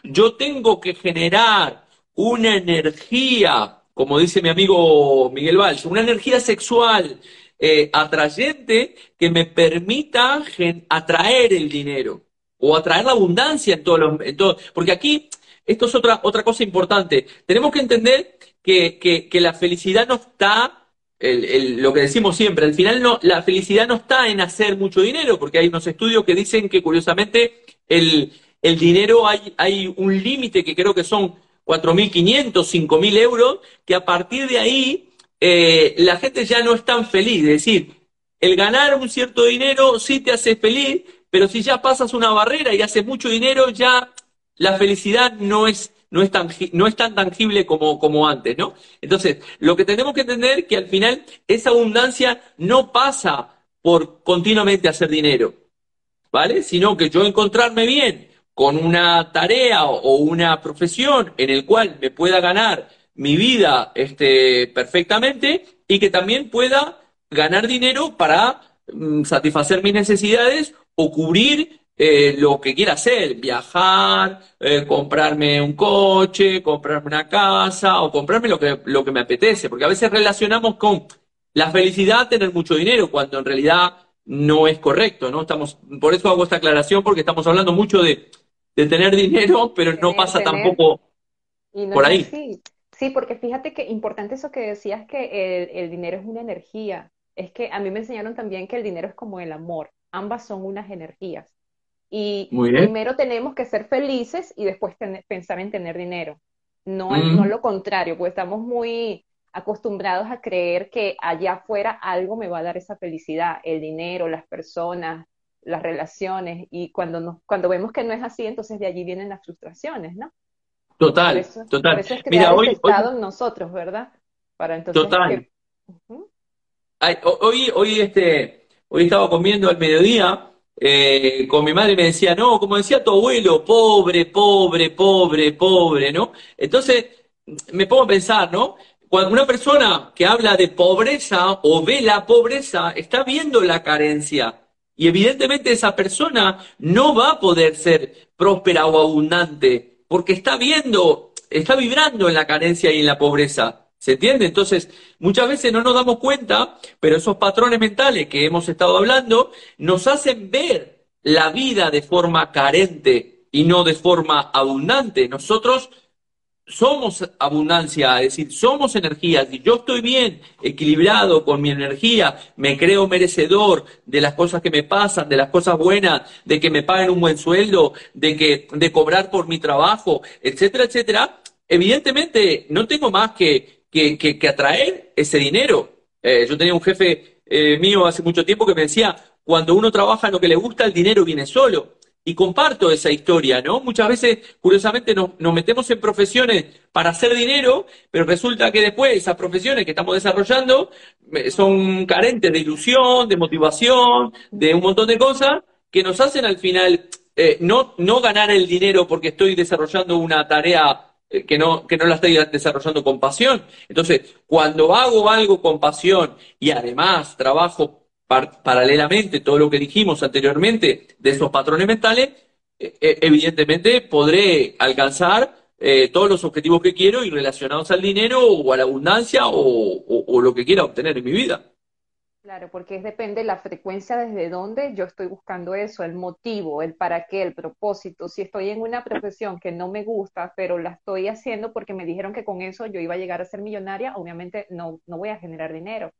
Yo 0.02 0.34
tengo 0.34 0.80
que 0.80 0.94
generar 0.94 1.86
una 2.14 2.56
energía 2.56 3.83
como 3.94 4.18
dice 4.18 4.42
mi 4.42 4.48
amigo 4.48 5.30
Miguel 5.30 5.56
Valls, 5.56 5.84
una 5.86 6.00
energía 6.00 6.40
sexual 6.40 7.20
eh, 7.58 7.90
atrayente 7.92 8.96
que 9.16 9.30
me 9.30 9.46
permita 9.46 10.42
atraer 10.88 11.52
el 11.54 11.68
dinero 11.68 12.22
o 12.58 12.76
atraer 12.76 13.04
la 13.04 13.12
abundancia 13.12 13.74
en 13.74 13.84
todos 13.84 14.00
los... 14.00 14.36
Todo, 14.36 14.58
porque 14.74 14.92
aquí, 14.92 15.28
esto 15.64 15.86
es 15.86 15.94
otra, 15.94 16.20
otra 16.24 16.42
cosa 16.42 16.64
importante, 16.64 17.26
tenemos 17.46 17.70
que 17.72 17.80
entender 17.80 18.38
que, 18.62 18.98
que, 18.98 19.40
la 19.40 19.54
felicidad 19.54 20.08
no 20.08 20.14
está, 20.16 20.88
lo 21.20 21.92
que 21.92 22.00
decimos 22.00 22.36
siempre, 22.36 22.66
al 22.66 22.74
final 22.74 23.00
no, 23.02 23.18
la 23.22 23.42
felicidad 23.42 23.86
no 23.86 23.94
está 23.96 24.28
en 24.28 24.40
hacer 24.40 24.76
mucho 24.76 25.02
dinero, 25.02 25.38
porque 25.38 25.58
hay 25.58 25.68
unos 25.68 25.86
estudios 25.86 26.24
que 26.24 26.34
dicen 26.34 26.68
que 26.68 26.82
curiosamente 26.82 27.64
el, 27.88 28.32
el 28.62 28.78
dinero 28.78 29.28
hay, 29.28 29.54
hay 29.58 29.92
un 29.96 30.22
límite 30.22 30.64
que 30.64 30.74
creo 30.74 30.94
que 30.94 31.04
son 31.04 31.34
4.500, 31.64 32.52
5.000 32.52 33.16
euros, 33.18 33.60
que 33.84 33.94
a 33.94 34.04
partir 34.04 34.48
de 34.48 34.58
ahí 34.58 35.10
eh, 35.40 35.94
la 35.98 36.16
gente 36.16 36.44
ya 36.44 36.62
no 36.62 36.74
es 36.74 36.84
tan 36.84 37.06
feliz. 37.06 37.40
Es 37.40 37.64
decir, 37.64 37.94
el 38.40 38.56
ganar 38.56 38.94
un 38.96 39.08
cierto 39.08 39.44
dinero 39.44 39.98
sí 39.98 40.20
te 40.20 40.32
hace 40.32 40.56
feliz, 40.56 41.02
pero 41.30 41.48
si 41.48 41.62
ya 41.62 41.80
pasas 41.82 42.14
una 42.14 42.30
barrera 42.30 42.74
y 42.74 42.82
haces 42.82 43.04
mucho 43.04 43.28
dinero, 43.28 43.70
ya 43.70 44.12
la 44.56 44.76
felicidad 44.76 45.32
no 45.32 45.66
es, 45.66 45.92
no 46.10 46.22
es, 46.22 46.30
tan, 46.30 46.48
no 46.72 46.86
es 46.86 46.96
tan 46.96 47.14
tangible 47.14 47.66
como, 47.66 47.98
como 47.98 48.28
antes, 48.28 48.56
¿no? 48.56 48.74
Entonces, 49.00 49.38
lo 49.58 49.76
que 49.76 49.84
tenemos 49.84 50.14
que 50.14 50.20
entender 50.22 50.60
es 50.60 50.64
que 50.66 50.76
al 50.76 50.88
final 50.88 51.24
esa 51.48 51.70
abundancia 51.70 52.42
no 52.58 52.92
pasa 52.92 53.54
por 53.82 54.22
continuamente 54.22 54.88
hacer 54.88 55.08
dinero, 55.08 55.54
¿vale? 56.30 56.62
Sino 56.62 56.96
que 56.96 57.10
yo 57.10 57.24
encontrarme 57.24 57.86
bien 57.86 58.33
con 58.54 58.76
una 58.76 59.32
tarea 59.32 59.84
o 59.84 60.16
una 60.16 60.60
profesión 60.60 61.32
en 61.36 61.50
el 61.50 61.64
cual 61.66 61.98
me 62.00 62.10
pueda 62.10 62.40
ganar 62.40 62.88
mi 63.14 63.36
vida 63.36 63.92
este, 63.94 64.68
perfectamente 64.68 65.64
y 65.88 65.98
que 65.98 66.10
también 66.10 66.50
pueda 66.50 67.00
ganar 67.30 67.66
dinero 67.66 68.16
para 68.16 68.60
mm, 68.92 69.24
satisfacer 69.24 69.82
mis 69.82 69.94
necesidades 69.94 70.74
o 70.94 71.10
cubrir 71.10 71.80
eh, 71.96 72.34
lo 72.38 72.60
que 72.60 72.74
quiera 72.74 72.94
hacer, 72.94 73.36
viajar, 73.36 74.40
eh, 74.58 74.84
comprarme 74.86 75.60
un 75.60 75.74
coche, 75.74 76.62
comprarme 76.62 77.06
una 77.08 77.28
casa 77.28 78.00
o 78.02 78.10
comprarme 78.10 78.48
lo 78.48 78.58
que, 78.58 78.80
lo 78.86 79.04
que 79.04 79.12
me 79.12 79.20
apetece, 79.20 79.68
porque 79.68 79.84
a 79.84 79.88
veces 79.88 80.10
relacionamos 80.10 80.76
con 80.76 81.06
la 81.54 81.70
felicidad 81.70 82.28
tener 82.28 82.52
mucho 82.52 82.74
dinero, 82.74 83.10
cuando 83.10 83.38
en 83.38 83.44
realidad 83.44 83.96
no 84.24 84.66
es 84.66 84.78
correcto, 84.80 85.30
¿no? 85.30 85.42
Estamos, 85.42 85.78
por 86.00 86.14
eso 86.14 86.28
hago 86.30 86.44
esta 86.44 86.56
aclaración, 86.56 87.02
porque 87.04 87.20
estamos 87.20 87.46
hablando 87.46 87.72
mucho 87.72 88.02
de 88.02 88.30
de 88.76 88.86
tener 88.86 89.14
dinero, 89.14 89.72
pero 89.74 89.92
no 89.94 90.14
pasa 90.14 90.42
tampoco 90.42 91.00
por 91.92 92.04
ahí. 92.04 92.24
Sí. 92.24 92.60
sí, 92.92 93.10
porque 93.10 93.36
fíjate 93.36 93.72
que 93.72 93.84
importante 93.84 94.34
eso 94.34 94.50
que 94.50 94.60
decías 94.60 95.06
que 95.06 95.70
el, 95.72 95.90
dinero 95.90 96.18
es 96.18 96.26
una 96.26 96.40
energía. 96.40 97.10
Es 97.36 97.52
que 97.52 97.70
a 97.72 97.80
mí 97.80 97.90
me 97.90 98.00
enseñaron 98.00 98.34
también 98.34 98.68
que 98.68 98.76
el 98.76 98.82
dinero 98.82 99.08
es 99.08 99.14
como 99.14 99.40
el 99.40 99.52
amor. 99.52 99.90
Ambas 100.12 100.46
son 100.46 100.64
unas 100.64 100.90
energías. 100.90 101.52
Y 102.10 102.48
primero 102.50 103.16
tenemos 103.16 103.54
que 103.54 103.64
ser 103.64 103.86
felices 103.86 104.54
y 104.56 104.64
después 104.64 104.94
pensar 105.26 105.58
en 105.58 105.72
tener 105.72 105.98
dinero. 105.98 106.40
No, 106.84 107.16
no 107.16 107.46
lo 107.46 107.60
contrario, 107.60 108.16
pues 108.16 108.30
estamos 108.30 108.60
muy 108.60 109.24
acostumbrados 109.52 110.30
a 110.30 110.40
creer 110.40 110.90
que 110.90 111.16
allá 111.20 111.54
afuera 111.54 111.90
algo 111.90 112.36
me 112.36 112.48
va 112.48 112.58
a 112.58 112.62
dar 112.62 112.76
esa 112.76 112.96
felicidad, 112.96 113.58
el 113.64 113.80
dinero, 113.80 114.28
las 114.28 114.46
personas, 114.46 115.26
las 115.64 115.82
relaciones 115.82 116.68
y 116.70 116.90
cuando, 116.92 117.20
nos, 117.20 117.36
cuando 117.46 117.68
vemos 117.68 117.92
que 117.92 118.04
no 118.04 118.12
es 118.12 118.22
así, 118.22 118.46
entonces 118.46 118.78
de 118.78 118.86
allí 118.86 119.04
vienen 119.04 119.28
las 119.28 119.42
frustraciones, 119.44 120.14
¿no? 120.16 120.32
Total, 120.96 121.44
total. 121.68 121.96
Por 121.96 122.00
eso 122.00 122.14
es 122.14 122.22
Mira, 122.26 122.54
hoy, 122.54 122.68
estado 122.68 123.12
en 123.12 123.20
nosotros, 123.20 123.72
¿verdad? 123.72 124.12
Para 124.56 124.76
entonces 124.76 125.02
total. 125.02 125.48
hoy, 127.40 127.70
hoy, 127.74 128.00
este, 128.00 128.68
hoy 128.88 129.04
estaba 129.04 129.28
comiendo 129.28 129.68
al 129.68 129.78
mediodía 129.78 130.52
eh, 130.76 131.46
con 131.48 131.64
mi 131.64 131.74
madre 131.74 131.92
y 131.92 131.96
me 131.96 132.04
decía, 132.04 132.34
no, 132.34 132.60
como 132.60 132.76
decía 132.76 133.02
tu 133.02 133.10
abuelo, 133.10 133.64
pobre, 133.64 134.26
pobre, 134.26 134.90
pobre, 134.90 135.52
pobre, 135.52 136.12
¿no? 136.12 136.32
Entonces 136.56 137.06
me 137.72 137.86
pongo 137.86 138.04
a 138.04 138.08
pensar, 138.08 138.52
¿no? 138.52 138.76
Cuando 139.08 139.30
una 139.30 139.46
persona 139.46 140.12
que 140.14 140.26
habla 140.26 140.56
de 140.56 140.68
pobreza 140.68 141.60
o 141.62 141.84
ve 141.84 142.00
la 142.00 142.24
pobreza, 142.24 142.90
está 142.92 143.22
viendo 143.24 143.60
la 143.60 143.82
carencia 143.82 144.63
y 144.96 145.08
evidentemente 145.08 145.72
esa 145.72 145.96
persona 145.96 146.58
no 146.78 147.14
va 147.14 147.32
a 147.32 147.40
poder 147.40 147.76
ser 147.76 148.28
próspera 148.36 148.86
o 148.86 149.00
abundante 149.00 149.94
porque 150.08 150.32
está 150.32 150.56
viendo, 150.56 151.32
está 151.50 151.74
vibrando 151.76 152.28
en 152.28 152.34
la 152.34 152.46
carencia 152.46 152.92
y 152.92 153.00
en 153.00 153.06
la 153.06 153.18
pobreza. 153.18 153.88
¿Se 153.98 154.12
entiende? 154.12 154.46
Entonces, 154.46 154.90
muchas 155.18 155.48
veces 155.48 155.72
no 155.72 155.82
nos 155.82 155.94
damos 155.94 156.18
cuenta, 156.18 156.78
pero 157.00 157.16
esos 157.16 157.36
patrones 157.36 157.80
mentales 157.80 158.28
que 158.28 158.44
hemos 158.44 158.68
estado 158.68 158.98
hablando 158.98 159.50
nos 159.78 160.06
hacen 160.06 160.50
ver 160.50 161.06
la 161.22 161.50
vida 161.50 161.90
de 161.90 162.02
forma 162.02 162.52
carente 162.52 163.46
y 163.50 163.64
no 163.64 163.82
de 163.82 163.94
forma 163.94 164.50
abundante. 164.52 165.26
Nosotros 165.28 165.88
somos 166.66 167.28
abundancia, 167.38 168.20
es 168.22 168.36
decir, 168.36 168.52
somos 168.52 168.96
energía. 168.96 169.46
Si 169.46 169.60
yo 169.60 169.76
estoy 169.76 170.00
bien, 170.00 170.40
equilibrado 170.62 171.44
con 171.44 171.60
mi 171.60 171.70
energía, 171.70 172.38
me 172.56 172.76
creo 172.78 173.06
merecedor 173.06 173.84
de 174.06 174.20
las 174.20 174.34
cosas 174.34 174.62
que 174.62 174.70
me 174.70 174.82
pasan, 174.82 175.28
de 175.28 175.36
las 175.36 175.50
cosas 175.50 175.76
buenas, 175.76 176.22
de 176.44 176.60
que 176.60 176.70
me 176.70 176.82
paguen 176.82 177.10
un 177.10 177.20
buen 177.20 177.36
sueldo, 177.38 177.92
de 178.14 178.36
que, 178.36 178.68
de 178.72 178.92
cobrar 178.92 179.30
por 179.30 179.46
mi 179.46 179.58
trabajo, 179.58 180.22
etcétera, 180.40 180.84
etcétera, 180.84 181.40
evidentemente 181.68 182.66
no 182.70 182.86
tengo 182.86 183.10
más 183.10 183.32
que, 183.32 183.84
que, 183.90 184.18
que, 184.18 184.48
atraer 184.48 185.12
ese 185.16 185.38
dinero. 185.38 185.90
Eh, 186.22 186.46
yo 186.48 186.56
tenía 186.56 186.74
un 186.74 186.82
jefe 186.82 187.42
eh, 187.46 187.78
mío 187.78 188.06
hace 188.06 188.22
mucho 188.22 188.44
tiempo 188.44 188.66
que 188.66 188.74
me 188.74 188.82
decía, 188.82 189.16
cuando 189.44 189.74
uno 189.74 189.92
trabaja 189.92 190.28
en 190.28 190.32
lo 190.32 190.40
que 190.40 190.48
le 190.48 190.56
gusta, 190.56 190.84
el 190.84 190.92
dinero 190.92 191.24
viene 191.24 191.44
solo. 191.44 191.94
Y 192.26 192.34
comparto 192.34 192.90
esa 192.90 193.10
historia, 193.10 193.60
¿no? 193.60 193.80
Muchas 193.80 194.08
veces, 194.08 194.56
curiosamente, 194.60 195.14
nos, 195.14 195.30
metemos 195.38 195.90
en 195.90 196.00
profesiones 196.00 196.64
para 196.90 197.10
hacer 197.10 197.34
dinero, 197.34 197.86
pero 198.10 198.24
resulta 198.24 198.72
que 198.72 198.80
después 198.80 199.14
esas 199.14 199.36
profesiones 199.36 199.84
que 199.84 199.90
estamos 199.90 200.14
desarrollando 200.14 200.90
eh, 201.32 201.50
son 201.50 202.06
carentes 202.06 202.50
de 202.50 202.58
ilusión, 202.58 203.28
de 203.28 203.36
motivación, 203.36 204.32
de 204.50 204.74
un 204.74 204.80
montón 204.80 205.06
de 205.06 205.18
cosas 205.18 205.62
que 205.90 206.02
nos 206.02 206.18
hacen 206.20 206.44
al 206.46 206.58
final 206.58 207.08
eh, 207.36 207.58
no, 207.60 207.94
no 207.98 208.20
ganar 208.20 208.50
el 208.50 208.66
dinero 208.66 209.06
porque 209.08 209.28
estoy 209.28 209.54
desarrollando 209.56 210.16
una 210.18 210.46
tarea 210.46 211.14
eh, 211.28 211.44
que 211.44 211.58
no, 211.58 211.86
que 211.86 211.96
no 211.96 212.06
la 212.06 212.14
estoy 212.16 212.38
desarrollando 212.50 213.02
con 213.02 213.18
pasión. 213.18 213.64
Entonces, 213.88 214.36
cuando 214.46 214.94
hago 214.94 215.28
algo 215.28 215.60
con 215.60 215.80
pasión 215.80 216.36
y 216.60 216.70
además 216.70 217.36
trabajo 217.36 218.03
paralelamente 218.26 219.40
todo 219.40 219.58
lo 219.58 219.70
que 219.70 219.78
dijimos 219.78 220.22
anteriormente 220.22 221.08
de 221.18 221.30
esos 221.30 221.50
patrones 221.50 221.86
mentales, 221.86 222.30
eh, 222.78 222.94
eh, 223.00 223.18
evidentemente 223.22 224.00
podré 224.00 224.74
alcanzar 224.78 225.54
eh, 225.78 226.08
todos 226.08 226.28
los 226.28 226.44
objetivos 226.44 226.80
que 226.80 226.94
quiero 226.94 227.24
y 227.24 227.30
relacionados 227.30 227.90
al 227.90 228.00
dinero 228.00 228.46
o 228.46 228.72
a 228.72 228.76
la 228.76 228.84
abundancia 228.84 229.42
o, 229.44 230.40
lo 230.40 230.54
que 230.54 230.64
quiera 230.64 230.84
obtener 230.84 231.18
en 231.18 231.24
mi 231.24 231.32
vida. 231.32 231.62
Claro, 232.42 232.68
porque 232.70 233.00
depende 233.00 233.40
de 233.40 233.46
la 233.46 233.56
frecuencia 233.56 234.16
desde 234.18 234.50
donde 234.50 234.94
yo 234.94 235.04
estoy 235.04 235.28
buscando 235.28 235.74
eso, 235.74 236.04
el 236.04 236.14
motivo, 236.14 236.82
el 236.82 236.94
para 236.94 237.26
qué, 237.26 237.42
el 237.42 237.54
propósito. 237.54 238.28
Si 238.28 238.42
estoy 238.42 238.68
en 238.68 238.82
una 238.82 239.02
profesión 239.02 239.58
que 239.58 239.72
no 239.72 239.90
me 239.90 240.04
gusta, 240.04 240.52
pero 240.54 240.78
la 240.78 240.90
estoy 240.90 241.28
haciendo 241.28 241.72
porque 241.72 241.94
me 241.94 242.04
dijeron 242.04 242.34
que 242.34 242.44
con 242.44 242.60
eso 242.60 242.84
yo 242.86 243.00
iba 243.00 243.14
a 243.14 243.18
llegar 243.18 243.40
a 243.40 243.46
ser 243.46 243.62
millonaria, 243.62 244.14
obviamente 244.16 244.66
no, 244.68 245.00
no 245.06 245.16
voy 245.16 245.30
a 245.30 245.38
generar 245.38 245.72
dinero. 245.72 246.12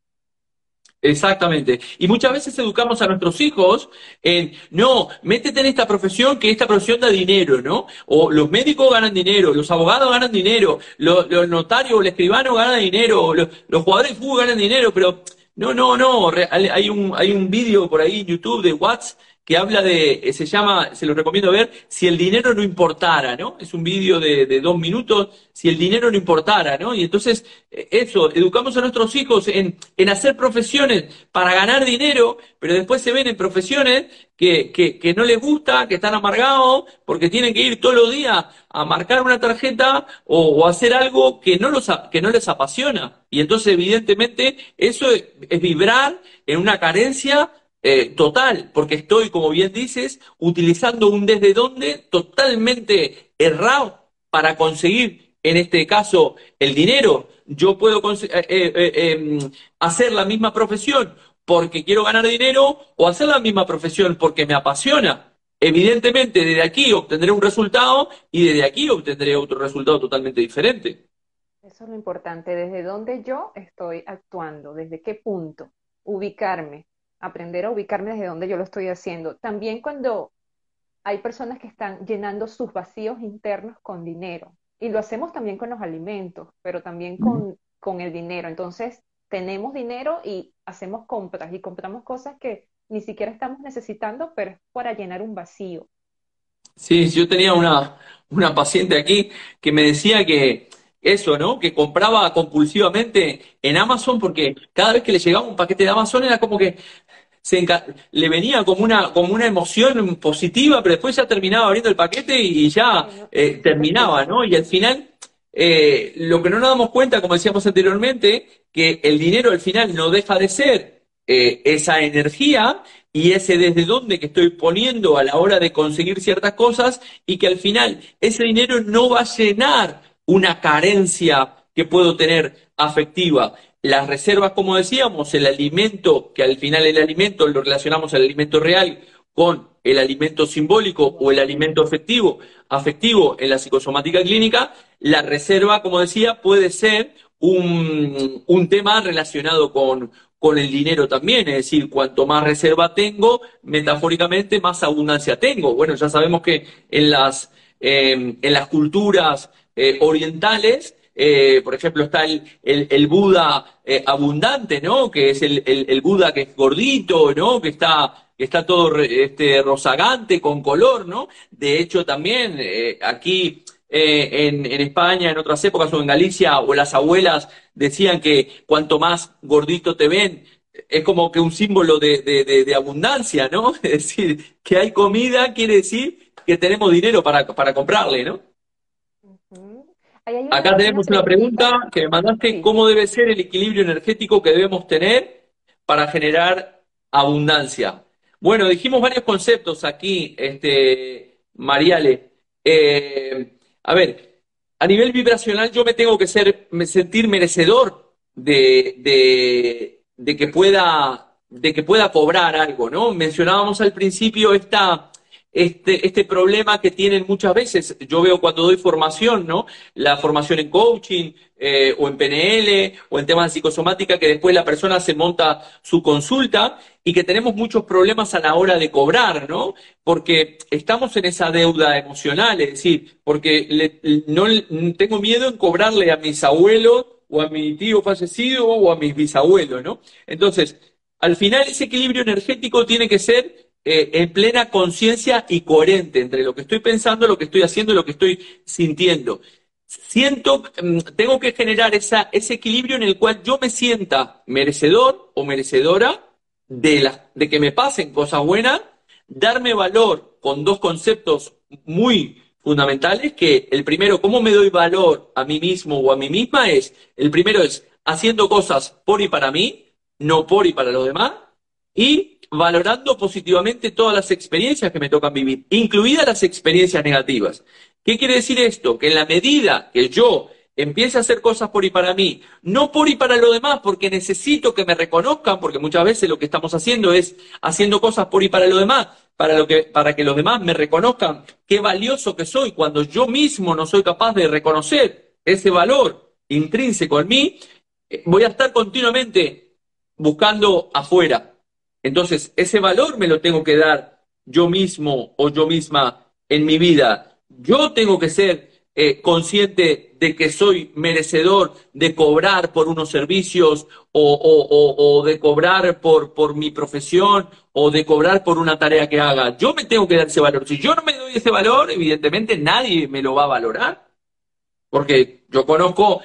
Exactamente. 1.05 1.81
Y 1.99 2.09
muchas 2.09 2.33
veces 2.33 2.59
educamos 2.59 3.03
a 3.03 3.07
nuestros 3.07 3.39
hijos 3.43 3.91
en, 4.23 4.53
no, 4.71 5.09
métete 5.23 5.61
en 5.61 5.67
esta 5.67 5.87
profesión, 5.87 6.39
que 6.39 6.51
esta 6.51 6.67
profesión 6.67 6.99
da 6.99 7.11
dinero, 7.11 7.61
¿no? 7.61 7.87
O 8.07 8.31
los 8.31 8.51
médicos 8.51 8.91
ganan 8.91 9.13
dinero, 9.13 9.53
los 9.53 9.71
abogados 9.71 10.11
ganan 10.11 10.33
dinero, 10.33 10.79
los, 10.97 11.29
notarios, 11.47 12.01
el 12.01 12.07
escribano 12.07 12.55
ganan 12.55 12.81
dinero, 12.81 13.35
los, 13.35 13.49
los 13.69 13.83
jugadores 13.83 14.13
de 14.13 14.17
fútbol 14.17 14.41
ganan 14.41 14.57
dinero, 14.57 14.95
pero 14.95 15.23
no, 15.57 15.75
no, 15.75 15.99
no, 15.99 16.33
hay 16.51 16.89
un, 16.89 17.13
hay 17.15 17.33
un 17.33 17.51
vídeo 17.51 17.87
por 17.91 18.01
ahí 18.01 18.21
en 18.21 18.27
YouTube 18.27 18.63
de 18.63 18.73
Watts 18.73 19.19
que 19.45 19.59
habla 19.59 19.83
de, 19.83 20.21
eh, 20.25 20.33
se 20.33 20.47
llama, 20.47 20.95
se 20.95 21.05
lo 21.05 21.13
recomiendo 21.13 21.53
ver, 21.53 21.71
si 21.89 22.07
el 22.09 22.17
dinero 22.17 22.55
no 22.55 22.63
importara, 22.63 23.37
¿no? 23.37 23.57
Es 23.61 23.75
un 23.75 23.85
vídeo 23.85 24.19
de, 24.19 24.47
de, 24.47 24.61
dos 24.61 24.79
minutos, 24.79 25.29
si 25.53 25.69
el 25.69 25.77
dinero 25.77 26.11
no 26.11 26.17
importara, 26.17 26.79
¿no? 26.79 26.95
Y 26.95 27.03
entonces, 27.03 27.45
eh, 27.71 27.89
eso, 27.91 28.35
educamos 28.35 28.75
a 28.77 28.81
nuestros 28.81 29.15
hijos 29.17 29.49
en, 29.49 29.77
en 29.99 30.09
hacer 30.09 30.35
profesiones 30.35 31.05
para 31.31 31.55
ganar 31.55 31.85
dinero, 31.85 32.39
pero 32.59 32.73
después 32.73 33.03
se 33.03 33.13
ven 33.13 33.27
en 33.27 33.37
profesiones 33.37 34.07
que, 34.35 34.73
que, 34.73 34.99
que, 34.99 35.13
no 35.13 35.25
les 35.25 35.39
gusta, 35.39 35.87
que 35.89 35.97
están 35.97 36.15
amargados, 36.15 36.85
porque 37.05 37.29
tienen 37.29 37.53
que 37.53 37.61
ir 37.61 37.81
todos 37.83 37.97
los 37.97 38.11
días 38.11 38.47
a 38.71 38.85
marcar 38.87 39.21
una 39.21 39.39
tarjeta 39.39 40.07
o, 40.25 40.67
hacer 40.67 40.95
algo 40.95 41.39
que 41.41 41.59
no, 41.59 41.69
los, 41.69 41.91
que 42.11 42.23
no 42.23 42.31
les 42.31 42.49
apasiona. 42.49 43.25
Y 43.29 43.41
entonces, 43.41 43.75
evidentemente, 43.75 44.57
eso 44.79 45.11
es, 45.11 45.25
es 45.51 45.61
vibrar 45.61 46.21
en 46.47 46.61
una 46.61 46.81
carencia 46.81 47.51
eh, 47.87 48.15
total, 48.17 48.71
porque 48.73 48.95
estoy, 48.95 49.29
como 49.29 49.51
bien 49.51 49.71
dices, 49.71 50.19
utilizando 50.39 51.09
un 51.11 51.27
desde 51.27 51.53
dónde 51.53 51.99
totalmente 52.11 53.35
errado 53.37 54.09
para 54.31 54.57
conseguir, 54.57 55.37
en 55.43 55.59
este 55.59 55.87
caso, 55.87 56.37
el 56.59 56.75
dinero. 56.75 57.29
Yo 57.45 57.77
puedo 57.77 58.01
eh, 58.23 58.27
eh, 58.49 58.93
em, 58.95 59.39
hacer 59.81 60.13
la 60.13 60.25
misma 60.25 60.51
profesión 60.55 61.15
porque 61.45 61.85
quiero 61.85 62.05
ganar 62.05 62.27
dinero 62.27 62.79
o 62.97 63.07
hacer 63.07 63.29
la 63.29 63.39
misma 63.39 63.67
profesión 63.67 64.17
porque 64.17 64.47
me 64.47 64.55
apasiona. 64.55 65.35
Evidentemente, 65.61 66.43
desde 66.43 66.63
aquí 66.63 66.91
obtendré 66.95 67.31
un 67.33 67.43
resultado 67.43 68.09
y 68.31 68.49
desde 68.49 68.65
aquí 68.65 68.89
obtendré 68.89 69.37
otro 69.37 69.59
resultado 69.59 70.01
totalmente 70.01 70.41
diferente. 70.41 71.05
Eso 71.63 71.85
es 71.85 71.91
lo 71.91 71.97
importante, 71.97 72.57
desde 72.57 72.83
dónde 72.83 73.23
yo 73.27 73.53
estoy 73.55 74.03
actuando, 74.07 74.73
desde 74.73 75.03
qué 75.03 75.17
punto, 75.17 75.69
ubicarme 76.05 76.87
aprender 77.25 77.65
a 77.65 77.71
ubicarme 77.71 78.13
desde 78.13 78.27
donde 78.27 78.49
yo 78.49 78.57
lo 78.57 78.65
estoy 78.65 78.89
haciendo. 78.89 79.37
También 79.37 79.81
cuando 79.81 80.33
hay 81.05 81.19
personas 81.19 81.59
que 81.59 81.67
están 81.67 82.05
llenando 82.07 82.47
sus 82.47 82.73
vacíos 82.73 83.21
internos 83.21 83.77
con 83.83 84.05
dinero. 84.05 84.57
Y 84.81 84.89
lo 84.89 84.99
hacemos 84.99 85.33
también 85.33 85.57
con 85.57 85.71
los 85.71 85.81
alimentos, 85.81 86.49
pero 86.63 86.83
también 86.83 87.17
con, 87.17 87.59
con 87.79 88.01
el 88.01 88.13
dinero. 88.13 88.49
Entonces, 88.49 89.03
tenemos 89.29 89.73
dinero 89.73 90.21
y 90.25 90.55
hacemos 90.67 91.07
compras 91.07 91.53
y 91.53 91.61
compramos 91.61 92.03
cosas 92.03 92.37
que 92.41 92.69
ni 92.89 93.01
siquiera 93.01 93.33
estamos 93.33 93.61
necesitando, 93.61 94.33
pero 94.35 94.53
es 94.53 94.59
para 94.73 94.93
llenar 94.93 95.23
un 95.23 95.35
vacío. 95.35 95.89
Sí, 96.77 97.09
yo 97.09 97.29
tenía 97.29 97.55
una, 97.55 97.99
una 98.31 98.55
paciente 98.55 98.99
aquí 98.99 99.31
que 99.61 99.73
me 99.73 99.83
decía 99.83 100.25
que 100.27 100.69
eso, 101.05 101.37
¿no? 101.39 101.59
Que 101.59 101.75
compraba 101.75 102.33
compulsivamente 102.33 103.59
en 103.61 103.77
Amazon 103.77 104.19
porque 104.19 104.55
cada 104.73 104.95
vez 104.95 105.03
que 105.03 105.13
le 105.13 105.19
llegaba 105.19 105.47
un 105.47 105.55
paquete 105.55 105.85
de 105.85 105.91
Amazon 105.91 106.25
era 106.25 106.39
como 106.39 106.59
que 106.59 106.79
se 107.45 107.67
le 108.13 108.29
venía 108.31 108.65
como 108.65 108.85
una, 108.85 109.13
como 109.13 109.35
una 109.35 109.47
emoción 109.47 110.17
positiva, 110.17 110.83
pero 110.83 110.95
después 110.95 111.15
ya 111.15 111.29
terminaba 111.29 111.67
abriendo 111.67 111.91
el 111.91 111.97
paquete 111.97 112.41
y 112.41 112.71
ya 112.71 113.07
eh, 113.31 113.61
terminaba, 113.63 114.25
¿no? 114.25 114.47
Y 114.47 114.57
al 114.57 114.65
final, 114.65 115.11
eh, 115.53 116.15
lo 116.17 116.43
que 116.43 116.49
no 116.49 116.59
nos 116.59 116.71
damos 116.71 116.89
cuenta, 116.89 117.21
como 117.21 117.35
decíamos 117.35 117.67
anteriormente, 117.67 118.65
que 118.73 118.99
el 119.03 119.19
dinero 119.19 119.51
al 119.51 119.61
final 119.61 119.95
no 119.95 120.09
deja 120.09 120.39
de 120.39 120.49
ser 120.49 121.03
eh, 121.27 121.61
esa 121.67 122.01
energía 122.01 122.83
y 123.13 123.33
ese 123.33 123.59
desde 123.59 123.85
dónde 123.85 124.19
que 124.19 124.27
estoy 124.27 124.49
poniendo 124.51 125.19
a 125.19 125.25
la 125.25 125.37
hora 125.37 125.61
de 125.61 125.71
conseguir 125.71 126.23
ciertas 126.23 126.55
cosas 126.55 127.03
y 127.27 127.37
que 127.37 127.49
al 127.49 127.59
final 127.59 128.01
ese 128.23 128.45
dinero 128.45 128.81
no 128.81 129.11
va 129.11 129.21
a 129.21 129.37
llenar 129.37 130.01
una 130.25 130.63
carencia 130.63 131.57
que 131.75 131.85
puedo 131.85 132.17
tener 132.17 132.71
afectiva. 132.79 133.55
Las 133.85 134.07
reservas, 134.07 134.53
como 134.53 134.77
decíamos, 134.77 135.35
el 135.35 135.45
alimento, 135.45 136.33
que 136.33 136.43
al 136.43 136.57
final 136.57 136.87
el 136.87 136.97
alimento 136.97 137.47
lo 137.47 137.61
relacionamos 137.61 138.15
al 138.15 138.23
alimento 138.23 138.59
real 138.59 139.01
con 139.35 139.69
el 139.85 139.99
alimento 139.99 140.47
simbólico 140.47 141.05
o 141.05 141.31
el 141.31 141.39
alimento 141.39 141.83
afectivo, 141.83 142.39
afectivo 142.71 143.37
en 143.39 143.51
la 143.51 143.59
psicosomática 143.59 144.23
clínica, 144.23 144.73
la 145.01 145.21
reserva, 145.21 145.83
como 145.83 146.01
decía, 146.01 146.41
puede 146.41 146.71
ser 146.71 147.15
un, 147.39 148.43
un 148.47 148.69
tema 148.71 149.03
relacionado 149.03 149.71
con, 149.71 150.13
con 150.39 150.57
el 150.57 150.71
dinero 150.71 151.07
también, 151.07 151.47
es 151.49 151.57
decir, 151.57 151.91
cuanto 151.91 152.27
más 152.27 152.43
reserva 152.43 152.95
tengo, 152.95 153.43
metafóricamente 153.65 154.63
más 154.63 154.83
abundancia 154.83 155.39
tengo. 155.39 155.75
Bueno, 155.75 155.95
ya 155.95 156.09
sabemos 156.09 156.41
que 156.41 156.67
en 156.91 157.11
las, 157.11 157.53
eh, 157.81 158.37
en 158.41 158.53
las 158.55 158.69
culturas 158.69 159.51
eh, 159.77 159.99
orientales, 160.01 160.97
eh, 161.15 161.61
por 161.63 161.75
ejemplo, 161.75 162.05
está 162.05 162.25
el, 162.25 162.43
el, 162.63 163.07
Buda 163.07 163.81
eh, 163.85 164.03
abundante, 164.07 164.81
¿no? 164.81 165.11
Que 165.11 165.31
es 165.31 165.43
el, 165.43 165.63
el, 165.65 166.01
Buda 166.01 166.33
que 166.33 166.43
es 166.43 166.57
gordito, 166.57 167.33
¿no? 167.35 167.61
Que 167.61 167.69
está, 167.71 168.33
que 168.37 168.45
está 168.45 168.67
todo 168.67 168.97
este, 169.01 169.63
rozagante, 169.63 170.41
con 170.41 170.63
color, 170.63 171.07
¿no? 171.07 171.29
De 171.51 171.79
hecho, 171.81 172.05
también 172.05 172.59
aquí 173.03 173.65
en, 173.89 174.67
en, 174.67 174.81
España, 174.81 175.31
en 175.31 175.39
otras 175.39 175.65
épocas, 175.65 175.93
o 175.93 176.01
en 176.01 176.07
Galicia, 176.09 176.59
o 176.61 176.75
las 176.75 176.95
abuelas 176.95 177.49
decían 177.75 178.21
que 178.21 178.65
cuanto 178.67 178.99
más 178.99 179.33
gordito 179.43 179.97
te 179.97 180.09
ven, 180.09 180.45
es 180.89 181.05
como 181.05 181.31
que 181.31 181.41
un 181.41 181.53
símbolo 181.53 181.99
de, 181.99 182.23
de, 182.23 182.65
de 182.65 182.75
abundancia, 182.75 183.49
¿no? 183.51 183.73
Es 183.83 183.93
decir, 183.93 184.59
que 184.63 184.79
hay 184.79 184.93
comida 184.93 185.55
quiere 185.55 185.77
decir 185.77 186.33
que 186.47 186.59
tenemos 186.59 186.93
dinero 186.93 187.23
para, 187.23 187.47
para 187.47 187.73
comprarle, 187.75 188.25
¿no? 188.25 188.41
Acá 190.27 190.75
tenemos 190.75 191.07
una 191.09 191.23
pregunta 191.23 191.89
que 191.93 192.03
me 192.03 192.09
mandaste, 192.09 192.63
¿cómo 192.63 192.87
debe 192.87 193.07
ser 193.07 193.29
el 193.29 193.41
equilibrio 193.41 193.83
energético 193.83 194.41
que 194.43 194.53
debemos 194.53 194.87
tener 194.87 195.51
para 195.85 196.09
generar 196.09 196.83
abundancia? 197.11 198.03
Bueno, 198.41 198.67
dijimos 198.67 199.03
varios 199.03 199.23
conceptos 199.23 199.85
aquí, 199.85 200.35
este, 200.39 201.41
Mariale. 201.57 202.31
Eh, 202.65 203.59
a 203.83 203.95
ver, 203.95 204.41
a 204.79 204.87
nivel 204.87 205.13
vibracional 205.13 205.71
yo 205.71 205.85
me 205.85 205.93
tengo 205.93 206.17
que 206.17 206.27
ser, 206.27 206.69
sentir 206.87 207.29
merecedor 207.29 208.15
de, 208.35 208.95
de, 208.99 210.05
de, 210.17 210.37
que 210.39 210.49
pueda, 210.49 211.37
de 211.51 211.75
que 211.75 211.83
pueda 211.83 212.11
cobrar 212.11 212.57
algo, 212.57 212.89
¿no? 212.89 213.13
Mencionábamos 213.13 213.83
al 213.83 213.93
principio 213.93 214.55
esta 214.55 215.11
este, 215.55 216.05
este 216.05 216.25
problema 216.25 216.81
que 216.81 216.91
tienen 216.91 217.25
muchas 217.29 217.55
veces. 217.55 217.97
Yo 218.09 218.21
veo 218.23 218.41
cuando 218.41 218.65
doy 218.65 218.77
formación, 218.77 219.47
¿no? 219.47 219.67
La 219.95 220.17
formación 220.17 220.59
en 220.59 220.69
coaching 220.69 221.33
eh, 221.57 221.95
o 221.97 222.09
en 222.09 222.17
PNL 222.17 222.99
o 223.09 223.21
en 223.21 223.27
temas 223.27 223.47
de 223.47 223.55
psicosomática, 223.55 224.19
que 224.19 224.27
después 224.27 224.53
la 224.55 224.65
persona 224.65 224.99
se 224.99 225.15
monta 225.15 225.63
su 225.81 226.03
consulta 226.03 226.79
y 227.05 227.13
que 227.13 227.23
tenemos 227.23 227.55
muchos 227.55 227.85
problemas 227.85 228.35
a 228.35 228.41
la 228.41 228.55
hora 228.55 228.77
de 228.79 228.91
cobrar, 228.91 229.49
¿no? 229.49 229.75
Porque 230.03 230.59
estamos 230.71 231.17
en 231.17 231.27
esa 231.27 231.53
deuda 231.53 231.97
emocional, 231.99 232.61
es 232.61 232.71
decir, 232.73 233.21
porque 233.23 234.25
no 234.27 234.47
tengo 234.95 235.21
miedo 235.21 235.49
en 235.49 235.57
cobrarle 235.57 236.11
a 236.11 236.17
mis 236.17 236.43
abuelos 236.43 237.07
o 237.29 237.41
a 237.41 237.49
mi 237.49 237.75
tío 237.75 238.03
fallecido 238.03 238.67
o 238.67 238.91
a 238.91 238.97
mis 238.97 239.15
bisabuelos, 239.15 239.83
¿no? 239.85 240.01
Entonces, 240.27 240.77
al 241.21 241.37
final 241.37 241.63
ese 241.69 241.85
equilibrio 241.85 242.23
energético 242.23 242.85
tiene 242.85 243.09
que 243.09 243.19
ser 243.19 243.64
eh, 243.85 244.11
en 244.15 244.33
plena 244.33 244.71
conciencia 244.71 245.45
y 245.49 245.61
coherente 245.61 246.21
entre 246.21 246.43
lo 246.43 246.55
que 246.55 246.63
estoy 246.63 246.81
pensando, 246.81 247.27
lo 247.29 247.37
que 247.37 247.45
estoy 247.45 247.63
haciendo 247.63 247.93
y 247.93 247.97
lo 247.97 248.05
que 248.05 248.13
estoy 248.13 248.39
sintiendo. 248.65 249.41
Siento, 249.87 250.63
mm, 250.83 251.01
tengo 251.17 251.39
que 251.39 251.53
generar 251.53 251.95
esa, 251.95 252.29
ese 252.33 252.55
equilibrio 252.55 252.97
en 252.97 253.03
el 253.03 253.19
cual 253.19 253.43
yo 253.43 253.59
me 253.61 253.71
sienta 253.71 254.43
merecedor 254.47 255.33
o 255.35 255.45
merecedora 255.45 256.25
de, 256.69 257.01
la, 257.01 257.31
de 257.35 257.49
que 257.49 257.61
me 257.61 257.73
pasen 257.73 258.13
cosas 258.13 258.43
buenas, 258.45 258.81
darme 259.29 259.75
valor 259.75 260.39
con 260.41 260.65
dos 260.65 260.79
conceptos 260.79 261.55
muy 261.85 262.43
fundamentales, 262.63 263.35
que 263.35 263.69
el 263.71 263.85
primero, 263.85 264.21
cómo 264.21 264.41
me 264.41 264.51
doy 264.53 264.71
valor 264.71 265.33
a 265.35 265.45
mí 265.45 265.61
mismo 265.61 265.99
o 265.99 266.13
a 266.13 266.17
mí 266.17 266.31
misma 266.31 266.71
es, 266.71 266.95
el 267.17 267.31
primero 267.31 267.63
es 267.63 267.87
haciendo 268.05 268.49
cosas 268.49 268.91
por 269.05 269.21
y 269.21 269.29
para 269.29 269.51
mí, 269.51 269.87
no 270.19 270.47
por 270.47 270.67
y 270.67 270.73
para 270.73 270.91
los 270.91 271.05
demás, 271.05 271.33
y 271.95 272.34
valorando 272.51 273.17
positivamente 273.17 273.91
todas 273.91 274.15
las 274.15 274.31
experiencias 274.31 274.93
que 274.93 275.01
me 275.01 275.09
tocan 275.09 275.33
vivir, 275.33 275.67
incluidas 275.71 276.27
las 276.27 276.43
experiencias 276.43 277.05
negativas. 277.05 277.65
¿Qué 278.05 278.19
quiere 278.19 278.35
decir 278.35 278.59
esto? 278.61 278.99
Que 278.99 279.09
en 279.09 279.15
la 279.15 279.27
medida 279.27 279.91
que 279.93 280.09
yo 280.09 280.51
empiece 280.77 281.19
a 281.19 281.21
hacer 281.21 281.41
cosas 281.41 281.71
por 281.71 281.85
y 281.85 281.91
para 281.91 282.15
mí, 282.15 282.43
no 282.63 282.91
por 282.91 283.09
y 283.09 283.17
para 283.17 283.37
lo 283.37 283.53
demás, 283.53 283.81
porque 283.83 284.11
necesito 284.11 284.75
que 284.75 284.85
me 284.85 284.95
reconozcan, 284.95 285.61
porque 285.61 285.79
muchas 285.79 286.05
veces 286.05 286.29
lo 286.29 286.39
que 286.39 286.47
estamos 286.47 286.75
haciendo 286.75 287.13
es 287.13 287.37
haciendo 287.63 288.01
cosas 288.01 288.27
por 288.27 288.43
y 288.43 288.49
para 288.49 288.67
lo 288.67 288.77
demás, 288.77 289.09
para, 289.37 289.67
que, 289.67 289.85
para 289.85 290.15
que 290.15 290.25
los 290.25 290.37
demás 290.37 290.61
me 290.61 290.75
reconozcan 290.75 291.45
qué 291.67 291.81
valioso 291.81 292.37
que 292.37 292.45
soy, 292.45 292.73
cuando 292.73 293.03
yo 293.03 293.27
mismo 293.27 293.75
no 293.75 293.87
soy 293.87 294.03
capaz 294.03 294.33
de 294.35 294.49
reconocer 294.49 295.37
ese 295.45 295.71
valor 295.71 296.35
intrínseco 296.49 297.21
en 297.21 297.29
mí, 297.29 297.59
eh, 298.09 298.23
voy 298.27 298.45
a 298.45 298.49
estar 298.49 298.73
continuamente 298.73 299.77
buscando 300.17 300.91
afuera. 300.93 301.54
Entonces, 302.05 302.53
ese 302.57 302.81
valor 302.81 303.19
me 303.19 303.27
lo 303.27 303.41
tengo 303.41 303.65
que 303.65 303.77
dar 303.77 304.23
yo 304.45 304.69
mismo 304.69 305.35
o 305.39 305.49
yo 305.49 305.67
misma 305.67 306.27
en 306.49 306.67
mi 306.67 306.79
vida. 306.79 307.39
Yo 307.49 307.93
tengo 307.93 308.19
que 308.19 308.29
ser 308.29 308.71
eh, 308.95 309.23
consciente 309.23 310.15
de 310.21 310.37
que 310.37 310.53
soy 310.53 310.93
merecedor 310.95 311.73
de 311.95 312.15
cobrar 312.15 312.73
por 312.73 312.89
unos 312.89 313.09
servicios 313.11 313.87
o, 314.13 315.23
de 315.25 315.41
cobrar 315.41 315.99
por, 316.01 316.35
por, 316.35 316.55
mi 316.55 316.71
profesión 316.71 317.49
o 317.73 317.91
de 317.91 318.05
cobrar 318.05 318.45
por 318.45 318.59
una 318.59 318.79
tarea 318.79 319.09
que 319.09 319.19
haga. 319.21 319.57
Yo 319.57 319.73
me 319.73 319.87
tengo 319.87 320.07
que 320.07 320.17
dar 320.17 320.27
ese 320.27 320.41
valor. 320.41 320.69
Si 320.69 320.79
yo 320.79 320.95
no 320.95 321.03
me 321.03 321.17
doy 321.17 321.33
ese 321.37 321.51
valor, 321.51 321.91
evidentemente 321.91 322.59
nadie 322.59 323.09
me 323.09 323.23
lo 323.23 323.35
va 323.35 323.45
a 323.45 323.49
valorar. 323.49 324.07
Porque 324.91 325.45
yo 325.49 325.65
conozco 325.67 326.21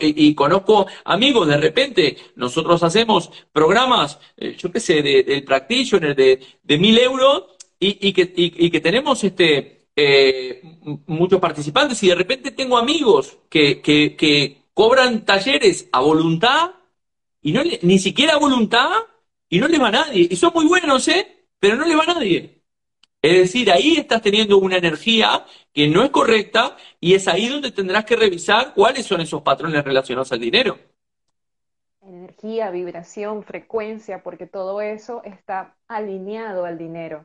y, 0.00 0.34
conozco 0.34 0.86
amigos, 1.04 1.48
de 1.48 1.56
repente 1.56 2.16
nosotros 2.36 2.82
hacemos 2.82 3.30
programas, 3.52 4.18
eh, 4.36 4.56
yo 4.58 4.70
qué 4.70 4.80
sé, 4.80 5.02
del 5.02 5.44
practitioner 5.44 6.14
de, 6.14 6.40
de 6.62 6.78
mil 6.78 6.98
euros 6.98 7.44
y, 7.78 8.12
que, 8.12 8.32
y 8.36 8.70
que 8.70 8.80
tenemos 8.80 9.24
este 9.24 9.82
eh, 9.94 10.62
muchos 11.06 11.38
participantes 11.38 12.02
y 12.02 12.08
de 12.08 12.14
repente 12.14 12.50
tengo 12.52 12.78
amigos 12.78 13.38
que, 13.50 13.82
que, 13.82 14.62
cobran 14.74 15.26
talleres 15.26 15.86
a 15.92 16.00
voluntad 16.00 16.70
y 17.42 17.52
no 17.52 17.60
ni 17.82 17.98
siquiera 17.98 18.34
a 18.34 18.38
voluntad 18.38 18.90
y 19.50 19.58
no 19.58 19.68
le 19.68 19.78
va 19.78 19.88
a 19.88 19.90
nadie. 19.90 20.28
Y 20.30 20.36
son 20.36 20.52
muy 20.54 20.64
buenos, 20.66 21.06
¿eh? 21.08 21.46
Pero 21.58 21.76
no 21.76 21.84
le 21.84 21.94
va 21.94 22.04
a 22.04 22.14
nadie. 22.14 22.61
Es 23.22 23.38
decir, 23.38 23.70
ahí 23.70 23.96
estás 23.96 24.20
teniendo 24.20 24.58
una 24.58 24.76
energía 24.76 25.46
que 25.72 25.88
no 25.88 26.02
es 26.02 26.10
correcta 26.10 26.76
y 27.00 27.14
es 27.14 27.28
ahí 27.28 27.48
donde 27.48 27.70
tendrás 27.70 28.04
que 28.04 28.16
revisar 28.16 28.74
cuáles 28.74 29.06
son 29.06 29.20
esos 29.20 29.42
patrones 29.42 29.84
relacionados 29.84 30.32
al 30.32 30.40
dinero. 30.40 30.76
Energía, 32.02 32.70
vibración, 32.70 33.44
frecuencia, 33.44 34.24
porque 34.24 34.46
todo 34.46 34.80
eso 34.80 35.22
está 35.24 35.76
alineado 35.86 36.64
al 36.64 36.76
dinero 36.76 37.24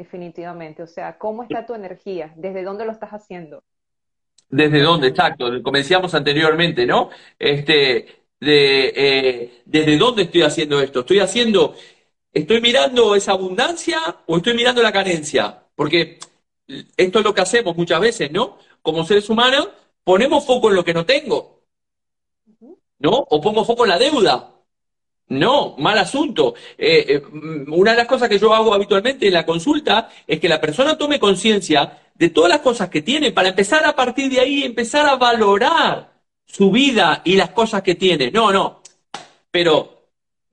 definitivamente. 0.00 0.82
O 0.82 0.86
sea, 0.86 1.18
¿cómo 1.18 1.42
está 1.42 1.66
tu 1.66 1.74
energía? 1.74 2.32
¿Desde 2.36 2.62
dónde 2.62 2.86
lo 2.86 2.92
estás 2.92 3.10
haciendo? 3.10 3.62
¿Desde 4.48 4.80
dónde? 4.80 5.08
Exacto, 5.08 5.62
como 5.62 5.76
decíamos 5.76 6.14
anteriormente, 6.14 6.86
¿no? 6.86 7.10
Este, 7.38 8.24
de, 8.40 8.92
eh, 8.96 9.62
¿Desde 9.66 9.98
dónde 9.98 10.22
estoy 10.22 10.42
haciendo 10.42 10.80
esto? 10.80 11.00
¿Estoy 11.00 11.20
haciendo, 11.20 11.74
estoy 12.32 12.60
mirando 12.60 13.14
esa 13.14 13.32
abundancia 13.32 13.98
o 14.26 14.36
estoy 14.36 14.54
mirando 14.54 14.82
la 14.82 14.92
carencia? 14.92 15.64
Porque 15.74 16.18
esto 16.96 17.18
es 17.18 17.24
lo 17.24 17.34
que 17.34 17.40
hacemos 17.40 17.76
muchas 17.76 18.00
veces, 18.00 18.30
¿no? 18.30 18.58
Como 18.82 19.04
seres 19.04 19.28
humanos, 19.28 19.68
ponemos 20.04 20.44
foco 20.44 20.70
en 20.70 20.76
lo 20.76 20.84
que 20.84 20.94
no 20.94 21.04
tengo, 21.04 21.62
¿no? 22.98 23.10
O 23.12 23.40
pongo 23.40 23.64
foco 23.64 23.84
en 23.84 23.90
la 23.90 23.98
deuda. 23.98 24.54
No, 25.28 25.76
mal 25.78 25.96
asunto. 25.96 26.54
Eh, 26.76 27.04
eh, 27.08 27.22
una 27.68 27.92
de 27.92 27.98
las 27.98 28.06
cosas 28.08 28.28
que 28.28 28.38
yo 28.38 28.52
hago 28.52 28.74
habitualmente 28.74 29.28
en 29.28 29.32
la 29.34 29.46
consulta 29.46 30.10
es 30.26 30.40
que 30.40 30.48
la 30.48 30.60
persona 30.60 30.98
tome 30.98 31.20
conciencia 31.20 31.98
de 32.14 32.30
todas 32.30 32.50
las 32.50 32.60
cosas 32.60 32.88
que 32.88 33.02
tiene 33.02 33.30
para 33.30 33.50
empezar 33.50 33.84
a 33.84 33.94
partir 33.94 34.30
de 34.30 34.40
ahí, 34.40 34.64
empezar 34.64 35.06
a 35.06 35.16
valorar 35.16 36.12
su 36.46 36.70
vida 36.72 37.22
y 37.24 37.36
las 37.36 37.50
cosas 37.50 37.82
que 37.82 37.94
tiene. 37.94 38.32
No, 38.32 38.52
no. 38.52 38.82
Pero 39.52 39.99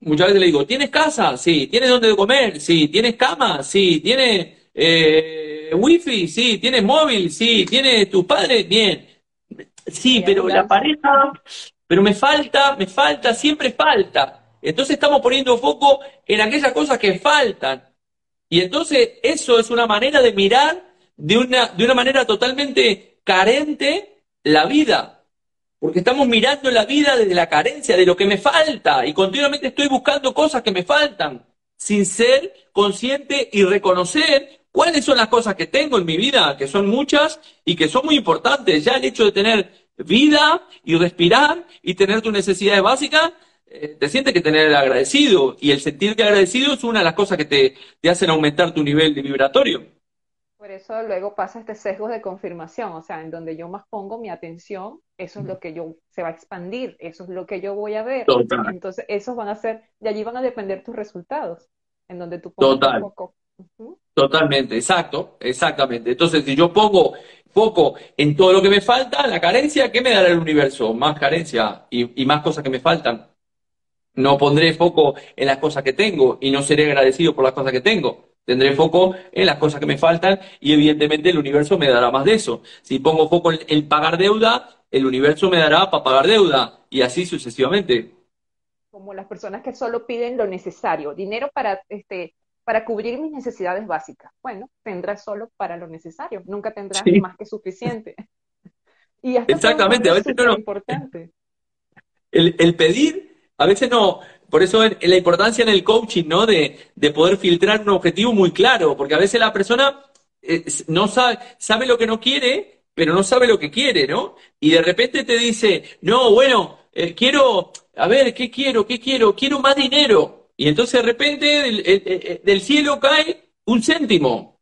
muchas 0.00 0.28
veces 0.28 0.40
le 0.40 0.46
digo, 0.46 0.66
¿tienes 0.66 0.90
casa? 0.90 1.36
Sí. 1.36 1.66
¿Tienes 1.66 1.90
dónde 1.90 2.14
comer? 2.16 2.60
Sí. 2.60 2.88
¿Tienes 2.88 3.16
cama? 3.16 3.62
Sí. 3.62 4.00
¿Tienes 4.00 4.70
eh, 4.74 5.70
wifi? 5.74 6.28
Sí. 6.28 6.58
¿Tienes 6.58 6.82
móvil? 6.82 7.30
Sí. 7.30 7.64
¿Tienes 7.66 8.10
tus 8.10 8.24
padres? 8.24 8.68
Bien. 8.68 9.06
Sí, 9.86 10.22
pero 10.24 10.48
la 10.48 10.66
pareja, 10.66 11.32
pero 11.86 12.02
me 12.02 12.14
falta, 12.14 12.76
me 12.76 12.86
falta, 12.86 13.32
siempre 13.34 13.72
falta. 13.72 14.56
Entonces 14.60 14.94
estamos 14.94 15.20
poniendo 15.20 15.56
foco 15.56 16.00
en 16.26 16.40
aquellas 16.40 16.72
cosas 16.72 16.98
que 16.98 17.18
faltan. 17.18 17.82
Y 18.48 18.60
entonces 18.60 19.12
eso 19.22 19.58
es 19.58 19.70
una 19.70 19.86
manera 19.86 20.20
de 20.20 20.32
mirar 20.32 20.94
de 21.16 21.38
una, 21.38 21.66
de 21.68 21.84
una 21.84 21.94
manera 21.94 22.24
totalmente 22.24 23.20
carente 23.24 24.22
la 24.42 24.66
vida. 24.66 25.17
Porque 25.78 26.00
estamos 26.00 26.26
mirando 26.26 26.70
la 26.70 26.84
vida 26.84 27.16
desde 27.16 27.34
la 27.34 27.48
carencia, 27.48 27.96
de 27.96 28.06
lo 28.06 28.16
que 28.16 28.26
me 28.26 28.38
falta. 28.38 29.06
Y 29.06 29.12
continuamente 29.12 29.68
estoy 29.68 29.88
buscando 29.88 30.34
cosas 30.34 30.62
que 30.62 30.72
me 30.72 30.82
faltan, 30.82 31.46
sin 31.76 32.04
ser 32.04 32.52
consciente 32.72 33.48
y 33.52 33.64
reconocer 33.64 34.66
cuáles 34.72 35.04
son 35.04 35.16
las 35.16 35.28
cosas 35.28 35.54
que 35.54 35.66
tengo 35.66 35.98
en 35.98 36.04
mi 36.04 36.16
vida, 36.16 36.56
que 36.56 36.66
son 36.66 36.88
muchas 36.88 37.40
y 37.64 37.76
que 37.76 37.88
son 37.88 38.06
muy 38.06 38.16
importantes. 38.16 38.84
Ya 38.84 38.92
el 38.92 39.04
hecho 39.04 39.24
de 39.24 39.32
tener 39.32 39.88
vida 39.98 40.66
y 40.84 40.96
respirar 40.96 41.66
y 41.82 41.94
tener 41.94 42.22
tus 42.22 42.32
necesidades 42.32 42.82
básicas 42.82 43.32
eh, 43.70 43.96
te 44.00 44.08
sientes 44.08 44.32
que 44.32 44.40
tener 44.40 44.68
el 44.68 44.76
agradecido 44.76 45.56
y 45.60 45.72
el 45.72 45.80
sentirte 45.80 46.22
agradecido 46.22 46.72
es 46.72 46.84
una 46.84 47.00
de 47.00 47.04
las 47.04 47.14
cosas 47.14 47.36
que 47.36 47.44
te, 47.44 47.74
te 48.00 48.08
hacen 48.08 48.30
aumentar 48.30 48.72
tu 48.72 48.82
nivel 48.82 49.14
de 49.14 49.22
vibratorio. 49.22 49.97
Por 50.68 50.74
eso 50.74 51.02
luego 51.02 51.34
pasa 51.34 51.60
este 51.60 51.74
sesgo 51.74 52.08
de 52.08 52.20
confirmación, 52.20 52.92
o 52.92 53.00
sea, 53.00 53.22
en 53.22 53.30
donde 53.30 53.56
yo 53.56 53.70
más 53.70 53.84
pongo 53.88 54.18
mi 54.18 54.28
atención, 54.28 55.00
eso 55.16 55.40
es 55.40 55.46
lo 55.46 55.58
que 55.58 55.72
yo 55.72 55.94
se 56.10 56.20
va 56.20 56.28
a 56.28 56.32
expandir, 56.32 56.94
eso 56.98 57.24
es 57.24 57.30
lo 57.30 57.46
que 57.46 57.62
yo 57.62 57.74
voy 57.74 57.94
a 57.94 58.02
ver. 58.02 58.26
Entonces, 58.70 59.06
esos 59.08 59.34
van 59.34 59.48
a 59.48 59.54
ser, 59.54 59.84
de 59.98 60.10
allí 60.10 60.22
van 60.24 60.36
a 60.36 60.42
depender 60.42 60.84
tus 60.84 60.94
resultados, 60.94 61.70
en 62.06 62.18
donde 62.18 62.38
tú 62.38 62.52
pones 62.52 62.80
Total. 62.80 63.00
foco. 63.00 63.34
Totalmente, 64.12 64.74
exacto, 64.74 65.38
exactamente. 65.40 66.10
Entonces, 66.10 66.44
si 66.44 66.54
yo 66.54 66.70
pongo 66.70 67.14
foco 67.48 67.94
en 68.14 68.36
todo 68.36 68.52
lo 68.52 68.60
que 68.60 68.68
me 68.68 68.82
falta, 68.82 69.26
la 69.26 69.40
carencia, 69.40 69.90
¿qué 69.90 70.02
me 70.02 70.10
dará 70.10 70.28
el 70.28 70.38
universo? 70.38 70.92
Más 70.92 71.18
carencia 71.18 71.86
y 71.88 72.26
más 72.26 72.42
cosas 72.42 72.62
que 72.62 72.68
me 72.68 72.80
faltan. 72.80 73.26
No 74.16 74.36
pondré 74.36 74.74
foco 74.74 75.14
en 75.34 75.46
las 75.46 75.56
cosas 75.56 75.82
que 75.82 75.94
tengo 75.94 76.36
y 76.42 76.50
no 76.50 76.60
seré 76.60 76.84
agradecido 76.84 77.34
por 77.34 77.44
las 77.44 77.54
cosas 77.54 77.72
que 77.72 77.80
tengo. 77.80 78.27
Tendré 78.48 78.74
foco 78.74 79.14
en 79.30 79.44
las 79.44 79.58
cosas 79.58 79.78
que 79.78 79.84
me 79.84 79.98
faltan 79.98 80.40
y 80.58 80.72
evidentemente 80.72 81.28
el 81.28 81.36
universo 81.36 81.76
me 81.76 81.86
dará 81.86 82.10
más 82.10 82.24
de 82.24 82.32
eso. 82.32 82.62
Si 82.80 82.98
pongo 82.98 83.28
foco 83.28 83.52
en, 83.52 83.88
pagar 83.90 84.16
deuda, 84.16 84.84
el 84.90 85.04
universo 85.04 85.50
me 85.50 85.58
dará 85.58 85.90
para 85.90 86.02
pagar 86.02 86.26
deuda 86.26 86.80
y 86.88 87.02
así 87.02 87.26
sucesivamente. 87.26 88.10
Como 88.90 89.12
las 89.12 89.26
personas 89.26 89.62
que 89.62 89.74
solo 89.74 90.06
piden 90.06 90.38
lo 90.38 90.46
necesario, 90.46 91.12
dinero 91.12 91.50
para 91.52 91.82
este 91.90 92.36
para 92.64 92.86
cubrir 92.86 93.20
mis 93.20 93.32
necesidades 93.32 93.86
básicas. 93.86 94.32
Bueno, 94.42 94.70
tendrás 94.82 95.22
solo 95.22 95.50
para 95.58 95.76
lo 95.76 95.86
necesario, 95.86 96.42
nunca 96.46 96.72
tendrás 96.72 97.02
más 97.20 97.36
que 97.36 97.44
suficiente. 97.44 98.16
Y 99.20 99.36
Exactamente, 99.36 100.08
a 100.08 100.14
veces 100.14 100.32
no, 100.36 100.52
importante. 100.54 101.32
El, 102.30 102.54
el 102.56 102.76
pedir 102.76 103.28
a 103.58 103.66
veces 103.66 103.90
no, 103.90 104.20
por 104.50 104.62
eso 104.62 104.82
la 104.82 105.16
importancia 105.16 105.62
en 105.62 105.68
el 105.68 105.84
coaching, 105.84 106.24
¿no? 106.26 106.46
De, 106.46 106.78
poder 107.14 107.36
filtrar 107.36 107.80
un 107.82 107.90
objetivo 107.90 108.32
muy 108.32 108.52
claro, 108.52 108.96
porque 108.96 109.14
a 109.14 109.18
veces 109.18 109.40
la 109.40 109.52
persona 109.52 110.04
eh, 110.42 110.64
no 110.88 111.08
sabe, 111.08 111.38
sabe 111.58 111.86
lo 111.86 111.98
que 111.98 112.06
no 112.06 112.20
quiere, 112.20 112.82
pero 112.94 113.14
no 113.14 113.22
sabe 113.22 113.46
lo 113.46 113.58
que 113.58 113.70
quiere, 113.70 114.06
¿no? 114.06 114.36
Y 114.60 114.70
de 114.70 114.82
repente 114.82 115.24
te 115.24 115.38
dice, 115.38 115.84
no, 116.02 116.32
bueno, 116.32 116.78
eh, 116.92 117.14
quiero, 117.14 117.72
a 117.96 118.08
ver, 118.08 118.34
¿qué 118.34 118.50
quiero? 118.50 118.86
¿Qué 118.86 118.98
quiero? 118.98 119.34
Quiero 119.34 119.60
más 119.60 119.76
dinero. 119.76 120.50
Y 120.56 120.68
entonces 120.68 121.00
de 121.00 121.06
repente 121.06 121.46
del, 121.46 121.82
eh, 121.84 122.40
del 122.44 122.60
cielo 122.60 122.98
cae 122.98 123.50
un 123.66 123.82
céntimo. 123.82 124.60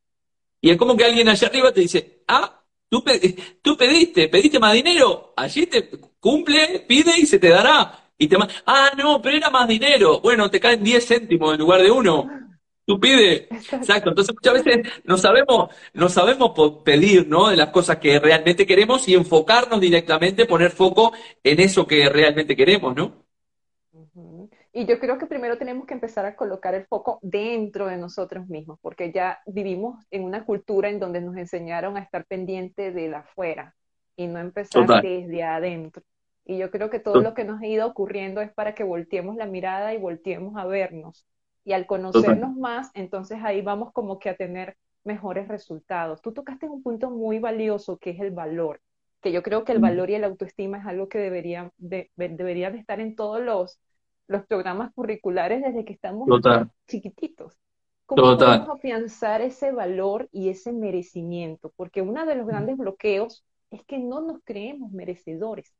Y 0.60 0.70
es 0.70 0.76
como 0.76 0.96
que 0.96 1.04
alguien 1.04 1.28
allá 1.28 1.48
arriba 1.48 1.72
te 1.72 1.80
dice, 1.82 2.22
ah, 2.28 2.64
tú 2.88 3.04
pediste, 3.78 4.28
pediste 4.28 4.58
más 4.58 4.74
dinero, 4.74 5.32
allí 5.36 5.66
te 5.66 5.88
cumple, 6.20 6.84
pide 6.86 7.18
y 7.18 7.26
se 7.26 7.38
te 7.38 7.48
dará 7.48 8.05
y 8.18 8.28
te 8.28 8.36
ah, 8.66 8.90
no, 8.96 9.20
pero 9.20 9.36
era 9.36 9.50
más 9.50 9.68
dinero. 9.68 10.20
Bueno, 10.20 10.50
te 10.50 10.60
caen 10.60 10.82
10 10.82 11.06
céntimos 11.06 11.52
en 11.52 11.60
lugar 11.60 11.82
de 11.82 11.90
uno. 11.90 12.28
Tú 12.86 13.00
pides. 13.00 13.48
Exacto. 13.50 14.10
Entonces 14.10 14.34
muchas 14.34 14.64
veces 14.64 14.92
no 15.04 15.18
sabemos, 15.18 15.70
no 15.92 16.08
sabemos 16.08 16.52
pedir, 16.84 17.28
¿no? 17.28 17.48
De 17.48 17.56
las 17.56 17.70
cosas 17.70 17.96
que 17.98 18.18
realmente 18.20 18.64
queremos 18.64 19.06
y 19.08 19.14
enfocarnos 19.14 19.80
directamente, 19.80 20.46
poner 20.46 20.70
foco 20.70 21.12
en 21.42 21.60
eso 21.60 21.86
que 21.86 22.08
realmente 22.08 22.54
queremos, 22.54 22.94
¿no? 22.94 23.26
Y 24.72 24.84
yo 24.84 25.00
creo 25.00 25.16
que 25.16 25.26
primero 25.26 25.56
tenemos 25.56 25.86
que 25.86 25.94
empezar 25.94 26.26
a 26.26 26.36
colocar 26.36 26.74
el 26.74 26.84
foco 26.84 27.18
dentro 27.22 27.86
de 27.86 27.96
nosotros 27.96 28.46
mismos, 28.46 28.78
porque 28.82 29.10
ya 29.10 29.40
vivimos 29.46 30.04
en 30.10 30.22
una 30.22 30.44
cultura 30.44 30.90
en 30.90 31.00
donde 31.00 31.22
nos 31.22 31.34
enseñaron 31.36 31.96
a 31.96 32.00
estar 32.00 32.26
pendiente 32.26 32.92
de 32.92 33.08
la 33.08 33.20
afuera 33.20 33.74
y 34.16 34.26
no 34.26 34.38
empezar 34.38 34.86
desde 35.02 35.42
adentro. 35.42 36.02
Y 36.46 36.58
yo 36.58 36.70
creo 36.72 36.90
que 36.90 37.00
todo 37.00 37.20
lo 37.20 37.34
que 37.34 37.44
nos 37.44 37.60
ha 37.62 37.66
ido 37.66 37.86
ocurriendo 37.88 38.40
es 38.42 38.52
para 38.54 38.74
que 38.74 38.84
volteemos 38.84 39.36
la 39.36 39.46
mirada 39.46 39.94
y 39.94 39.98
volteemos 39.98 40.56
a 40.56 40.66
vernos. 40.66 41.26
Y 41.64 41.72
al 41.74 41.86
conocernos 41.86 42.56
más, 42.56 42.90
entonces 42.94 43.38
ahí 43.44 43.62
vamos 43.62 43.92
como 43.92 44.18
que 44.20 44.30
a 44.30 44.36
tener 44.36 44.76
mejores 45.04 45.48
resultados. 45.48 46.22
Tú 46.22 46.32
tocaste 46.32 46.68
un 46.68 46.82
punto 46.82 47.10
muy 47.10 47.38
valioso 47.40 47.98
que 47.98 48.10
es 48.10 48.20
el 48.20 48.30
valor, 48.32 48.80
que 49.22 49.32
yo 49.32 49.42
creo 49.42 49.64
que 49.64 49.72
el 49.72 49.80
valor 49.80 50.10
y 50.10 50.18
la 50.18 50.28
autoestima 50.28 50.78
es 50.78 50.86
algo 50.86 51.08
que 51.08 51.18
debería 51.18 51.72
de, 51.78 52.10
debería 52.16 52.70
de 52.70 52.78
estar 52.78 53.00
en 53.00 53.16
todos 53.16 53.40
los, 53.42 53.80
los 54.28 54.46
programas 54.46 54.92
curriculares 54.94 55.62
desde 55.62 55.84
que 55.84 55.92
estamos 55.94 56.34
chiquititos. 56.88 57.58
¿Cómo 58.06 58.32
podemos 58.32 58.68
afianzar 58.68 59.40
ese 59.42 59.72
valor 59.72 60.28
y 60.32 60.48
ese 60.50 60.72
merecimiento? 60.72 61.72
Porque 61.76 62.02
uno 62.02 62.24
de 62.24 62.36
los 62.36 62.46
grandes 62.46 62.76
bloqueos 62.76 63.44
es 63.70 63.84
que 63.84 63.98
no 63.98 64.20
nos 64.20 64.40
creemos 64.44 64.92
merecedores. 64.92 65.72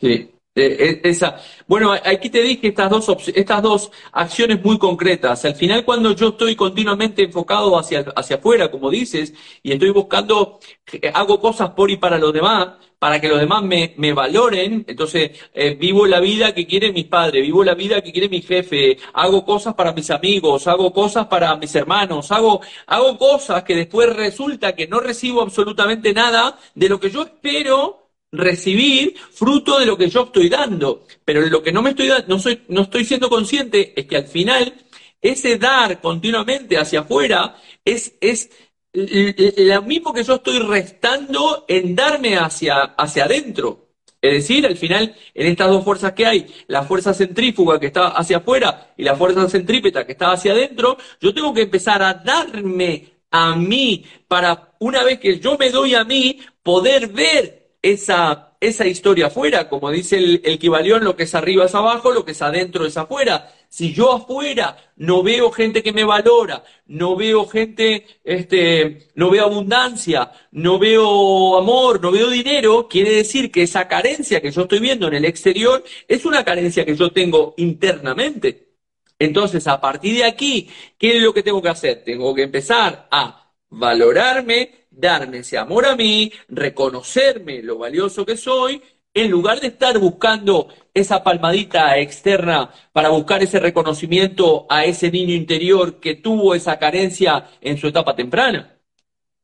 Sí, 0.00 0.30
eh, 0.54 0.76
eh, 0.78 1.00
esa. 1.04 1.36
Bueno, 1.66 1.92
aquí 1.92 2.30
te 2.30 2.42
dije 2.42 2.68
estas 2.68 2.90
dos, 2.90 3.28
estas 3.34 3.62
dos 3.62 3.90
acciones 4.12 4.62
muy 4.64 4.78
concretas. 4.78 5.44
Al 5.44 5.54
final, 5.54 5.84
cuando 5.84 6.12
yo 6.14 6.28
estoy 6.30 6.56
continuamente 6.56 7.22
enfocado 7.22 7.78
hacia, 7.78 8.00
hacia 8.16 8.36
afuera, 8.36 8.70
como 8.70 8.90
dices, 8.90 9.34
y 9.62 9.72
estoy 9.72 9.90
buscando, 9.90 10.58
eh, 10.92 11.10
hago 11.14 11.38
cosas 11.40 11.70
por 11.70 11.90
y 11.90 11.98
para 11.98 12.18
los 12.18 12.32
demás, 12.32 12.68
para 12.98 13.20
que 13.20 13.28
los 13.28 13.40
demás 13.40 13.62
me, 13.62 13.94
me 13.96 14.12
valoren, 14.12 14.84
entonces 14.86 15.30
vivo 15.78 16.06
la 16.06 16.20
vida 16.20 16.52
que 16.52 16.66
quieren 16.66 16.92
mis 16.92 17.06
padres, 17.06 17.42
vivo 17.42 17.64
la 17.64 17.74
vida 17.74 18.02
que 18.02 18.12
quiere 18.12 18.28
mi 18.28 18.42
jefe, 18.42 18.98
hago 19.14 19.42
cosas 19.42 19.74
para 19.74 19.92
mis 19.94 20.10
amigos, 20.10 20.66
hago 20.66 20.92
cosas 20.92 21.26
para 21.26 21.56
mis 21.56 21.74
hermanos, 21.74 22.30
hago, 22.30 22.60
hago 22.86 23.16
cosas 23.16 23.64
que 23.64 23.74
después 23.74 24.14
resulta 24.14 24.74
que 24.74 24.86
no 24.86 25.00
recibo 25.00 25.40
absolutamente 25.40 26.12
nada 26.12 26.58
de 26.74 26.88
lo 26.90 27.00
que 27.00 27.08
yo 27.08 27.22
espero 27.22 27.99
recibir 28.32 29.16
fruto 29.32 29.78
de 29.78 29.86
lo 29.86 29.96
que 29.96 30.08
yo 30.08 30.24
estoy 30.24 30.48
dando. 30.48 31.06
Pero 31.24 31.40
lo 31.42 31.62
que 31.62 31.72
no 31.72 31.82
me 31.82 31.90
estoy 31.90 32.10
no 32.26 32.38
soy, 32.38 32.62
no 32.68 32.82
estoy 32.82 33.04
siendo 33.04 33.28
consciente 33.28 33.92
es 33.98 34.06
que 34.06 34.16
al 34.16 34.26
final 34.26 34.74
ese 35.20 35.58
dar 35.58 36.00
continuamente 36.00 36.78
hacia 36.78 37.00
afuera 37.00 37.56
es, 37.84 38.14
es 38.20 38.50
lo 38.92 39.82
mismo 39.82 40.12
que 40.12 40.24
yo 40.24 40.36
estoy 40.36 40.58
restando 40.58 41.64
en 41.68 41.94
darme 41.94 42.36
hacia, 42.36 42.82
hacia 42.82 43.24
adentro. 43.24 43.90
Es 44.22 44.32
decir, 44.32 44.66
al 44.66 44.76
final, 44.76 45.14
en 45.32 45.46
estas 45.46 45.68
dos 45.68 45.82
fuerzas 45.82 46.12
que 46.12 46.26
hay, 46.26 46.46
la 46.66 46.82
fuerza 46.82 47.14
centrífuga 47.14 47.80
que 47.80 47.86
está 47.86 48.08
hacia 48.08 48.38
afuera 48.38 48.92
y 48.96 49.02
la 49.02 49.16
fuerza 49.16 49.48
centrípeta 49.48 50.04
que 50.04 50.12
está 50.12 50.32
hacia 50.32 50.52
adentro, 50.52 50.98
yo 51.20 51.32
tengo 51.32 51.54
que 51.54 51.62
empezar 51.62 52.02
a 52.02 52.14
darme 52.14 53.20
a 53.30 53.54
mí 53.56 54.04
para, 54.28 54.74
una 54.80 55.04
vez 55.04 55.20
que 55.20 55.38
yo 55.38 55.56
me 55.56 55.70
doy 55.70 55.94
a 55.94 56.04
mí, 56.04 56.38
poder 56.62 57.08
ver 57.08 57.59
esa, 57.82 58.56
esa 58.60 58.86
historia 58.86 59.26
afuera, 59.28 59.68
como 59.68 59.90
dice 59.90 60.18
el, 60.18 60.42
el 60.44 60.58
lo 61.02 61.16
que 61.16 61.22
es 61.24 61.34
arriba 61.34 61.64
es 61.64 61.74
abajo, 61.74 62.12
lo 62.12 62.24
que 62.24 62.32
es 62.32 62.42
adentro 62.42 62.84
es 62.86 62.96
afuera. 62.96 63.52
Si 63.68 63.92
yo 63.92 64.12
afuera 64.12 64.76
no 64.96 65.22
veo 65.22 65.50
gente 65.50 65.82
que 65.82 65.92
me 65.92 66.04
valora, 66.04 66.64
no 66.86 67.16
veo 67.16 67.46
gente, 67.46 68.06
este, 68.24 69.08
no 69.14 69.30
veo 69.30 69.44
abundancia, 69.44 70.32
no 70.50 70.78
veo 70.78 71.56
amor, 71.56 72.02
no 72.02 72.10
veo 72.10 72.28
dinero, 72.28 72.88
quiere 72.88 73.12
decir 73.12 73.50
que 73.50 73.62
esa 73.62 73.88
carencia 73.88 74.40
que 74.40 74.50
yo 74.50 74.62
estoy 74.62 74.80
viendo 74.80 75.08
en 75.08 75.14
el 75.14 75.24
exterior 75.24 75.82
es 76.08 76.24
una 76.26 76.44
carencia 76.44 76.84
que 76.84 76.96
yo 76.96 77.12
tengo 77.12 77.54
internamente. 77.56 78.70
Entonces, 79.18 79.66
a 79.68 79.80
partir 79.80 80.16
de 80.16 80.24
aquí, 80.24 80.68
¿qué 80.98 81.16
es 81.18 81.22
lo 81.22 81.32
que 81.34 81.42
tengo 81.42 81.62
que 81.62 81.68
hacer? 81.68 82.02
Tengo 82.04 82.34
que 82.34 82.42
empezar 82.44 83.08
a 83.10 83.52
valorarme, 83.68 84.79
darme 85.00 85.38
ese 85.38 85.58
amor 85.58 85.86
a 85.86 85.96
mí, 85.96 86.32
reconocerme 86.48 87.62
lo 87.62 87.78
valioso 87.78 88.24
que 88.26 88.36
soy, 88.36 88.82
en 89.12 89.30
lugar 89.30 89.60
de 89.60 89.68
estar 89.68 89.98
buscando 89.98 90.68
esa 90.94 91.22
palmadita 91.24 91.98
externa 91.98 92.70
para 92.92 93.08
buscar 93.08 93.42
ese 93.42 93.58
reconocimiento 93.58 94.66
a 94.68 94.84
ese 94.84 95.10
niño 95.10 95.34
interior 95.34 95.98
que 95.98 96.14
tuvo 96.14 96.54
esa 96.54 96.78
carencia 96.78 97.46
en 97.60 97.76
su 97.76 97.88
etapa 97.88 98.14
temprana. 98.14 98.76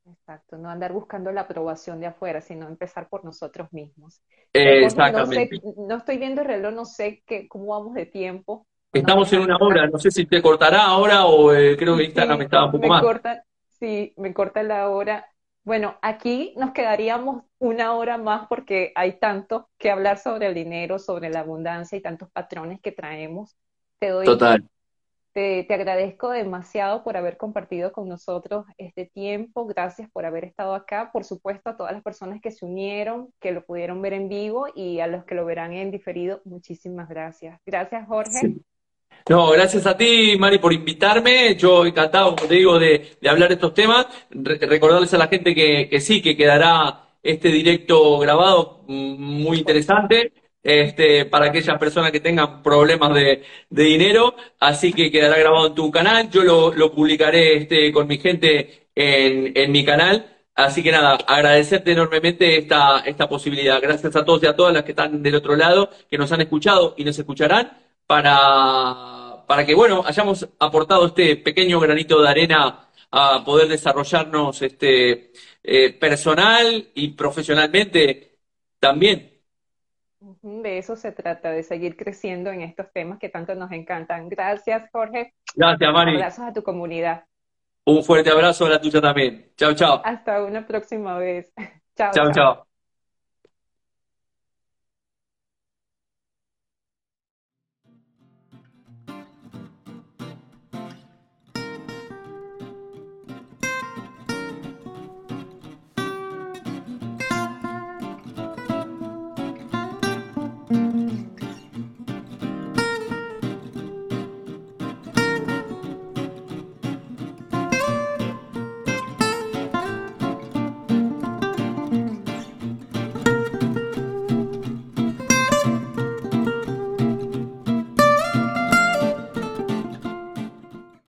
Exacto, 0.04 0.56
no 0.58 0.68
andar 0.68 0.92
buscando 0.92 1.30
la 1.32 1.42
aprobación 1.42 2.00
de 2.00 2.06
afuera, 2.06 2.40
sino 2.40 2.66
empezar 2.66 3.08
por 3.08 3.24
nosotros 3.24 3.72
mismos. 3.72 4.20
Exactamente. 4.52 5.60
No, 5.76 5.96
estoy 5.98 6.18
viendo 6.18 6.42
el 6.42 6.48
reloj, 6.48 6.74
no 6.74 6.84
sé 6.84 7.22
qué, 7.26 7.46
cómo 7.48 7.66
vamos 7.66 7.94
de 7.94 8.06
tiempo. 8.06 8.66
Estamos 8.92 9.32
en 9.32 9.40
una 9.40 9.56
hora, 9.58 9.86
no 9.86 9.98
sé 9.98 10.10
si 10.10 10.26
te 10.26 10.40
cortará 10.40 10.84
ahora 10.84 11.26
o 11.26 11.52
eh, 11.52 11.76
creo 11.76 11.96
que 11.96 12.04
Instagram 12.04 12.42
estaba 12.42 12.66
un 12.66 12.72
poco 12.72 12.88
más. 12.88 13.04
sí, 13.78 14.14
me 14.16 14.32
corta 14.32 14.62
la 14.62 14.88
hora. 14.88 15.26
Bueno, 15.66 15.96
aquí 16.00 16.54
nos 16.56 16.70
quedaríamos 16.70 17.42
una 17.58 17.92
hora 17.94 18.18
más 18.18 18.46
porque 18.46 18.92
hay 18.94 19.18
tanto 19.18 19.68
que 19.78 19.90
hablar 19.90 20.18
sobre 20.18 20.46
el 20.46 20.54
dinero, 20.54 21.00
sobre 21.00 21.28
la 21.28 21.40
abundancia 21.40 21.98
y 21.98 22.00
tantos 22.00 22.30
patrones 22.30 22.80
que 22.80 22.92
traemos. 22.92 23.56
Te 23.98 24.10
doy, 24.10 24.26
Total. 24.26 24.64
Te, 25.32 25.64
te, 25.64 25.74
agradezco 25.74 26.30
demasiado 26.30 27.02
por 27.02 27.16
haber 27.16 27.36
compartido 27.36 27.90
con 27.90 28.08
nosotros 28.08 28.64
este 28.78 29.06
tiempo. 29.06 29.66
Gracias 29.66 30.08
por 30.08 30.24
haber 30.24 30.44
estado 30.44 30.72
acá. 30.72 31.10
Por 31.12 31.24
supuesto, 31.24 31.70
a 31.70 31.76
todas 31.76 31.92
las 31.92 32.04
personas 32.04 32.40
que 32.40 32.52
se 32.52 32.64
unieron, 32.64 33.32
que 33.40 33.50
lo 33.50 33.66
pudieron 33.66 34.00
ver 34.00 34.12
en 34.12 34.28
vivo 34.28 34.68
y 34.72 35.00
a 35.00 35.08
los 35.08 35.24
que 35.24 35.34
lo 35.34 35.44
verán 35.44 35.72
en 35.72 35.90
diferido, 35.90 36.42
muchísimas 36.44 37.08
gracias. 37.08 37.60
Gracias, 37.66 38.06
Jorge. 38.06 38.54
No, 39.28 39.50
gracias 39.50 39.86
a 39.86 39.96
ti, 39.96 40.36
Mari, 40.38 40.58
por 40.58 40.72
invitarme. 40.72 41.56
Yo 41.56 41.84
encantado, 41.84 42.36
como 42.36 42.48
te 42.48 42.54
digo, 42.54 42.78
de, 42.78 43.18
hablar 43.28 43.48
de 43.48 43.54
estos 43.54 43.74
temas. 43.74 44.06
recordarles 44.30 45.12
a 45.14 45.18
la 45.18 45.26
gente 45.28 45.54
que, 45.54 46.00
sí, 46.00 46.22
que 46.22 46.36
quedará 46.36 47.08
este 47.22 47.48
directo 47.48 48.18
grabado 48.18 48.84
mm, 48.86 49.42
muy 49.42 49.58
interesante. 49.58 50.32
Este, 50.62 51.26
para 51.26 51.46
aquellas 51.46 51.78
personas 51.78 52.10
que 52.10 52.20
tengan 52.20 52.60
problemas 52.62 53.14
de, 53.14 53.42
dinero, 53.70 54.34
así 54.58 54.92
que 54.92 55.12
quedará 55.12 55.38
grabado 55.38 55.68
en 55.68 55.74
tu 55.74 55.90
canal. 55.90 56.30
Yo 56.30 56.72
lo, 56.74 56.92
publicaré 56.92 57.56
este, 57.56 57.92
con 57.92 58.06
mi 58.06 58.18
gente 58.18 58.88
en, 58.94 59.52
en 59.56 59.72
mi 59.72 59.84
canal. 59.84 60.36
Así 60.54 60.82
que 60.82 60.90
nada, 60.90 61.18
agradecerte 61.26 61.92
enormemente 61.92 62.58
esta, 62.58 63.00
esta 63.00 63.28
posibilidad. 63.28 63.80
Gracias 63.80 64.16
a 64.16 64.24
todos 64.24 64.42
y 64.42 64.46
a 64.46 64.56
todas 64.56 64.72
las 64.72 64.84
que 64.84 64.92
están 64.92 65.22
del 65.22 65.34
otro 65.34 65.54
lado, 65.54 65.90
que 66.10 66.16
nos 66.16 66.32
han 66.32 66.40
escuchado 66.40 66.94
y 66.96 67.04
nos 67.04 67.18
escucharán 67.18 67.85
para, 68.06 69.44
para 69.46 69.66
que, 69.66 69.74
bueno, 69.74 70.02
hayamos 70.06 70.48
aportado 70.58 71.06
este 71.06 71.36
pequeño 71.36 71.80
granito 71.80 72.20
de 72.22 72.28
arena 72.28 72.88
a 73.10 73.42
poder 73.44 73.68
desarrollarnos 73.68 74.62
este, 74.62 75.32
eh, 75.62 75.92
personal 75.94 76.90
y 76.94 77.08
profesionalmente 77.10 78.38
también. 78.78 79.32
De 80.42 80.78
eso 80.78 80.96
se 80.96 81.12
trata, 81.12 81.50
de 81.50 81.62
seguir 81.62 81.96
creciendo 81.96 82.50
en 82.50 82.62
estos 82.62 82.92
temas 82.92 83.18
que 83.18 83.28
tanto 83.28 83.54
nos 83.54 83.70
encantan. 83.72 84.28
Gracias, 84.28 84.90
Jorge. 84.90 85.34
Gracias, 85.54 85.92
Mari. 85.92 86.14
Abrazos 86.14 86.44
a 86.46 86.52
tu 86.52 86.62
comunidad. 86.62 87.24
Un 87.84 88.02
fuerte 88.02 88.30
abrazo 88.30 88.66
a 88.66 88.70
la 88.70 88.80
tuya 88.80 89.00
también. 89.00 89.52
Chao, 89.56 89.74
chao. 89.74 90.02
Hasta 90.04 90.42
una 90.42 90.66
próxima 90.66 91.18
vez. 91.18 91.52
Chao, 91.96 92.12
chao. 92.12 92.32
chao. 92.32 92.65